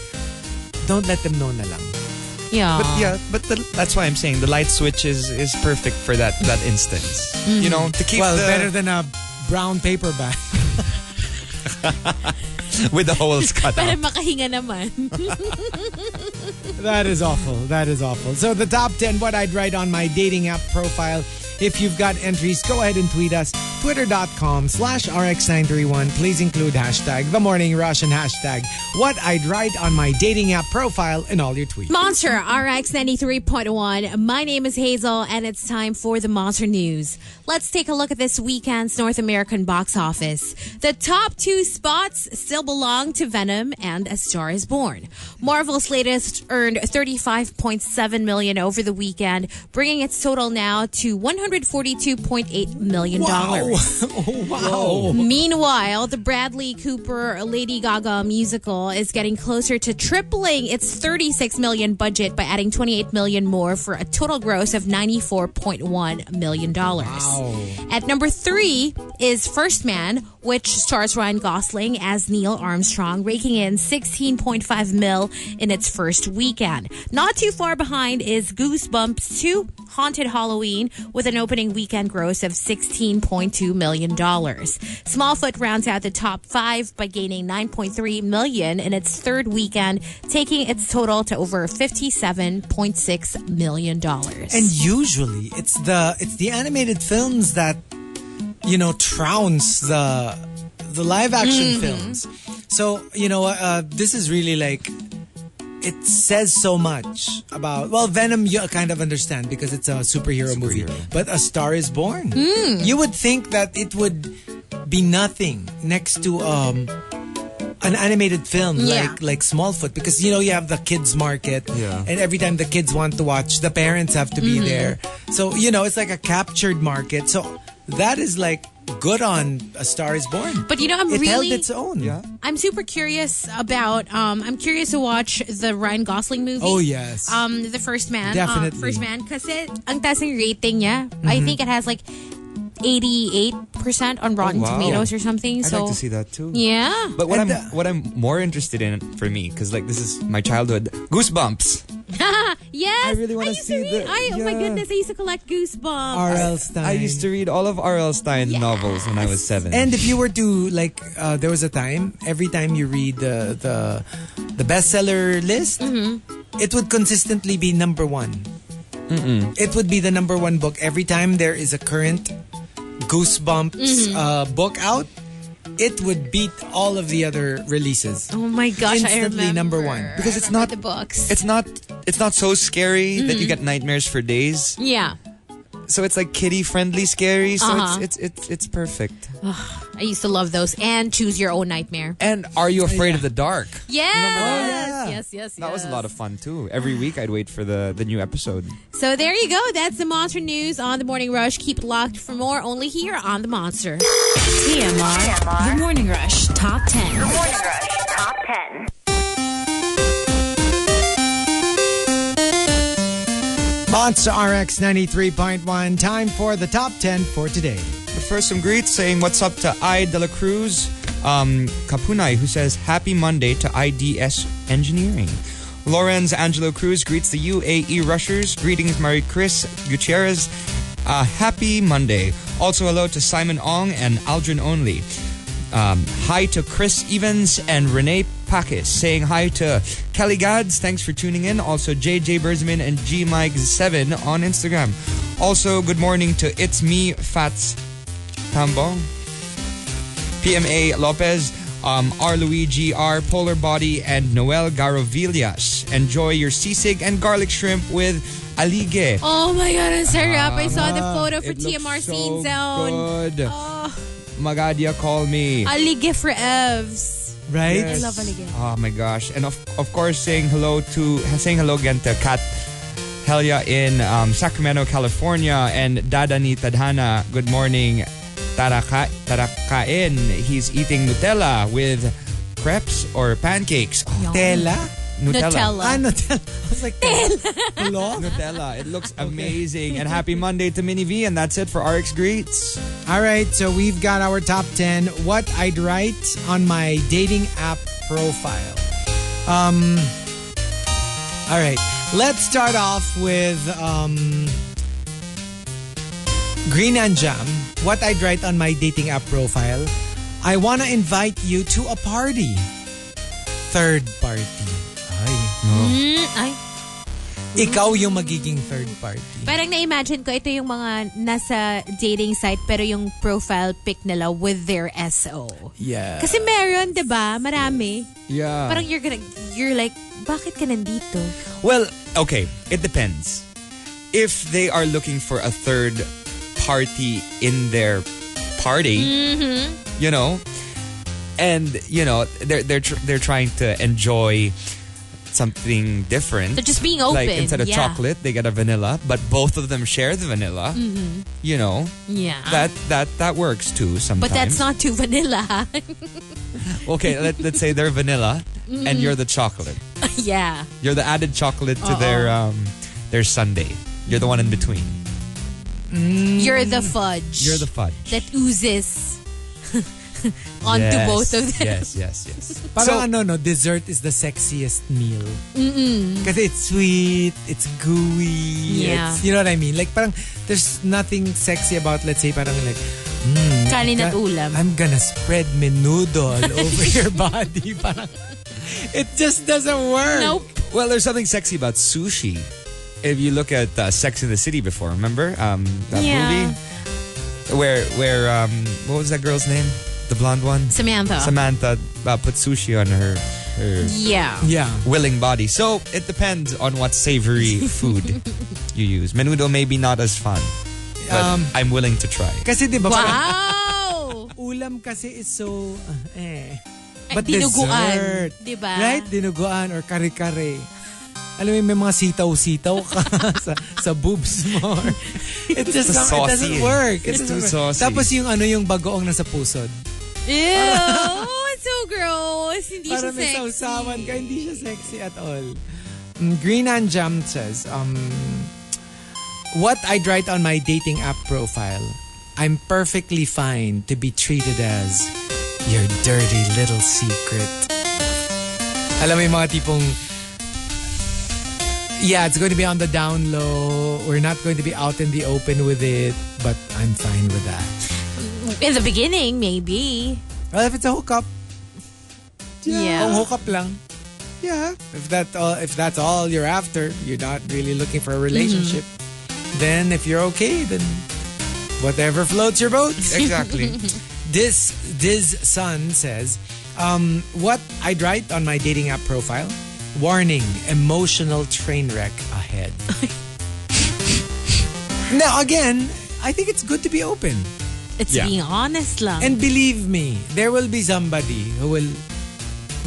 [0.91, 1.85] don't let them know na lang.
[2.51, 2.83] yeah.
[2.83, 6.19] But yeah, but the, that's why I'm saying the light switch is is perfect for
[6.19, 7.31] that that instance.
[7.47, 7.71] You mm-hmm.
[7.71, 9.07] know, to keep Well, the, better than a
[9.49, 10.37] brown paper bag.
[12.93, 14.01] with the holes cut Para out.
[14.03, 14.91] makahinga naman.
[16.83, 17.55] That is awful.
[17.67, 18.35] That is awful.
[18.35, 21.23] So the top 10, what I'd write on my dating app profile.
[21.63, 23.53] If you've got entries, go ahead and tweet us.
[23.83, 26.09] Twitter.com slash RX931.
[26.11, 28.65] Please include hashtag The Morning Rush and hashtag
[28.97, 31.91] what I'd write on my dating app profile in all your tweets.
[31.91, 34.19] Monster RX 93.1.
[34.19, 37.19] My name is Hazel, and it's time for the Monster News.
[37.47, 40.55] Let's take a look at this weekend's North American box office.
[40.79, 45.09] The top two spots still belong to Venom and A Star is Born.
[45.41, 51.17] Marvel's latest earned 35.7 million over the weekend, bringing its total now to
[51.61, 54.05] 142.8 million dollars.
[54.49, 55.13] wow.
[55.15, 61.95] Meanwhile, the Bradley Cooper Lady Gaga musical is getting closer to tripling its 36 million
[61.95, 67.07] budget by adding 28 million more for a total gross of 94.1 million dollars.
[67.07, 67.67] Wow.
[67.91, 73.75] At number 3 is First Man, which stars Ryan Gosling as Neil Armstrong, raking in
[73.75, 76.91] 16.5 mil in its first weekend.
[77.11, 82.53] Not too far behind is Goosebumps 2 Haunted Halloween with an opening weekend gross of
[82.53, 84.11] $16.2 million.
[84.13, 90.67] Smallfoot rounds out the top five by gaining 9.3 million in its third weekend, taking
[90.69, 94.01] its total to over $57.6 million.
[94.05, 97.77] And usually it's the it's the animated films that
[98.65, 100.37] you know trounce the
[100.93, 102.27] the live action films.
[102.69, 104.89] So you know uh, this is really like
[105.85, 110.57] it says so much about well Venom you kind of understand because it's a superhero,
[110.59, 112.33] movie, but A Star Is Born.
[112.37, 114.31] You would think that it would
[114.89, 116.87] be nothing next to um
[117.83, 119.03] an animated film Yeah.
[119.11, 122.05] like like Smallfoot because you know you have the kids market Yeah.
[122.07, 124.65] and every time the kids want to watch the parents have to be Mm-hmm.
[124.67, 124.99] there
[125.33, 127.43] so you know it's like a captured market so
[127.99, 128.65] that is like
[129.01, 132.01] good on A Star Is Born But you know, I'm it held really, its own
[132.03, 132.23] Yeah.
[132.43, 134.13] I'm super curious about.
[134.13, 136.65] Um, I'm curious to watch the Ryan Gosling movie.
[136.65, 138.35] oh yes Um, the first man.
[138.35, 138.71] Definitely.
[138.71, 138.79] Mm-hmm.
[138.79, 139.19] Uh, first man.
[139.27, 141.09] Kasi ang taas ng rating niya.
[141.25, 142.01] I think it has like
[142.81, 144.73] 88% on Rotten Oh, wow.
[144.79, 145.59] Tomatoes or something.
[145.59, 146.51] I'd so like to see that too.
[146.55, 147.13] Yeah.
[147.17, 149.99] But what And, I'm uh, what I'm more interested in for me because like this
[150.01, 151.85] is my childhood goosebumps.
[152.73, 153.07] yes.
[153.07, 153.93] I really wanna see to read.
[154.05, 156.17] the- I, Oh my goodness, I used to collect Goosebumps.
[156.17, 156.57] R.L.
[156.59, 158.13] Stine I used to read all of R.L.
[158.13, 159.73] Stine novels when I was seven.
[159.73, 163.17] and if you were to like uh, there was a time every time you read
[163.17, 164.05] the the
[164.57, 166.61] the bestseller list Mm-hmm.
[166.61, 168.33] it would consistently be number one
[169.11, 172.31] it would be the number one book every time there is a current
[173.11, 174.17] goosebumps Mm-hmm.
[174.17, 175.07] uh, book out
[175.79, 179.81] it would beat all of the other releases Oh my gosh, I Instantly remember.
[179.81, 180.05] number one.
[180.17, 181.31] Because I it's not- the books.
[181.31, 181.67] it's not
[182.07, 183.41] it's not so scary that Mm-hmm.
[183.41, 184.77] you get nightmares for days.
[184.79, 185.15] yeah.
[185.89, 187.57] So it's like kitty friendly scary.
[187.59, 188.01] So Uh-huh.
[188.01, 189.29] it's, it's it's it's perfect.
[189.97, 190.75] I used to love those.
[190.81, 192.17] And Choose Your Own Nightmare.
[192.21, 193.69] And Are You Afraid of the Dark?
[193.89, 194.15] Yes.
[194.15, 195.09] that?
[195.11, 195.55] Yes, yes, yes.
[195.57, 196.69] That was a lot of fun too.
[196.71, 198.65] Every week I'd wait for the the new episode.
[198.93, 199.61] So there you go.
[199.75, 201.59] That's the Monster News on the Morning Rush.
[201.59, 203.99] Keep it locked for more only here on the Monster.
[203.99, 205.71] TMR.
[205.75, 207.19] The Morning Rush Top 10.
[207.19, 208.87] The Morning Rush Top 10.
[213.91, 215.99] Monster RX 93.1.
[216.01, 217.79] Time for the top 10 for today.
[218.15, 220.89] But first, some greets saying what's up to I De La Cruz
[221.25, 225.29] um, Kapunay, who says Happy Monday to IDS Engineering.
[225.87, 228.55] Lorenz Angelo Cruz greets the UAE Rushers.
[228.57, 230.49] Greetings, Mary Chris Gutierrez.
[231.07, 232.33] Uh, happy Monday.
[232.61, 235.03] Also, hello to Simon Ong and Aldrin Only.
[235.73, 238.87] Um, hi to Chris Evans and Renee Pakis.
[238.87, 239.83] Saying hi to
[240.13, 240.79] Kelly Gads.
[240.79, 241.59] Thanks for tuning in.
[241.59, 244.93] Also, JJ Bersman and G Mike7 on Instagram.
[245.41, 247.75] Also, good morning to It's Me Fats
[248.53, 249.01] Tambong.
[250.43, 251.53] PMA Lopez,
[251.85, 252.37] um, R.
[252.37, 253.21] Luigi R.
[253.23, 255.91] Polar Body, and Noel Garovillas.
[255.93, 258.19] Enjoy your sisig and garlic shrimp with
[258.59, 259.19] aligue.
[259.23, 260.53] Oh my God, sarap.
[260.59, 262.91] I saw the photo for It looks TMR so Scene Zone.
[263.37, 263.49] Good.
[263.51, 263.89] Oh,
[264.41, 265.65] Magadia, call me.
[265.65, 267.35] aligue for Evs.
[267.51, 267.85] Right?
[267.85, 268.47] I love aligue.
[268.59, 269.31] Oh my gosh.
[269.35, 272.41] And of, of course, saying hello to, saying hello again to Kat
[273.25, 277.23] Helia in um, Sacramento, California, and Dada ni Tadhana.
[277.33, 278.03] Good morning.
[278.57, 280.17] Taraka, tarakain.
[280.17, 282.03] He's eating Nutella with
[282.61, 284.05] crepes or pancakes.
[284.09, 284.77] Oh, Tela?
[285.23, 285.81] Nutella.
[285.83, 286.41] Ah, Nutella.
[286.67, 286.95] I was like,
[287.77, 288.19] Hello?
[288.19, 288.79] Nutella.
[288.79, 289.99] It looks amazing.
[289.99, 291.25] And happy Monday to Mini V.
[291.25, 292.79] And that's it for RX Greets.
[293.09, 295.07] All right, so we've got our top 10.
[295.25, 298.75] What I'd write on my dating app profile.
[299.49, 299.99] Um,
[301.51, 301.79] all right,
[302.15, 304.47] let's start off with um,
[306.71, 307.43] Green and Jam.
[307.83, 309.83] What I'd write on my dating app profile.
[310.45, 312.55] I want to invite you to a party.
[313.75, 314.45] Third party.
[315.23, 316.51] Ay, Mm, ay,
[317.55, 319.23] ikaw yung magiging third party.
[319.47, 321.59] parang na-imagine ko ito yung mga nasa
[322.01, 325.47] dating site pero yung profile pic nila with their SO.
[325.79, 326.19] Yeah.
[326.19, 327.39] Kasi meron, 'di ba?
[327.39, 328.03] Marami.
[328.27, 328.67] Yeah.
[328.67, 329.23] Parang you're gonna,
[329.55, 329.95] you're like,
[330.27, 331.23] bakit ka nandito?
[331.63, 331.87] Well,
[332.19, 333.47] okay, it depends.
[334.11, 335.95] If they are looking for a third
[336.65, 338.03] party in their
[338.59, 340.03] party, mm-hmm.
[340.03, 340.39] you know,
[341.39, 344.53] and you know they're they're tr- they're trying to enjoy
[345.35, 346.55] something different.
[346.55, 347.15] They're just being open.
[347.15, 347.77] Like instead of yeah.
[347.77, 350.75] chocolate, they get a vanilla, but both of them share the vanilla.
[350.77, 351.23] Mm-hmm.
[351.43, 352.41] You know Yeah.
[352.51, 354.21] that that that works too sometimes.
[354.21, 355.67] but that's not too vanilla.
[356.89, 357.19] okay.
[357.19, 358.99] Let, let's say they're vanilla and mm-hmm.
[358.99, 359.79] you're the chocolate.
[360.17, 360.65] yeah.
[360.83, 362.65] You're the added chocolate to their um
[363.11, 363.75] their sundae.
[364.07, 364.85] You're the one in between.
[365.93, 367.45] You're the fudge.
[367.45, 367.93] You're the fudge.
[368.11, 369.21] that oozes
[370.65, 371.67] onto Yes, both of them.
[371.67, 372.61] Yes, yes, yes.
[372.75, 375.25] Parang So- ano, no, dessert is the sexiest meal.
[376.25, 379.11] Kasi it's sweet, it's gooey, Yeah.
[379.13, 379.77] it's, you know what I mean?
[379.77, 380.15] Like parang
[380.47, 382.79] there's nothing sexy about, let's say, parang like,
[383.27, 384.55] mm, Kanin at ga- ulam.
[384.55, 387.75] I'm gonna spread menudo all over your body.
[387.75, 388.09] Parang,
[388.95, 390.21] it just doesn't work.
[390.23, 390.47] Nope.
[390.73, 392.39] Well, there's something sexy about sushi.
[393.03, 396.23] If you look at uh, Sex in the City before, remember um, that Yeah.
[396.23, 396.55] movie
[397.59, 398.51] where where um,
[398.87, 399.67] what was that girl's name?
[400.09, 400.71] The blonde one.
[400.71, 401.21] Samantha.
[401.21, 401.77] Samantha
[402.07, 403.17] uh, put sushi on her
[403.59, 404.39] her yeah.
[404.47, 404.71] Yeah.
[404.87, 405.47] willing body.
[405.47, 408.07] So it depends on what savory food
[408.75, 409.13] you use.
[409.13, 410.41] Menudo maybe not as fun,
[411.11, 412.31] but Um, I'm willing to try.
[412.47, 414.31] Kasi di ba Wow!
[414.39, 416.57] ulam kasi is so, uh, eh.
[417.11, 417.69] Ay, But dinuguan.
[417.69, 418.73] dessert, Diba?
[418.81, 419.05] Right?
[419.05, 420.57] Dinuguan or kare-kare.
[421.37, 423.01] Alam mo, may mga sitaw-sitaw ka
[423.47, 424.77] sa, sa boobs mo.
[425.53, 427.01] It just it saucy doesn't work.
[427.03, 427.53] It It's doesn't too work.
[427.73, 427.81] saucy.
[427.81, 429.69] Tapos yung ano yung bagoong nasa pusod.
[430.25, 431.27] Ew!
[431.53, 432.65] it's so gross.
[432.69, 433.37] Hindi Para siya may sexy.
[433.37, 435.47] sausawan ka, hindi siya sexy at all.
[436.17, 437.91] Mm, Green and Jam says, um,
[439.57, 441.83] what I'd write on my dating app profile,
[442.39, 445.05] I'm perfectly fine to be treated as
[445.69, 447.51] your dirty little secret.
[449.03, 449.83] Alam mo yung mga tipong,
[452.03, 453.99] yeah, it's going to be on the down low.
[454.07, 457.45] We're not going to be out in the open with it, but I'm fine with
[457.47, 457.65] that.
[458.61, 460.19] In the beginning, maybe.
[460.53, 461.25] Well, if it's a hookup,
[462.63, 463.03] Yeah.
[463.03, 463.79] Kung hookup lang,
[464.43, 464.75] yeah.
[464.95, 468.85] If that all, if that's all you're after, you're not really looking for a relationship.
[469.59, 470.81] Then if you're okay, then
[471.83, 472.95] whatever floats your boat.
[473.19, 473.75] Exactly.
[474.31, 474.71] This
[475.03, 476.39] Diz Sun says,
[476.79, 479.51] um, what I'd write on my dating app profile:
[480.01, 482.73] warning, emotional train wreck ahead.
[485.13, 485.89] now again,
[486.23, 487.37] I think it's good to be open.
[487.99, 488.27] It's Yeah.
[488.27, 489.23] being honest lang.
[489.23, 491.91] And believe me, there will be somebody who will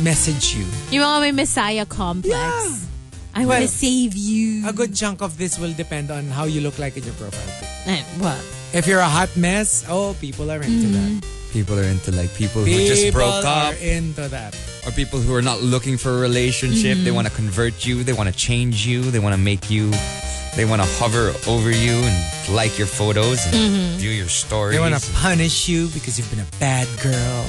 [0.02, 0.66] message you.
[0.92, 2.34] yung mga may messiah complex.
[2.34, 2.82] Yeah.
[3.36, 4.64] I want to save you.
[4.64, 7.44] A good chunk of this will depend on how you look like in your profile
[7.60, 8.00] pic.
[8.00, 8.40] Eh, what?
[8.72, 11.20] If you're a hot mess, oh, people are into that.
[11.52, 14.56] people are into like people who just broke are up into that.
[14.86, 16.98] Or people who are not looking for a relationship.
[17.00, 18.04] They want to convert you.
[18.04, 19.02] They want to change you.
[19.12, 19.92] They want to make you
[20.56, 22.16] They want to hover over you and
[22.56, 24.78] like your photos and view your stories.
[24.78, 27.44] They want to punish you because you've been a bad girl.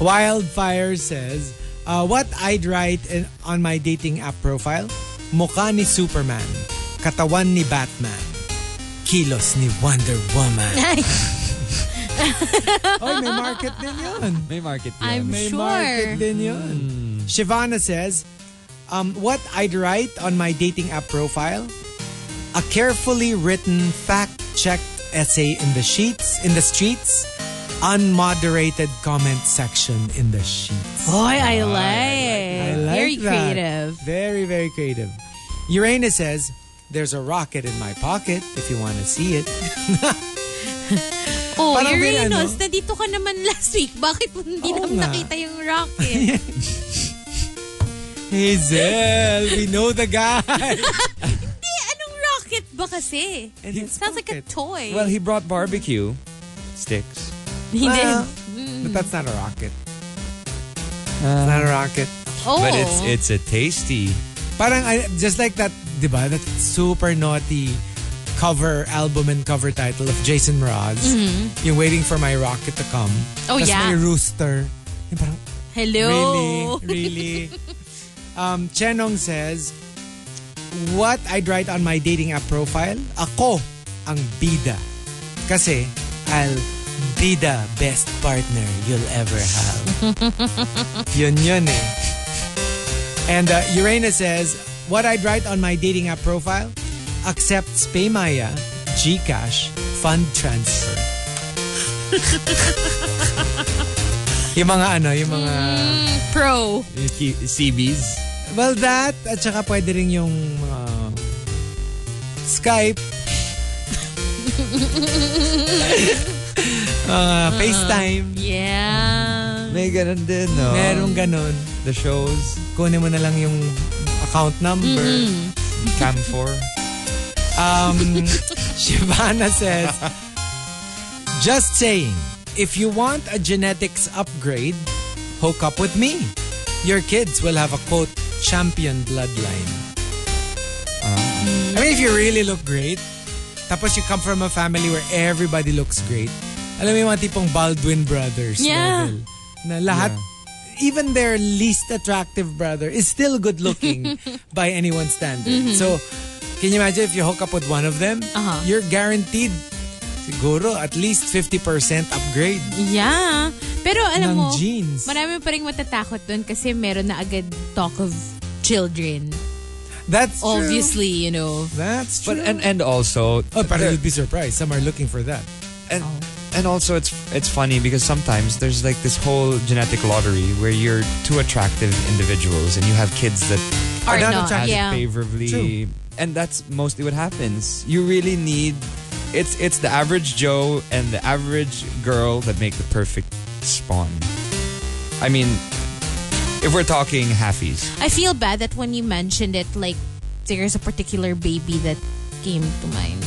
[0.00, 1.52] Wildfire says,
[1.86, 4.88] uh, what I'd write in, on my dating app profile,
[5.36, 6.48] mukha ni Superman,
[7.04, 8.16] katawan ni Batman,
[9.04, 11.04] kilos ni Wonder Woman.
[13.00, 14.32] oh, may market din yun.
[14.48, 15.08] May market yan.
[15.08, 15.58] I'm May sure.
[15.58, 16.78] market din yun.
[17.26, 18.24] Shivana says,
[18.90, 21.66] um, what I'd write on my dating app profile,
[22.54, 24.82] a carefully written, fact-checked
[25.12, 27.24] essay in the sheets, in the streets,
[27.80, 31.06] unmoderated comment section in the sheets.
[31.10, 31.82] Boy, I like.
[31.82, 33.28] I like Very that.
[33.28, 33.98] creative.
[34.04, 35.10] Very, very creative.
[35.70, 36.52] Uranus says,
[36.90, 39.48] there's a rocket in my pocket if you want to see it.
[41.56, 42.60] Oh, Parang may Uranus, ano?
[42.60, 43.92] nandito ka naman last week.
[43.94, 45.02] Bakit hindi Oo naman nga.
[45.08, 46.40] nakita yung rocket?
[48.32, 50.40] Hazel, we know the guy.
[51.20, 53.52] Hindi, anong rocket ba kasi?
[53.60, 54.92] And it's Sounds like a toy.
[54.96, 56.16] Well, he brought barbecue
[56.72, 57.28] sticks.
[57.70, 58.24] he Well,
[58.56, 58.88] did.
[58.88, 59.68] But that's not a rocket.
[61.20, 62.08] it's not a rocket.
[62.48, 62.56] Oh.
[62.58, 64.10] But it's it's a tasty.
[64.56, 65.70] Parang I- just like that,
[66.00, 66.24] di ba?
[66.32, 67.68] That super naughty
[68.42, 70.98] cover album and cover title of Jason Mraz.
[71.62, 73.06] Yung Waiting for My Rocket to Come.
[73.06, 73.54] Mm-hmm.
[73.54, 73.86] Oh, yeah.
[73.86, 74.66] may rooster.
[75.14, 75.38] Yung parang,
[75.78, 76.10] Hello.
[76.82, 77.46] really?
[77.46, 77.50] Really?
[78.34, 79.70] um, Chenong says,
[80.98, 82.98] What I'd write on my dating app profile?
[83.14, 83.62] Ako
[84.10, 84.74] ang bida.
[85.46, 85.86] Kasi
[86.34, 86.58] I'll
[87.22, 91.14] be the best partner you'll ever have.
[91.14, 91.86] yun yun eh.
[93.30, 94.58] And uh, Uranus says,
[94.90, 96.74] What I'd write on my dating app profile?
[97.26, 98.50] Accepts Paymaya,
[98.98, 99.70] Gcash,
[100.02, 100.98] fund transfer.
[104.58, 105.54] yung mga ano, yung mga...
[106.34, 106.82] Pro.
[107.46, 108.02] CBs.
[108.58, 110.34] Well, that, at saka pwede rin yung
[110.68, 111.08] uh,
[112.42, 113.00] Skype,
[117.08, 119.72] uh, FaceTime, Yeah.
[119.72, 120.76] May ganun din, no?
[120.76, 121.56] merong ganun.
[121.88, 122.60] The shows.
[122.76, 123.56] Kunin mo na lang yung
[124.28, 125.00] account number.
[125.96, 126.71] Cam 4.
[127.58, 127.96] Um,
[128.80, 129.92] Shivana says,
[131.40, 132.14] just saying,
[132.56, 134.74] if you want a genetics upgrade,
[135.40, 136.20] hook up with me.
[136.84, 138.10] Your kids will have a quote,
[138.42, 139.70] champion bloodline.
[141.04, 142.98] I mean, if you really look great,
[143.68, 146.30] tapos you come from a family where everybody looks great,
[146.80, 149.06] alam mo yung mga tipong Baldwin brothers Yeah.
[149.06, 149.22] level,
[149.66, 150.12] na lahat,
[150.80, 154.18] even their least attractive brother is still good looking
[154.54, 155.74] by anyone's standard.
[155.74, 155.98] So,
[156.60, 158.20] can you imagine if you hook up with one of them?
[158.22, 158.60] Uh-huh.
[158.64, 159.50] You're guaranteed
[160.22, 161.58] siguro at least 50%
[162.14, 162.62] upgrade.
[162.78, 163.50] Yeah.
[163.82, 165.02] Pero alam Ng mo, genes.
[165.10, 167.44] marami pa rin matatakot dun kasi meron na agad
[167.74, 168.14] talk of
[168.62, 169.26] children.
[170.06, 170.62] That's true.
[170.62, 171.66] Obviously, you know.
[171.74, 172.38] That's true.
[172.38, 174.54] But and and also oh, but you'd be surprised.
[174.54, 175.42] Some are looking for that.
[175.90, 176.02] and
[176.54, 181.02] and also it's it's funny because sometimes there's like this whole genetic lottery where you're
[181.24, 183.60] two attractive individuals and you have kids that
[184.06, 184.44] are not not.
[184.46, 184.70] attractive.
[184.70, 184.90] Yeah.
[184.90, 185.86] favorably True.
[186.18, 188.74] and that's mostly what happens you really need
[189.32, 193.32] it's it's the average joe and the average girl that make the perfect
[193.64, 194.10] spawn
[195.22, 195.46] i mean
[196.62, 199.96] if we're talking halfies I feel bad that when you mentioned it, like,
[200.46, 201.96] there's a particular baby that
[202.42, 203.24] came to mind.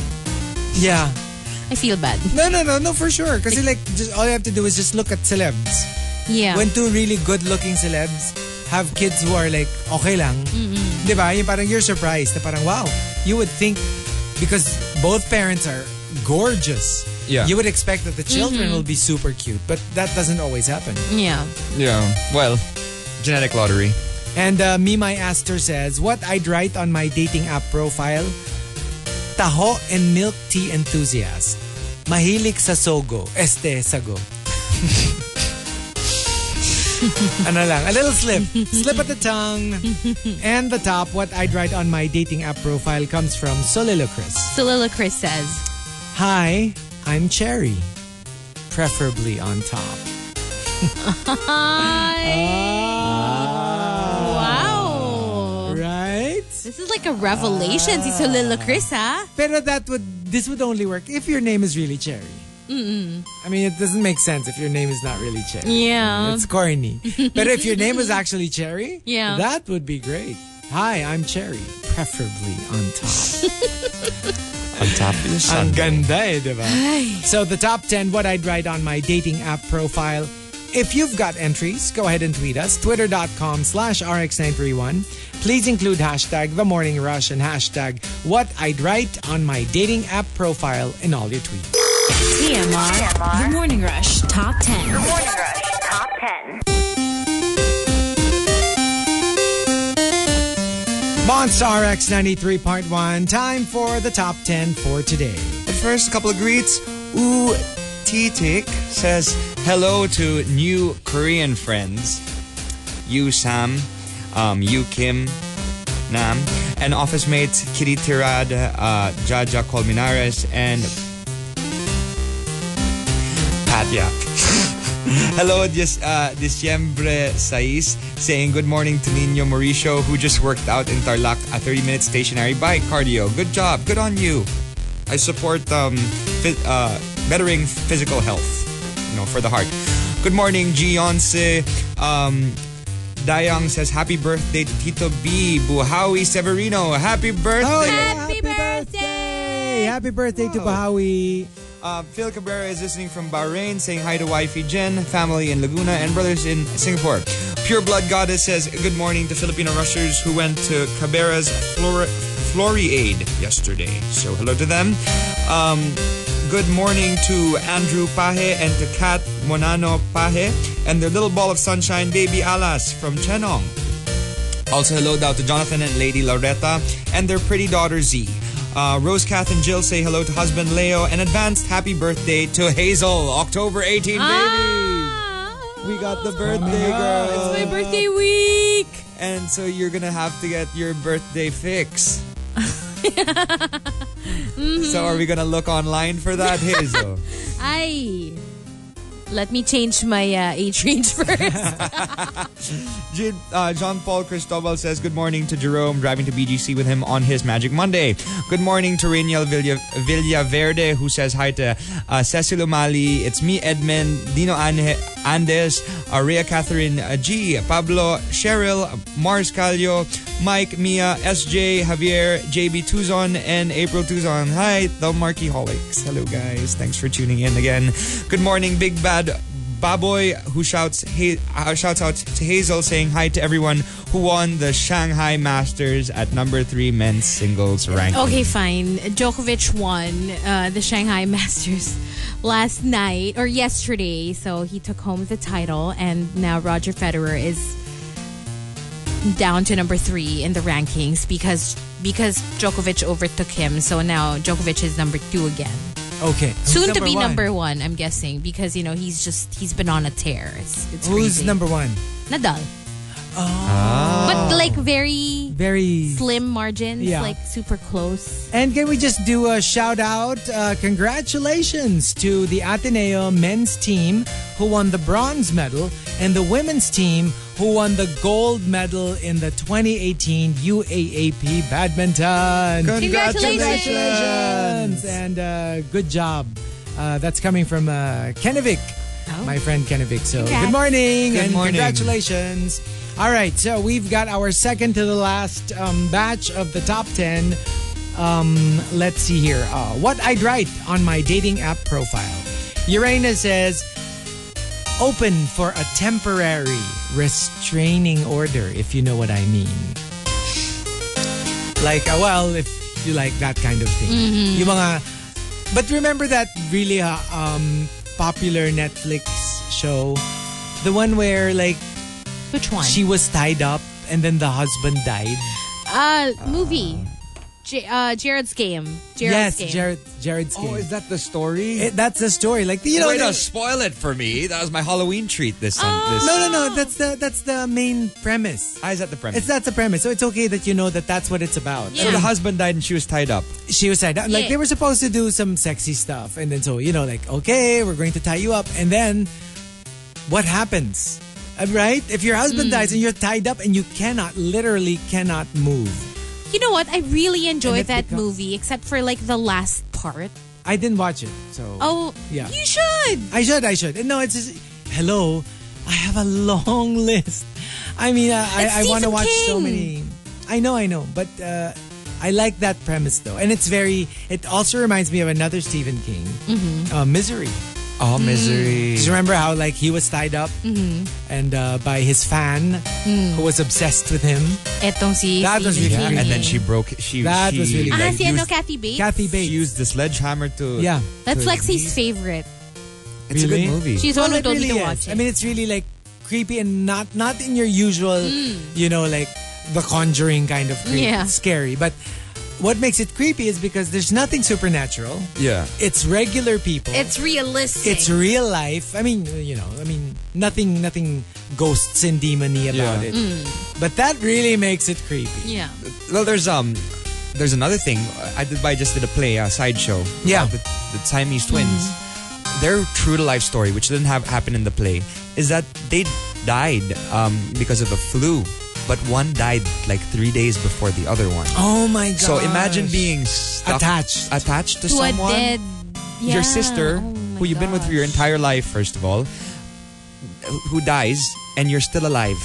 [0.74, 1.12] Yeah.
[1.70, 2.18] I feel bad.
[2.34, 3.38] No, no, no, no, for sure.
[3.38, 5.82] Because like, just all you have to do is just look at celebs.
[6.28, 6.56] Yeah.
[6.56, 8.34] When two really good-looking celebs
[8.68, 9.68] have kids who are like
[10.02, 10.34] okay lang,
[11.06, 11.30] di ba?
[11.34, 12.34] Yung parang you're surprised.
[12.34, 12.82] Na parang wow,
[13.24, 13.78] you would think
[14.42, 15.82] because both parents are
[16.26, 17.06] gorgeous.
[17.30, 17.46] Yeah.
[17.46, 20.94] You would expect that the children will be super cute, but that doesn't always happen.
[21.10, 21.42] yeah.
[21.74, 21.98] yeah
[22.34, 22.54] well
[23.22, 23.90] genetic lottery
[24.36, 28.26] And uh, Me My Aster says, what I'd write on my dating app profile,
[29.36, 31.58] taho and milk tea enthusiast.
[32.08, 34.16] Mahilig sa sogo, este sago.
[37.48, 38.42] ano lang, a little slip.
[38.72, 39.74] Slip at the tongue.
[40.42, 44.56] And the top, what I'd write on my dating app profile comes from Soliloquist.
[44.56, 45.46] Soliloquist says,
[46.16, 46.72] Hi,
[47.04, 47.76] I'm Cherry.
[48.70, 49.98] Preferably on top.
[52.26, 53.85] Wow.
[56.66, 56.74] Right?
[56.74, 58.02] This is like a revelation.
[58.02, 59.26] Si Soliloquist, ha?
[59.36, 62.26] Pero that would this would only work if your name is really Cherry.
[62.68, 63.22] Mm-mm.
[63.44, 65.70] I mean, it doesn't make sense if your name is not really Cherry.
[65.70, 66.34] Yeah.
[66.34, 66.98] It's corny.
[67.34, 69.36] but if your name is actually Cherry, Yeah.
[69.38, 70.34] that would be great.
[70.74, 71.62] Hi, I'm Cherry,
[71.94, 73.14] preferably on top.
[74.82, 76.66] on top of the sun Ang ganda eh, di ba?
[77.22, 80.26] So the top 10 what I'd write on my dating app profile.
[80.76, 82.76] If you've got entries, go ahead and tweet us.
[82.76, 85.04] Twitter.com slash RX931.
[85.40, 90.26] Please include hashtag The Morning Rush and hashtag What I'd Write on my dating app
[90.34, 91.72] profile in all your tweets.
[92.42, 93.46] TMR.
[93.46, 94.76] The Morning Rush Top 10.
[94.86, 96.60] Morning Rush Top 10.
[101.26, 103.26] Monster RX 93.1.
[103.26, 105.38] Time for the top 10 for today.
[105.64, 106.86] But first, couple of greets.
[107.16, 107.56] Ooh,
[108.06, 109.34] Titik says
[109.66, 112.22] hello to new Korean friends.
[113.08, 113.78] You Sam,
[114.36, 115.26] um, you Kim,
[116.12, 116.38] Nam,
[116.78, 120.80] and office mates Kitty Tirad, uh, Jaja Colmenares, and
[123.66, 124.06] Patya.
[125.34, 130.88] Hello, Dis, uh, Diciembre Sais saying good morning to Nino Mauricio who just worked out
[130.88, 133.34] in Tarlac a 30 minute stationary bike cardio.
[133.34, 133.84] Good job.
[133.84, 134.44] Good on you.
[135.08, 135.96] I support um,
[136.42, 138.46] fi- uh, bettering physical health,
[139.10, 139.66] you know, for the heart.
[140.22, 141.62] Good morning, Gionce.
[142.00, 142.52] Um,
[143.26, 145.58] Dayang says happy birthday to Tito B.
[145.66, 146.92] Buhawi Severino.
[146.92, 147.66] Happy birthday.
[147.66, 148.14] Oh, yeah.
[148.14, 149.84] Happy birthday!
[149.84, 151.46] Happy birthday to Bahawi.
[151.82, 155.92] Uh, Phil Cabrera is listening from Bahrain, saying hi to wifey Jen, family in Laguna,
[155.92, 157.20] and brothers in Singapore.
[157.64, 162.06] Pure Blood Goddess says good morning to Filipino rushers who went to Canberra's Flor-
[162.50, 164.00] Floriade yesterday.
[164.10, 164.94] So hello to them.
[165.50, 165.78] Um,
[166.50, 170.50] good morning to Andrew Pahe and to Kat Monano Pahe
[170.86, 173.62] and their little ball of sunshine, baby Alas from Chenong.
[174.72, 176.80] Also, hello down to Jonathan and Lady Loretta
[177.14, 178.28] and their pretty daughter Z.
[178.74, 182.70] Uh, Rose, Kath, and Jill say hello to husband Leo and advanced happy birthday to
[182.70, 184.20] Hazel, October 18, baby.
[184.20, 187.28] Ah, We got the birthday girl.
[187.30, 188.88] It's my birthday week.
[189.18, 192.22] And so you're gonna have to get your birthday fix.
[194.56, 197.18] So are we gonna look online for that, Hazel?
[197.60, 198.32] I
[199.32, 201.36] let me change my uh, age range first.
[203.50, 207.22] Uh, John Paul Cristobal says good morning to Jerome driving to BGC with him on
[207.22, 208.14] his Magic Monday.
[208.50, 211.74] Good morning to Rainiel Villa, Villaverde who says hi to
[212.10, 213.24] uh, Cecil Umali.
[213.24, 215.80] It's me, Edmund, Dino Ane- Andes,
[216.12, 218.84] Aria Catherine uh, G, Pablo, Cheryl,
[219.16, 220.04] Mars Calio,
[220.44, 224.52] Mike, Mia, SJ, Javier, JB Tuzon, and April Tuzon.
[224.52, 226.04] Hi, the Marky Holics.
[226.04, 226.74] Hello, guys.
[226.74, 227.92] Thanks for tuning in again.
[228.28, 233.28] Good morning, Big Bad Baboy, who shouts hey, uh, shouts out to Hazel, saying hi
[233.28, 238.20] to everyone who won the Shanghai Masters at number three men's singles ranking.
[238.22, 238.96] okay, fine.
[238.96, 241.98] Djokovic won uh, the Shanghai Masters
[242.42, 247.76] last night or yesterday, so he took home the title, and now Roger Federer is
[249.36, 253.80] down to number three in the rankings because because Djokovic overtook him.
[253.80, 255.95] So now Djokovic is number two again.
[256.18, 256.28] Mm-hmm.
[256.36, 256.48] Okay.
[256.50, 257.22] Who's Soon to be one?
[257.22, 260.52] number one, I'm guessing, because you know he's just he's been on a tear.
[260.56, 261.46] It's, it's Who's crazy.
[261.46, 261.88] number one?
[262.28, 262.60] Nadal.
[263.36, 266.08] But like very Very.
[266.16, 267.20] slim margins, Yeah.
[267.20, 268.48] like super close.
[268.52, 270.38] And can we just do a shout out?
[270.48, 274.24] Uh, congratulations to the Ateneo men's team
[274.58, 275.90] who won the bronze medal
[276.20, 282.84] and the women's team who won the gold medal in the 2018 UAAP badminton.
[282.86, 283.44] Congratulations.
[283.44, 285.04] Congratulations!
[285.04, 286.46] And uh, good job.
[286.98, 288.80] Uh, that's coming from uh, Kennevic,
[289.44, 290.20] my friend Kennevic.
[290.20, 290.64] So Congrats.
[290.64, 291.74] good morning Good and morning.
[291.74, 292.80] congratulations.
[293.18, 297.06] All right, so we've got our second to the last um, batch of the top
[297.14, 297.56] 10.
[298.18, 299.66] Um, let's see here.
[299.72, 302.36] Uh, what I'd write on my dating app profile.
[302.84, 303.80] Urena says,
[305.00, 306.76] open for a temporary
[307.14, 309.72] restraining order, if you know what I mean.
[311.82, 312.68] Like, uh, well, if
[313.06, 314.12] you like that kind of thing.
[314.60, 315.00] Yung mga,
[315.74, 317.88] but remember that really uh, um,
[318.18, 319.24] popular Netflix
[319.72, 320.16] show?
[320.84, 321.78] The one where like
[322.52, 322.84] Which one?
[322.84, 325.36] she was tied up and then the husband died.
[325.88, 326.98] uh movie.
[327.66, 328.86] J- uh, Gerald's game.
[329.16, 329.68] yes, Gerald's game.
[329.70, 330.68] Gerald, Gerald's game.
[330.70, 331.80] Oh, is that the story?
[331.80, 332.64] It- that's the story.
[332.64, 334.46] Like you know, Way the- to spoil it for me.
[334.46, 335.90] That was my Halloween treat this sun.
[336.14, 336.74] This, no, no, no.
[336.76, 338.78] That's the that's the main premise.
[338.84, 339.38] Ah, is that the premise?
[339.38, 340.00] It's that's the premise.
[340.06, 341.90] So it's okay that you know that that's what it's about.
[341.90, 342.04] Yeah.
[342.04, 343.42] So the husband died and she was tied up.
[343.68, 344.28] She was tied up.
[344.30, 344.50] Like Yeah.
[344.50, 347.82] they were supposed to do some sexy stuff, and then so you know, like okay,
[347.82, 349.26] we're going to tie you up, and then
[350.30, 351.18] what happens?
[351.58, 352.02] Uh, Right?
[352.10, 352.76] If your husband Hmm.
[352.78, 355.88] dies and you're tied up and you cannot, literally cannot move.
[356.52, 356.88] You know what?
[356.88, 360.30] I really enjoyed that become- movie, except for like the last part.
[360.64, 362.48] I didn't watch it, so Oh, Yeah.
[362.48, 363.18] You should.
[363.32, 364.04] I should, I should.
[364.04, 364.52] No, it's just,
[364.90, 365.44] hello.
[365.86, 367.44] I have a long list.
[367.98, 370.02] I mean, uh, I, I want to watch so many.
[370.48, 371.72] I know, I know, but uh,
[372.20, 374.06] I like that premise though, and it's very.
[374.28, 376.94] It also reminds me of another Stephen King, Mm-hmm.
[376.94, 377.48] uh, Misery.
[377.98, 378.96] Oh, misery.
[378.96, 381.08] Just remember how like he was tied up Mm-hmm.
[381.32, 383.32] and uh, by his fan Mm.
[383.34, 384.42] who was obsessed with him.
[384.84, 386.92] Etong si That was really Yeah, and then she broke.
[386.98, 388.98] She That she, was really Ah, like, si ano, used, Kathy Bates?
[388.98, 389.50] Kathy she Bates.
[389.50, 390.80] used the sledgehammer to.
[390.82, 391.00] Yeah.
[391.24, 392.44] That's to- Lexi's favorite.
[393.30, 393.64] It's a Really?
[393.64, 393.96] good movie.
[393.96, 394.86] She's the one Well, who it told really me to is.
[394.86, 395.10] watch it.
[395.10, 395.84] I mean, it's really like
[396.28, 398.20] creepy and not not in your usual,
[398.76, 399.28] you know, like
[399.72, 401.24] the Conjuring kind of creepy, Yeah.
[401.24, 401.74] scary.
[401.80, 401.94] But
[402.60, 405.20] what makes it creepy is because there's nothing supernatural.
[405.38, 405.66] yeah.
[405.78, 406.94] It's regular people.
[406.94, 407.92] it's realistic.
[407.92, 408.94] it's real life.
[408.96, 411.24] I mean, you know, I mean, nothing, nothing
[411.56, 413.10] ghosts and demony about Yeah.
[413.12, 413.46] it.
[413.78, 415.30] But that really makes it creepy.
[415.44, 415.68] yeah.
[416.12, 416.74] Well, there's um,
[417.34, 417.98] there's another thing.
[418.36, 418.64] I did.
[418.64, 420.02] I just did a play, a sideshow.
[420.24, 420.44] Yeah.
[420.44, 420.58] about The,
[420.92, 421.90] the Siamese twins.
[422.62, 425.02] Their true to life story, which didn't have happen in the play,
[425.36, 426.04] is that they
[426.46, 428.42] died um because of a flu,
[428.86, 431.46] but one died like three days before the other one.
[431.58, 432.20] Oh my god!
[432.20, 434.28] So imagine being stuck, Attached.
[434.32, 435.32] attached to, To a someone.
[435.32, 435.60] dead.
[436.20, 439.24] your sister, Oh who you've been with for your entire life, first of all,
[440.70, 441.20] who dies,
[441.58, 442.38] and you're still alive,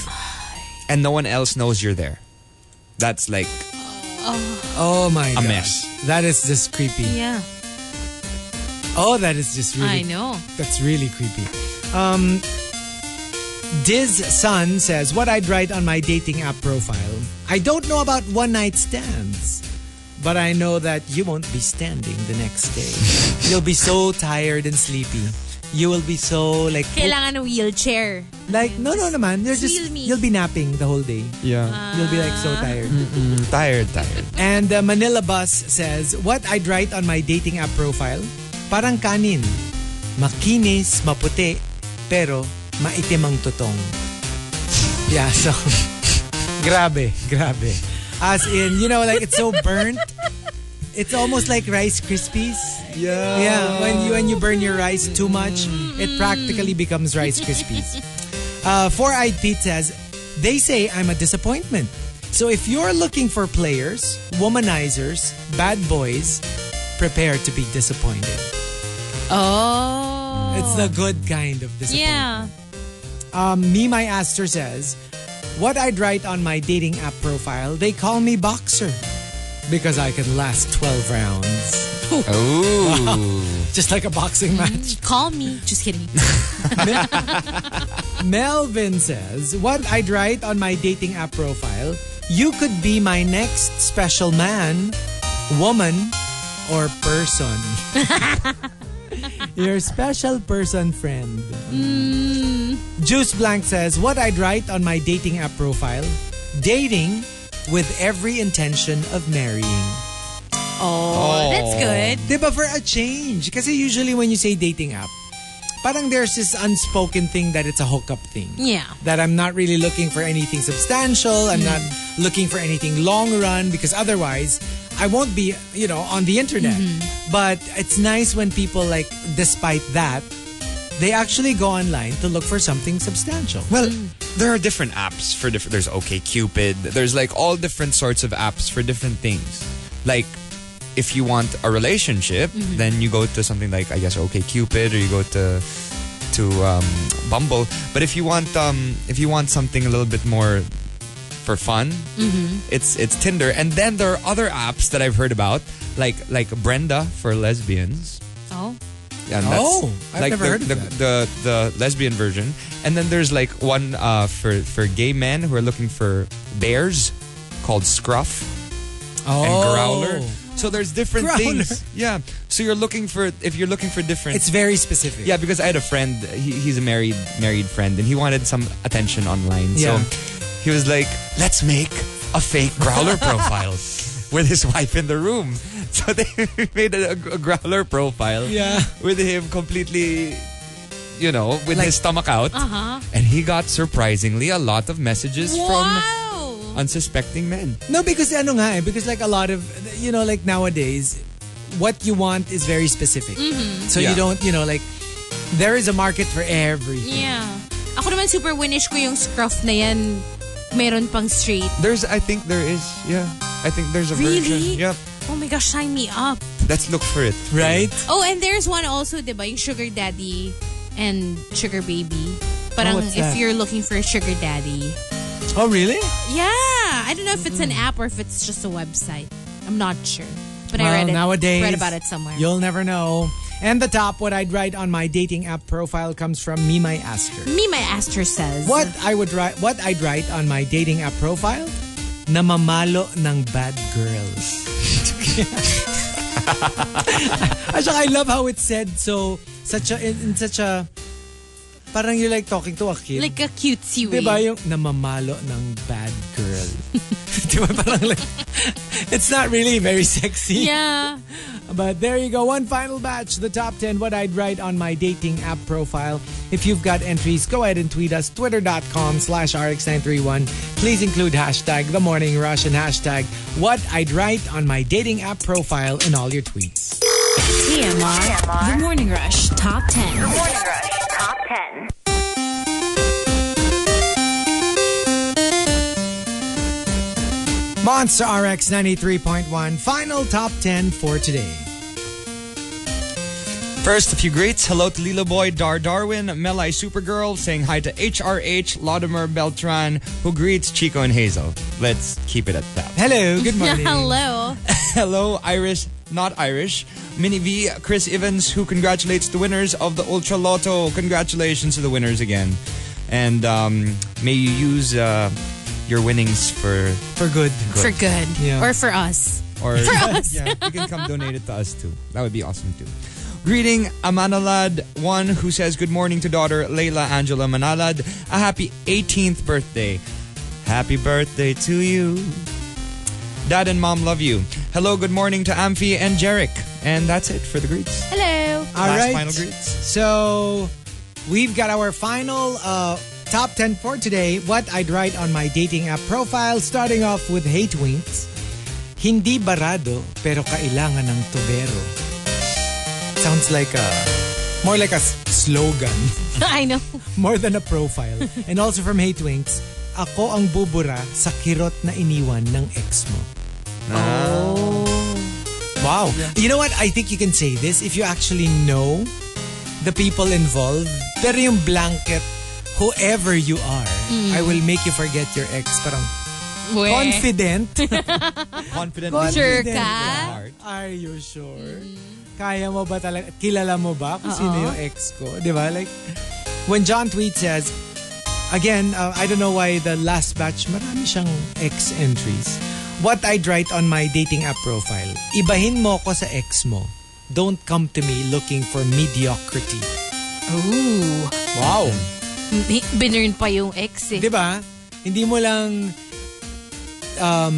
[0.89, 2.19] and no one else knows you're there.
[2.97, 3.47] That's like
[4.77, 5.47] Oh my god!
[5.47, 5.87] mess.
[6.05, 7.03] That is just creepy.
[7.03, 7.39] Yeah,
[8.97, 10.35] Oh, that is just really I know.
[10.57, 11.47] That's really creepy.
[11.95, 12.41] Um,
[13.83, 17.17] Diz Sun says, What I'd write on my dating app profile.
[17.49, 19.63] I don't know about one night stands,
[20.23, 22.91] but I know that you won't be standing the next day.
[23.49, 25.23] You'll be so tired and sleepy.
[25.73, 28.27] You will be so like Kailangan ng wheelchair.
[28.51, 29.47] like no no naman.
[29.47, 30.03] You're just feel me.
[30.03, 31.23] you'll be napping the whole day.
[31.39, 32.91] yeah, You'll be like so tired.
[33.47, 34.25] tired, tired.
[34.35, 38.19] And uh, Manila Bus says, What I'd write on my dating app profile,
[38.69, 39.39] parang kanin.
[40.19, 41.55] Makinis, maputi,
[42.11, 42.43] pero
[42.81, 43.75] maitim ang tutong.
[45.09, 45.51] Yeah, so,
[46.67, 47.71] grabe, grabe.
[48.21, 49.99] As in, you know, like it's so burnt.
[50.93, 52.59] It's almost like Rice Krispies.
[52.95, 57.39] Yeah, Yeah, when you when you burn your rice too much, it practically becomes Rice
[57.39, 58.03] Krispies.
[58.67, 59.95] Uh, Four Eyed Pete says,
[60.43, 61.87] they say I'm a disappointment.
[62.31, 66.39] So if you're looking for players, womanizers, bad boys,
[66.99, 68.39] prepare to be disappointed.
[69.31, 70.55] Oh.
[70.59, 72.11] It's the good kind of disappointment.
[72.11, 72.47] Yeah.
[73.33, 74.95] Um, Me My Aster says,
[75.59, 78.91] what I'd write on my dating app profile, they call me boxer
[79.69, 81.91] because I can last 12 rounds.
[82.11, 84.99] Oh, Just like a boxing match.
[85.01, 85.59] Call me.
[85.65, 86.07] Just kidding.
[88.29, 91.95] Melvin says, What I'd write on my dating app profile,
[92.29, 94.91] you could be my next special man,
[95.57, 95.95] woman,
[96.71, 97.57] or person.
[99.55, 101.39] Your special person friend.
[101.71, 102.79] Mm.
[103.03, 106.05] Juice Blank says, What I'd write on my dating app profile,
[106.61, 107.23] dating
[107.71, 109.83] with every intention of marrying.
[110.81, 112.17] Oh, that's good.
[112.25, 113.51] Diba for a change?
[113.51, 115.09] Kasi usually when you say dating app,
[115.83, 118.49] parang there's this unspoken thing that it's a hookup thing.
[118.55, 118.87] Yeah.
[119.03, 121.51] That I'm not really looking for anything substantial.
[121.51, 122.23] I'm not mm.
[122.23, 124.63] looking for anything long run because otherwise
[125.01, 126.77] I won't be, you know, on the internet.
[127.31, 130.21] But it's nice when people like, despite that,
[130.99, 133.63] they actually go online to look for something substantial.
[133.71, 133.89] well,
[134.37, 135.71] there are different apps for different.
[135.71, 136.75] There's OK Cupid.
[136.83, 139.65] There's like all different sorts of apps for different things.
[140.05, 140.27] Like,
[140.95, 144.93] if you want a relationship, then you go to something like I guess OK Cupid,
[144.93, 145.59] or you go to
[146.33, 146.85] to um,
[147.27, 147.65] Bumble.
[147.91, 150.61] But if you want um, if you want something a little bit more
[151.41, 151.91] for fun,
[152.69, 153.51] it's it's Tinder.
[153.51, 155.61] And then there are other apps that I've heard about,
[155.97, 158.19] like like Brenda for lesbians.
[158.51, 158.75] Oh.
[159.31, 160.91] And that's Oh, I've like never the, heard of the, that.
[160.91, 162.53] The, the lesbian version.
[162.83, 166.27] And then there's like one uh, for, for gay men who are looking for
[166.59, 167.13] bears
[167.63, 168.43] called Scruff
[169.25, 169.43] oh.
[169.43, 170.27] and Growler.
[170.57, 171.63] So there's different Growler.
[171.63, 171.83] things.
[171.95, 172.19] Yeah.
[172.49, 174.35] So you're looking for, if you're looking for different.
[174.35, 175.25] It's very specific.
[175.25, 178.45] yeah, because I had a friend, he, he's a married married friend, and he wanted
[178.45, 179.69] some attention online.
[179.75, 179.97] Yeah.
[180.03, 180.17] So
[180.63, 181.07] he was like,
[181.39, 181.91] let's make
[182.33, 183.71] a fake Growler profile
[184.31, 185.53] with his wife in the room.
[185.91, 186.23] So they
[186.73, 188.79] made a, a Growler profile Yeah.
[189.03, 190.37] with him completely,
[191.19, 192.55] you know, with Like- his stomach out.
[192.55, 193.01] Uh-huh.
[193.13, 195.83] And he got surprisingly a lot of messages from
[196.79, 197.75] unsuspecting men.
[197.89, 199.59] No, because ano nga eh, because like a lot of,
[199.99, 201.19] you know, like nowadays,
[201.77, 203.35] what you want is very specific.
[203.91, 204.11] So Yeah.
[204.11, 204.81] you don't, you know, like,
[205.59, 207.19] there is a market for everything.
[207.19, 207.43] Yeah.
[207.99, 210.23] Ako naman super winish ko yung scruff na yan.
[210.75, 211.69] Meron pang straight.
[211.81, 213.27] There's, I think there is, yeah.
[213.63, 214.39] I think there's a Really?
[214.39, 214.79] version.
[214.79, 214.95] Yep.
[215.29, 216.39] Oh my gosh, sign me up.
[216.69, 217.35] Let's look for it.
[217.53, 217.91] Right?
[218.09, 219.45] Oh, and there's one also, di ba?
[219.47, 220.53] Yung sugar daddy
[220.97, 222.35] and sugar baby.
[222.75, 224.93] Parang Oh, if you're looking for a sugar daddy.
[225.59, 225.99] Oh, really?
[226.31, 226.47] Yeah.
[227.03, 229.27] I don't know if it's an app or if it's just a website.
[229.67, 230.25] I'm not sure.
[230.71, 231.11] But I read it.
[231.11, 232.35] nowadays, read about it somewhere.
[232.39, 233.27] You'll never know.
[233.61, 237.45] And the top, what I'd write on my dating app profile comes from Mimay Aster.
[237.45, 238.67] Mima Aster says.
[238.67, 241.67] What I would write, what I'd write on my dating app profile,
[242.25, 244.65] namamalo ng bad girls.
[247.81, 250.87] Saka I love how it said so, such a, in, in such a,
[251.91, 253.21] parang you're like talking to a kid.
[253.21, 254.19] Like a cutesy way.
[254.19, 256.69] Diba yung namamalo ng bad girl?
[257.51, 258.23] Diba parang like,
[259.11, 260.65] it's not really very sexy.
[260.65, 261.19] Yeah.
[261.73, 262.45] But there you go.
[262.45, 263.37] One final batch.
[263.37, 266.19] The top 10 what I'd write on my dating app profile.
[266.51, 268.29] If you've got entries, go ahead and tweet us.
[268.29, 270.47] Twitter.com slash RX931.
[270.77, 273.23] Please include hashtag The Morning Rush and hashtag
[273.59, 276.99] what I'd write on my dating app profile in all your tweets.
[277.71, 278.75] TMR.
[278.75, 280.03] The Morning Rush Top 10.
[280.15, 281.87] Morning Rush Top 10.
[287.85, 289.77] Monster RX 93.1.
[289.77, 291.53] Final top 10 for today.
[293.83, 294.65] First, a few greets.
[294.65, 300.33] Hello to Lilo Boy, Dar Darwin, Melai Supergirl, saying hi to HRH, Latimer Beltran, who
[300.33, 301.53] greets Chico and Hazel.
[301.79, 302.91] Let's keep it at that.
[302.95, 303.85] Hello, good morning.
[303.85, 304.55] Hello.
[304.93, 306.85] Hello, Irish, not Irish.
[307.17, 310.89] Mini V, Chris Evans, who congratulates the winners of the Ultra Lotto.
[310.91, 312.53] Congratulations to the winners again.
[313.09, 315.29] And um, may you use uh,
[315.87, 317.51] your winnings for, For good.
[317.51, 318.27] For good.
[318.39, 318.63] Yeah.
[318.63, 319.41] Or for us.
[319.63, 320.33] or For us.
[320.33, 321.91] yeah, you can come donate it to us too.
[322.13, 322.85] That would be awesome too.
[323.43, 327.99] Greeting Amanalad, one who says good morning to daughter Layla Angela Manalad.
[328.31, 329.99] A happy 18th birthday.
[330.65, 332.23] Happy birthday to you.
[333.47, 334.41] Dad and mom love you.
[334.73, 336.51] Hello, good morning to Amphi and Jarek.
[336.85, 338.03] And that's it for the greets.
[338.09, 338.59] Hello.
[338.75, 339.13] All Last right.
[339.13, 339.67] final greets.
[339.67, 340.69] So,
[341.29, 344.39] we've got our final uh, top 10 for today.
[344.39, 348.27] What I'd write on my dating app profile, starting off with Hate Winks.
[348.97, 351.81] Hindi barado, pero kailangan ng tubero.
[353.17, 353.87] Sounds like a,
[354.63, 355.89] more like a slogan,
[356.41, 356.79] I know.
[357.17, 358.17] more than a profile.
[358.47, 359.59] and also from Hate Winks,
[360.01, 363.21] ako ang bubura sa kirot na iniwan ng ex mo.
[365.81, 366.09] Wow.
[366.37, 366.73] You know what?
[366.77, 369.05] I think you can say this if you actually know
[369.85, 370.89] the people involved.
[371.21, 372.21] Pero yung blanket,
[372.77, 373.89] whoever you are,
[374.33, 375.69] I will make you forget your ex.
[375.81, 376.05] Parang
[376.73, 376.89] Weh.
[376.89, 377.69] confident.
[378.77, 379.11] Confident.
[379.35, 379.93] Sure confident ka?
[380.63, 381.83] Are you sure?
[382.39, 383.27] Kaya mo ba talaga?
[383.37, 385.27] Kilala mo ba kung sino yung ex ko?
[385.43, 385.67] Di ba?
[385.69, 385.91] Like,
[386.71, 387.67] when John Tweet says,
[388.51, 391.29] again, uh, I don't know why the last batch, marami siyang
[391.59, 392.59] ex entries.
[393.01, 396.85] What I'd write on my dating app profile, ibahin mo ko sa ex mo.
[397.33, 399.79] Don't come to me looking for mediocrity.
[400.51, 401.25] Ooh.
[401.57, 401.87] Wow.
[402.67, 404.19] Bi- Binurn pa yung ex eh.
[404.19, 404.59] Di ba?
[405.01, 405.89] Hindi mo lang,
[407.17, 407.57] um,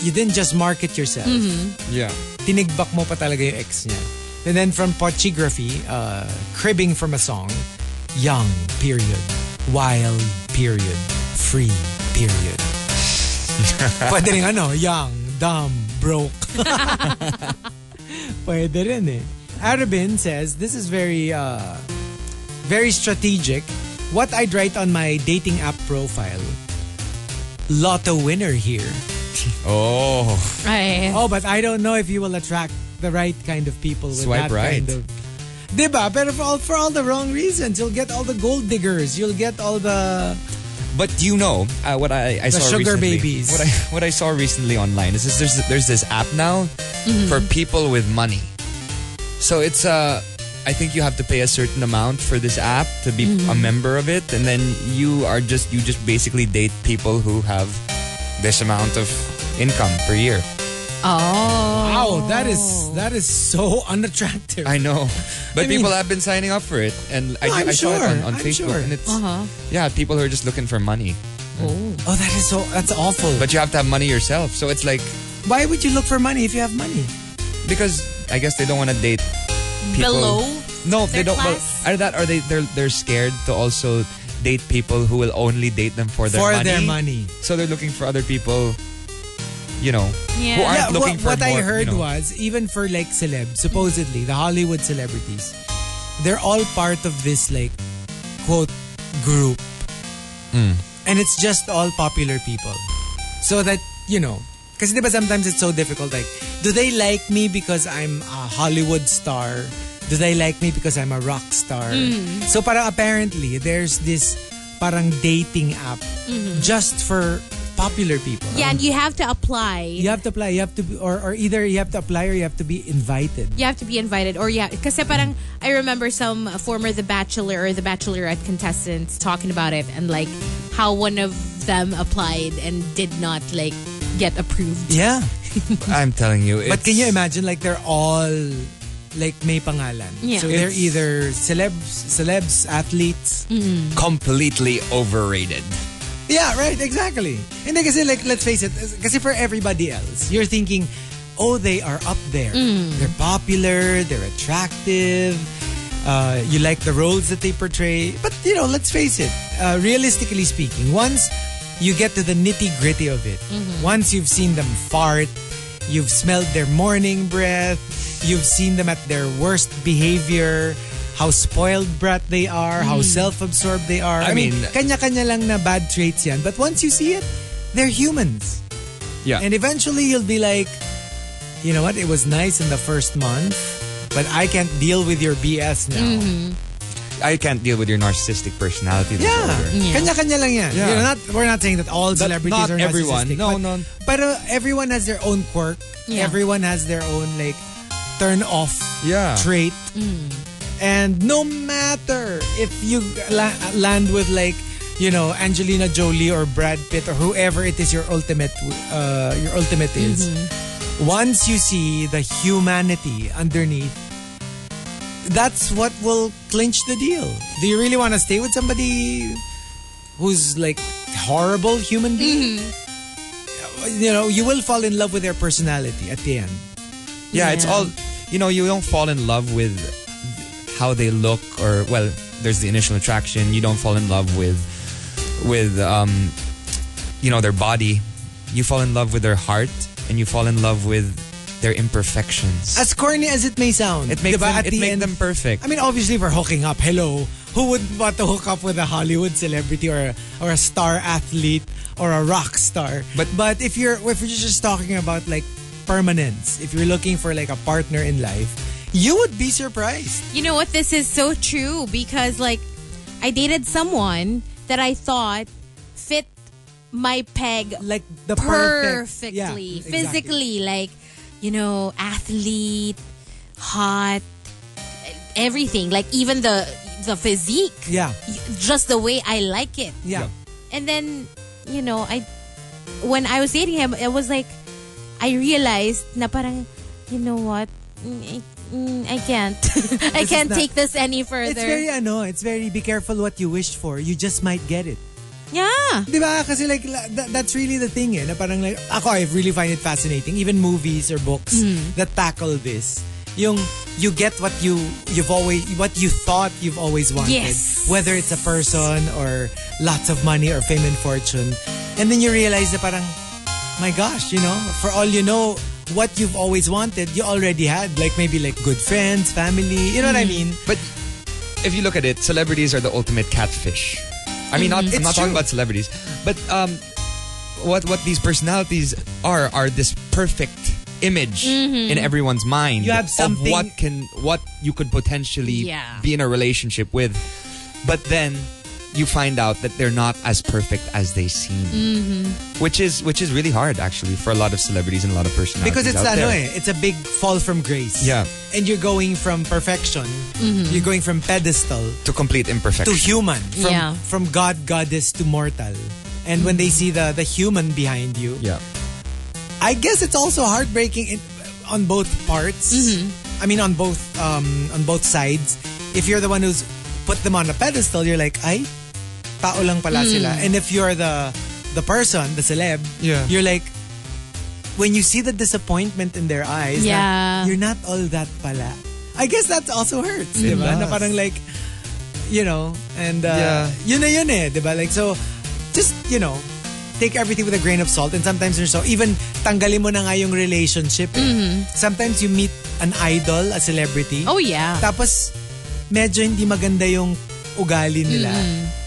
[0.00, 1.28] you didn't just market yourself.
[1.90, 2.14] Yeah.
[2.48, 4.00] tinigbak mo pa talaga yung ex niya.
[4.48, 6.24] And then from Pochigraphy, uh,
[6.56, 7.52] cribbing from a song,
[8.16, 8.48] young,
[8.80, 9.20] period.
[9.72, 10.24] Wild,
[10.54, 10.96] period.
[11.36, 11.72] Free,
[12.14, 12.58] period.
[14.08, 16.32] Pwede rin ano, young, dumb, broke.
[18.48, 19.20] Pwede rin eh.
[19.60, 21.76] Arabin says, this is very, uh,
[22.64, 23.62] very strategic.
[24.12, 26.40] What I'd write on my dating app profile,
[27.68, 28.88] lotto winner here.
[29.64, 30.34] Oh.
[30.66, 31.12] Ay.
[31.14, 34.24] Oh, but I don't know if you will attract the right kind of people with
[34.24, 34.82] Swipe that right.
[34.82, 35.27] kind of.
[35.74, 36.12] Diba?
[36.12, 37.78] Pero for all, for all the wrong reasons.
[37.78, 39.18] You'll get all the gold diggers.
[39.18, 40.36] You'll get all the...
[40.96, 43.18] But you know uh, what I, I The saw sugar recently.
[43.22, 43.52] babies.
[43.52, 46.66] What I what I saw recently online is this, there's there's this app now
[47.30, 48.42] for people with money.
[49.38, 50.18] So it's uh
[50.66, 53.54] I think you have to pay a certain amount for this app to be a
[53.54, 54.58] member of it, and then
[54.90, 57.70] you are just you just basically date people who have
[58.42, 59.06] this amount of
[59.62, 60.42] income per year.
[61.04, 62.18] Oh.
[62.20, 64.66] Wow, that is that is so unattractive.
[64.66, 65.06] I know,
[65.54, 67.72] but I mean- people have been signing up for it, and I, No, I'm I
[67.72, 68.08] saw it sure.
[68.08, 68.78] on, on I'm Facebook, sure.
[68.82, 69.46] and it's Uh-huh.
[69.70, 71.14] yeah, people who are just looking for money,
[71.62, 72.62] oh, oh, that is so...
[72.74, 73.30] That's awful.
[73.38, 74.50] but you have to have money yourself.
[74.52, 75.00] So it's like
[75.46, 77.06] Why would you look for money if you have money?
[77.68, 78.02] because
[78.32, 79.22] I guess they don't want to date
[79.94, 80.12] people.
[80.18, 80.42] Below?
[80.86, 81.36] No, they don't.
[81.38, 81.84] Well, class?
[81.86, 84.04] either that or they they're they're scared to also
[84.42, 86.64] date people who will only date them for their for money.
[86.64, 87.20] their money.
[87.44, 88.72] So they're looking for other people,
[89.80, 90.56] you know, Yeah.
[90.56, 91.98] who aren't Yeah, looking what, for what I heard you know.
[92.02, 95.54] was even for like celeb, supposedly the Hollywood celebrities,
[96.22, 97.70] they're all part of this like
[98.46, 98.70] quote
[99.24, 99.60] group,
[100.52, 100.72] Hmm.
[101.06, 102.74] and it's just all popular people,
[103.42, 103.78] so that
[104.08, 104.40] you know.
[104.78, 106.12] Because sometimes it's so difficult.
[106.14, 106.26] Like,
[106.62, 109.66] do they like me because I'm a Hollywood star?
[110.08, 111.90] Do they like me because I'm a rock star?
[112.46, 114.38] So parang apparently there's this
[114.78, 115.98] parang dating app
[116.62, 117.42] just for
[117.78, 118.50] popular people.
[118.58, 119.86] Yeah, and you have to apply.
[119.94, 120.50] You have to apply.
[120.50, 122.66] You have to, be, or or either you have to apply or you have to
[122.66, 123.54] be invited.
[123.54, 127.62] You have to be invited or yeah kasi parang I remember some former The Bachelor
[127.62, 130.28] or The Bachelorette contestants talking about it and like
[130.74, 131.30] how one of
[131.70, 133.78] them applied and did not like
[134.18, 134.90] get approved.
[134.90, 135.22] Yeah.
[135.88, 136.66] I'm telling you.
[136.66, 138.26] But can you imagine like they're all
[139.16, 140.10] like may pangalan.
[140.20, 140.42] Yeah.
[140.42, 143.46] So they're either celebs, celebs, athletes.
[143.46, 143.94] Mm-hmm.
[143.96, 145.64] completely overrated?
[146.28, 147.40] Yeah, right, exactly.
[147.64, 150.84] and Hindi kasi like let's face it, kasi for everybody else, you're thinking,
[151.40, 152.52] "Oh, they are up there.
[152.52, 155.40] They're popular, they're attractive.
[156.04, 159.32] Uh, you like the roles that they portray." But, you know, let's face it.
[159.56, 161.24] Uh, realistically speaking, once
[161.80, 163.40] you get to the nitty-gritty of it,
[163.80, 165.28] once you've seen them fart,
[165.88, 167.80] you've smelled their morning breath,
[168.20, 170.74] you've seen them at their worst behavior,
[171.18, 174.22] how spoiled brat they are, how self-absorbed they are.
[174.22, 176.40] I, I mean, mean- kanya-kanya lang na bad traits yan.
[176.46, 177.26] But once you see it,
[177.74, 178.62] they're humans.
[179.26, 179.42] Yeah.
[179.42, 180.68] And eventually you'll be like,
[181.66, 181.96] you know what?
[181.98, 183.58] It was nice in the first month,
[184.14, 186.54] but I can't deal with your BS now.
[187.18, 189.26] I can't deal with your narcissistic personality Yeah.
[189.42, 189.98] disorder.
[189.98, 190.70] Kanya-kanya lang yan.
[190.70, 190.86] Yeah.
[190.88, 193.26] You know, not, we're not saying that all celebrities not are everyone.
[193.26, 193.42] narcissistic.
[193.42, 193.72] No, but, no.
[194.06, 195.82] But uh, everyone has their own quirk.
[196.06, 196.22] Yeah.
[196.22, 197.58] Everyone has their own like
[198.22, 199.34] turn off Yeah.
[199.42, 199.74] trait.
[200.80, 203.00] And no matter if you
[203.30, 204.54] la- land with like,
[204.98, 208.52] you know, Angelina Jolie or Brad Pitt or whoever it is your ultimate
[208.90, 210.28] uh, your ultimate is.
[210.28, 211.06] Mm-hmm.
[211.06, 213.94] Once you see the humanity underneath,
[215.30, 217.30] that's what will clinch the deal.
[217.60, 219.34] Do you really want to stay with somebody
[220.18, 220.80] who's like
[221.26, 222.58] horrible human being?
[222.58, 223.84] Mm-hmm.
[223.84, 226.50] Uh, you know, you will fall in love with their personality at the end.
[227.30, 227.86] Yeah, it's all
[228.30, 228.48] you know.
[228.48, 229.78] You don't fall in love with
[230.78, 232.10] how they look, or well,
[232.42, 233.52] there's the initial attraction.
[233.52, 234.56] You don't fall in love with
[235.44, 236.30] with um,
[237.20, 238.00] you know their body.
[238.54, 239.70] You fall in love with their heart,
[240.08, 241.12] and you fall in love with
[241.60, 242.78] their imperfections.
[242.78, 245.64] As corny as it may sound, It makes them, it the makes them perfect.
[245.64, 246.78] I mean, obviously, we're hooking up.
[246.78, 250.56] Hello, who would want to hook up with a Hollywood celebrity or a, or a
[250.56, 251.64] star athlete
[251.98, 253.02] or a rock star?
[253.16, 255.44] But- but if you're if you're just talking about like
[255.86, 258.48] permanence, if you're looking for like a partner in life,
[258.92, 260.22] you would be surprised.
[260.34, 260.68] You know what?
[260.72, 262.60] This is so true because like
[263.22, 265.48] I dated someone that I thought
[265.94, 266.26] fit
[266.92, 269.80] my peg Like the perfect, perfectly, yeah, exactly.
[269.92, 270.90] physically, like
[271.40, 272.96] you know, athlete,
[273.58, 274.22] hot,
[275.36, 275.90] everything.
[275.90, 276.66] Like even the
[277.04, 278.12] the physique, Yeah,
[278.58, 279.92] just the way I like it.
[280.04, 280.28] yeah.
[280.72, 281.26] And then,
[281.68, 282.26] you know, I
[283.02, 284.46] when I was dating him, it was like
[285.20, 286.66] I realized na parang,
[287.10, 287.68] you know what,
[288.04, 289.58] mm, Mm, I, mm, can't,
[290.14, 291.52] I can't not- take this any further.
[291.52, 293.98] It's very ano, it's very be careful what you wish for.
[293.98, 294.98] You just might get it.
[295.52, 296.04] yeah.
[296.04, 296.44] Di ba?
[296.44, 296.84] Kasi like,
[297.16, 298.24] that, that's really the thing eh.
[298.28, 300.36] Na parang like, ako, I really find it fascinating.
[300.36, 301.56] Even movies or books
[301.96, 303.00] that tackle this.
[303.40, 303.56] Yung,
[303.96, 304.76] you get what you,
[305.14, 307.32] you've always, what you thought you've always wanted.
[307.32, 307.88] Yes.
[307.88, 309.48] Whether it's a person or
[309.80, 311.54] lots of money or fame and fortune.
[311.96, 313.06] And then you realize that parang,
[313.80, 315.56] my gosh, you know, for all you know,
[315.94, 317.98] what you've always wanted, you already had.
[317.98, 319.76] Like maybe like good friends, family.
[319.94, 320.28] You know what I mm.
[320.28, 320.48] mean?
[320.66, 320.78] But
[321.64, 323.98] if you look at it, celebrities are the ultimate catfish.
[324.52, 324.88] I mean, not, mm-hmm.
[324.88, 325.38] I'm It's not talking true.
[325.38, 325.88] about celebrities,
[326.24, 326.70] but um,
[327.64, 328.94] what what these personalities
[329.24, 331.90] are are this perfect image mm-hmm.
[331.92, 335.84] in everyone's mind You have of something- what can what you could potentially Yeah.
[336.02, 337.14] be in a relationship with,
[337.86, 338.36] but then
[338.94, 342.24] you find out that they're not as perfect as they seem,
[342.58, 345.26] which is which is really hard actually for a lot of celebrities and a lot
[345.26, 346.48] of personalities Because it's out ano there.
[346.50, 348.06] eh, it's a big fall from grace.
[348.06, 348.24] Yeah.
[348.54, 350.06] And you're going from perfection,
[350.40, 352.92] you're going from pedestal to complete imperfection.
[352.92, 353.94] to human, from Yeah.
[354.08, 355.74] from God, goddess to mortal.
[356.26, 358.58] And when they see the the human behind you, yeah.
[359.60, 361.20] I guess it's also heartbreaking in,
[361.68, 362.72] on both parts.
[363.42, 365.56] I mean, on both um, on both sides.
[365.96, 366.62] If you're the one who's
[367.08, 368.68] put them on a pedestal, you're like, ay,
[369.40, 370.36] tao lang pala sila.
[370.44, 371.32] And if you're the
[371.72, 373.24] the person, the celeb, Yeah.
[373.32, 373.64] you're like,
[374.76, 377.36] when you see the disappointment in their eyes, na, Yeah.
[377.48, 378.76] you're not all that pala.
[379.16, 380.76] I guess that also hurts, di ba?
[380.76, 381.34] Na parang like,
[382.30, 383.64] you know, and uh, Yeah.
[383.88, 384.76] yun na yun eh, di ba?
[384.76, 385.16] Like, so,
[385.72, 386.36] just, you know,
[387.00, 389.14] take everything with a grain of salt and sometimes there's so even
[389.46, 391.62] tanggalin mo na nga yung relationship eh.
[391.70, 392.50] sometimes you meet
[392.82, 394.74] an idol a celebrity Oh yeah.
[394.82, 395.30] tapos
[395.88, 397.16] medyo hindi maganda yung
[397.58, 398.30] ugali nila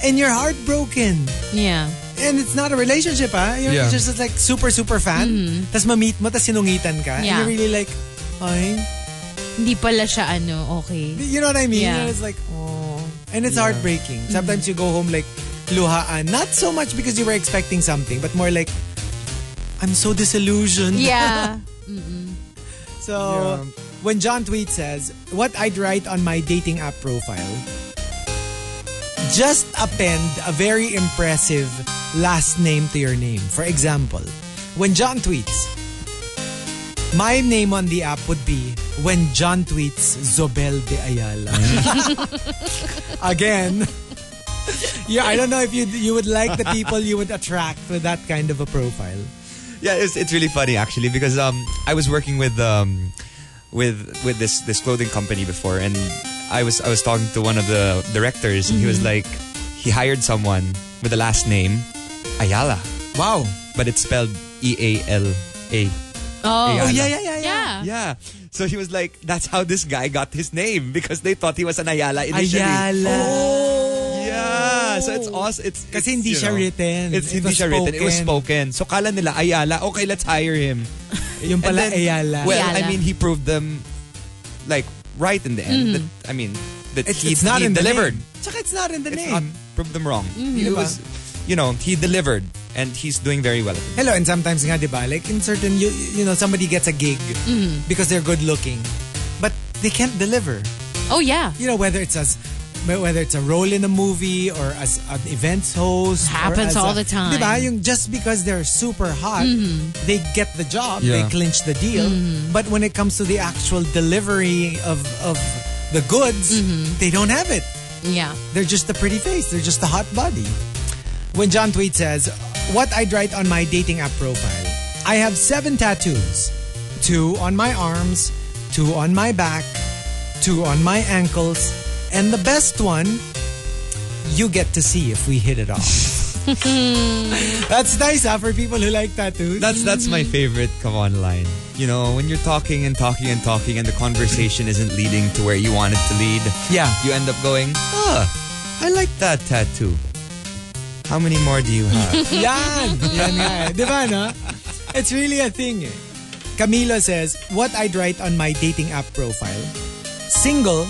[0.06, 1.20] and you're heartbroken
[1.52, 1.92] Yeah.
[2.22, 3.92] and it's not a relationship ah you're Yeah.
[3.92, 5.28] just like super super fan
[5.74, 7.42] tapos ma-meet mo tapos sinungitan ka and Yeah.
[7.44, 7.92] you're really like
[8.42, 8.80] ay
[9.52, 11.12] Hindi pala siya ano, okay.
[11.20, 12.08] you know what I mean Yeah.
[12.08, 13.04] And it's like oh
[13.36, 15.28] and it's heartbreaking sometimes you go home like
[15.72, 16.28] luhaan.
[16.32, 18.68] Not so much because you were expecting something, but more like,
[19.80, 21.00] I'm so disillusioned.
[21.00, 21.64] Yeah.
[23.02, 23.58] So Yeah.
[24.02, 27.54] When John Tweet says, what I'd write on my dating app profile,
[29.32, 31.70] just append a very impressive
[32.18, 33.40] last name to your name.
[33.40, 34.22] For example,
[34.76, 35.68] when John tweets,
[37.16, 38.74] my name on the app would be
[39.04, 41.52] when John tweets Zobel de Ayala.
[43.32, 43.88] Again,
[45.08, 48.04] yeah, I don't know if you you would like the people you would attract with
[48.04, 49.20] that kind of a profile.
[49.82, 51.56] Yeah, it's, it's really funny actually because um
[51.88, 53.12] I was working with um
[53.72, 55.96] with with this this clothing company before and
[56.52, 59.24] I was I was talking to one of the directors and he was mm-hmm.
[59.24, 59.28] like
[59.80, 60.64] he hired someone
[61.02, 61.80] with the last name
[62.40, 62.80] Ayala
[63.18, 63.44] Wow.
[63.76, 64.30] but it's spelled
[64.62, 65.26] E A L
[65.72, 65.88] A.
[66.44, 66.44] Oh.
[66.44, 66.76] oh.
[66.76, 67.40] Yeah, yeah, yeah, yeah.
[67.40, 67.84] Yeah.
[67.84, 68.16] Yeah.
[68.52, 71.66] So he was like that's how this guy got his name because they thought he
[71.66, 72.62] was an Ayala initially.
[72.62, 73.10] Ayala.
[73.10, 73.71] Oh.
[74.32, 75.00] Yeah.
[75.00, 75.66] So it's awesome.
[75.68, 77.04] It's Kasi it's, hindi you siya know, written.
[77.14, 77.94] It's It hindi siya written.
[77.96, 78.72] It was spoken.
[78.72, 79.80] So kala nila Ayala.
[79.92, 80.84] Okay, let's hire him.
[81.44, 82.44] Yung pala then- Ayala.
[82.48, 82.88] Well, I Ayala.
[82.90, 83.82] mean, he proved them
[84.68, 84.86] like
[85.18, 85.96] right in the end.
[85.96, 86.54] That, I mean,
[86.96, 88.16] that it's, he, it's not he in the delivered.
[88.16, 88.24] name.
[88.42, 89.32] Tsaka it's not in the It's name.
[89.34, 89.44] not
[89.76, 90.26] proved them wrong.
[90.38, 90.78] He Diba?
[90.78, 90.98] was,
[91.48, 92.44] you know, he delivered,
[92.76, 93.76] and he's doing very well.
[93.78, 93.84] It.
[93.98, 95.06] Hello, and sometimes nga, di ba?
[95.10, 97.18] Like in certain, you, you know, somebody gets a gig
[97.88, 98.78] because they're good looking,
[99.42, 100.62] but they can't deliver.
[101.10, 101.54] Oh, yeah.
[101.58, 102.38] You know, whether it's as
[102.88, 106.30] whether it's a role in a movie or as an events host.
[106.30, 107.32] or Happens all a- the time.
[107.32, 107.60] Di ba?
[107.60, 109.92] Yung just because they're super hot, mm-hmm.
[110.08, 112.10] they get the job, they clinch the deal.
[112.10, 112.52] Mm-hmm.
[112.52, 115.38] But when it comes to the actual delivery of, of
[115.94, 116.98] the goods, mm-hmm.
[117.00, 117.64] they don't have it.
[118.04, 118.34] Yeah.
[118.54, 119.52] They're just a pretty face.
[119.52, 120.46] They're just a hot body.
[121.36, 122.28] When John Tweet says,
[122.74, 124.66] What I'd write on my dating app profile,
[125.06, 126.52] I have seven tattoos.
[127.02, 128.32] Two on my arms,
[128.74, 129.66] two on my back,
[130.42, 131.72] two on my ankles,
[132.14, 133.08] and the best one,
[134.36, 136.32] you get to see if we hit it off.
[137.70, 139.62] That's nice ah, for people who like tattoos.
[139.62, 140.72] That's that's my favorite.
[140.82, 141.46] Come on, line.
[141.76, 145.46] You know, when you're talking and talking and talking, and the conversation isn't leading to
[145.46, 146.42] where you want it to lead.
[146.70, 146.90] yeah.
[147.06, 148.26] You end up going, ah,
[148.82, 149.94] I like that tattoo.
[151.06, 152.32] How many more do you have?
[152.32, 152.98] Yan!
[153.14, 153.72] Yan nga eh.
[153.78, 154.34] Di ba.
[154.96, 155.94] It's really a thing eh.
[156.58, 159.62] Camilo says, what I'd write on my dating app profile,
[160.30, 160.88] single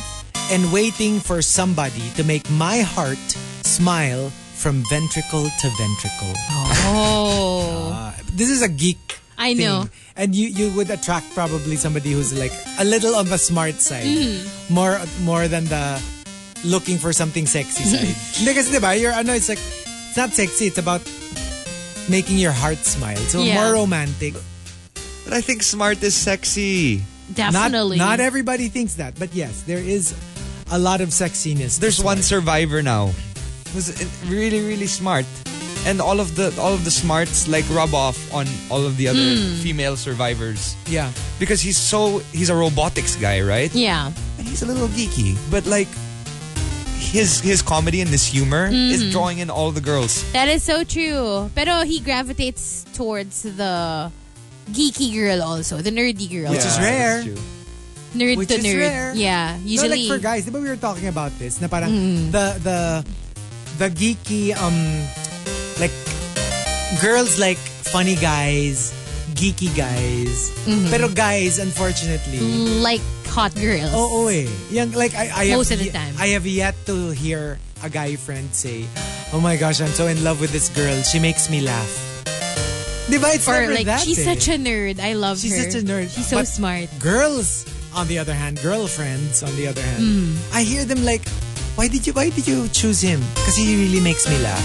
[0.51, 3.17] and waiting for somebody to make my heart
[3.63, 4.29] smile
[4.59, 6.33] from ventricle to ventricle.
[6.85, 7.91] Oh.
[7.95, 8.99] Uh, this is a geek
[9.37, 9.65] I thing.
[9.65, 9.87] know.
[10.15, 14.05] And you you would attract probably somebody who's like a little on the smart side.
[14.05, 14.73] Mm-hmm.
[14.73, 15.97] More more than the
[16.63, 18.13] looking for something sexy side.
[18.37, 21.01] Hindi kasi diba, you're ano, it's like, it's not sexy, it's about
[22.05, 23.17] making your heart smile.
[23.33, 23.55] So Yeah.
[23.57, 24.35] more romantic.
[25.25, 27.01] but I think smart is sexy.
[27.33, 27.97] Definitely.
[27.97, 30.13] Not, not everybody thinks that, but yes, there is
[30.71, 31.75] a lot of sexiness.
[31.75, 32.25] to There's one smart.
[32.25, 33.11] survivor now
[33.73, 33.91] who's
[34.27, 35.25] really really smart
[35.85, 39.07] and all of the all of the smarts like rub off on all of the
[39.07, 39.55] other hmm.
[39.63, 41.11] female survivors Yeah.
[41.39, 44.11] because he's so he's a robotics guy right Yeah.
[44.37, 45.87] and he's a little geeky but like
[46.99, 49.11] his his comedy and his humor is hmm.
[49.11, 51.49] drawing in all the girls That is so true.
[51.55, 54.11] Pero he gravitates towards the
[54.71, 56.51] geeky girl also, the nerdy girl.
[56.51, 57.25] Which is rare.
[58.11, 58.79] Nerd Which to is nerd.
[58.79, 59.11] rare.
[59.15, 59.55] Yeah.
[59.55, 60.03] No, Usually.
[60.07, 61.61] like for guys, di ba we were talking about this?
[61.63, 62.31] Na parang Mm.
[62.35, 62.77] the the
[63.79, 64.75] the geeky um
[65.79, 65.93] like
[66.99, 67.57] girls like
[67.87, 68.91] funny guys,
[69.35, 70.51] geeky guys.
[70.67, 70.91] Mm-hmm.
[70.91, 72.39] Pero guys, unfortunately,
[72.83, 73.01] like
[73.31, 73.91] hot girls.
[73.95, 74.47] oo eh.
[74.75, 76.13] Yung, like I, I Most have of the time.
[76.19, 78.85] I have yet to hear a guy friend say,
[79.31, 80.99] "Oh my gosh, I'm so in love with this girl.
[81.07, 81.89] She makes me laugh."
[83.09, 83.31] Di ba?
[83.35, 84.27] It's Or like, that she's eh.
[84.35, 84.99] such a nerd.
[84.99, 85.63] I love She's her.
[85.63, 86.07] She's such a nerd.
[86.11, 86.87] She's so But smart.
[86.99, 90.35] Girls, on the other hand, girlfriends, on the other hand, Mm.
[90.53, 91.27] I hear them like,
[91.75, 93.19] why did you why did you choose him?
[93.35, 94.63] Because he really makes me laugh.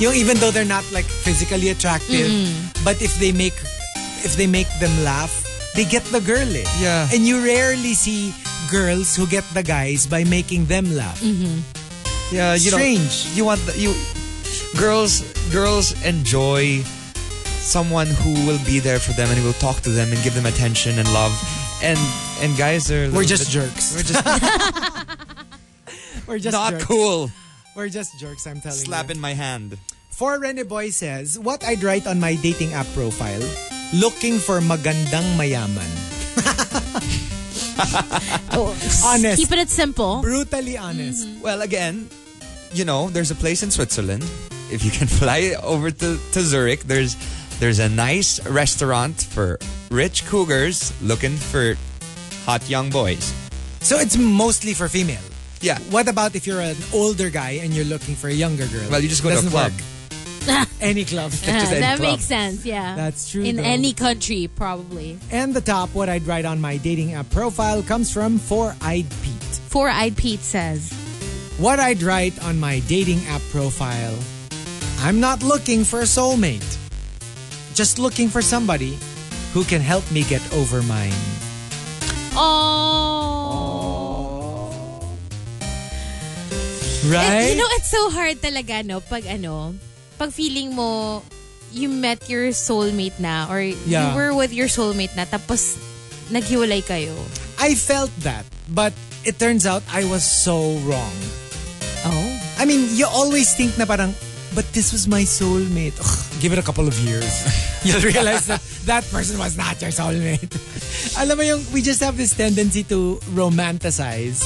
[0.00, 2.28] Yung even though they're not like physically attractive,
[2.84, 3.56] but if they make
[4.24, 5.32] if they make them laugh,
[5.76, 6.64] they get the girl eh.
[6.80, 7.08] Yeah.
[7.12, 8.32] And you rarely see
[8.70, 11.20] girls who get the guys by making them laugh.
[12.32, 13.26] yeah you Strange.
[13.26, 13.92] know you want the, you
[14.78, 15.20] girls
[15.50, 16.80] girls enjoy
[17.60, 20.46] someone who will be there for them and will talk to them and give them
[20.46, 21.34] attention and love
[21.82, 21.98] and
[22.40, 23.96] and guys are We're just bit- jerks.
[23.96, 24.24] we're just
[26.28, 26.84] We're just not jerks.
[26.84, 27.30] cool
[27.74, 29.14] We're just jerks, I'm telling slap you.
[29.16, 29.78] in my hand
[30.10, 33.40] For Rene Boy says, what I'd write on my dating app profile,
[33.96, 35.88] looking for magandang mayaman.
[38.52, 38.76] Oh,
[39.06, 39.40] Honest.
[39.40, 40.20] Keeping it simple.
[40.20, 41.26] Brutally honest.
[41.26, 41.40] Mm-hmm.
[41.40, 42.08] Well, again,
[42.72, 44.22] you know, there's a place in Switzerland.
[44.70, 47.16] If you can fly over to, to Zurich, there's
[47.58, 49.58] there's a nice restaurant for
[49.90, 51.74] rich cougars looking for
[52.44, 53.32] hot young boys.
[53.80, 55.22] So it's mostly for female.
[55.60, 55.78] Yeah.
[55.90, 58.88] What about if you're an older guy and you're looking for a younger girl?
[58.90, 59.72] Well, you just go to a club.
[60.80, 61.30] Any club.
[61.32, 62.08] Just Uh, any that club.
[62.12, 62.96] makes sense, yeah.
[62.96, 63.62] That's true, In though.
[63.62, 65.18] any country, probably.
[65.30, 69.04] And the top, what I'd write on my dating app profile comes from Four Eyed
[69.22, 69.60] Pete.
[69.68, 70.90] Four Eyed Pete says,
[71.58, 74.16] What I'd write on my dating app profile
[75.00, 76.64] I'm not looking for a soulmate,
[77.74, 78.96] just looking for somebody
[79.52, 81.16] who can help me get over mine.
[82.36, 83.80] Oh.
[87.10, 87.50] Right?
[87.50, 89.00] Eh, you know, it's so hard talaga, no?
[89.00, 89.74] Pag ano,
[90.20, 91.22] pag feeling mo,
[91.72, 94.10] you met your soulmate na or Yeah.
[94.10, 95.78] you were with your soulmate na tapos
[96.30, 97.16] naghiwalay kayo.
[97.58, 98.92] I felt that, but
[99.24, 101.16] it turns out I was so wrong.
[102.06, 102.28] Oh.
[102.60, 104.14] I mean, you always think na parang,
[104.54, 105.98] but this was my soulmate.
[106.00, 107.28] Ugh, give it a couple of years.
[107.84, 110.50] You'll realize that that person was not your soulmate.
[111.22, 114.44] Alam mo yung, we just have this tendency to romanticize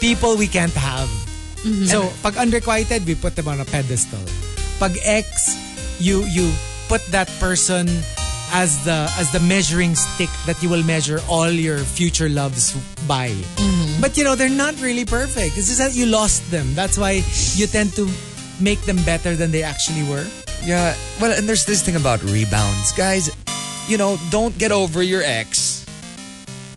[0.00, 1.08] people we can't have.
[1.66, 1.84] Mm-hmm.
[1.84, 4.22] So, pag unrequited, we put them on a pedestal.
[4.78, 5.56] Pag ex,
[5.98, 6.52] you you
[6.88, 7.88] put that person
[8.52, 12.76] as the as the measuring stick that you will measure all your future loves
[13.08, 13.30] by.
[13.30, 14.00] Mm-hmm.
[14.00, 15.58] But you know, they're not really perfect.
[15.58, 16.74] It's just that you lost them.
[16.74, 17.22] That's why
[17.56, 18.06] you tend to
[18.60, 20.26] make them better than they actually were.
[20.64, 20.94] Yeah.
[21.20, 22.92] Well, and there's this thing about rebounds.
[22.92, 23.30] Guys,
[23.88, 25.84] you know, don't get over your ex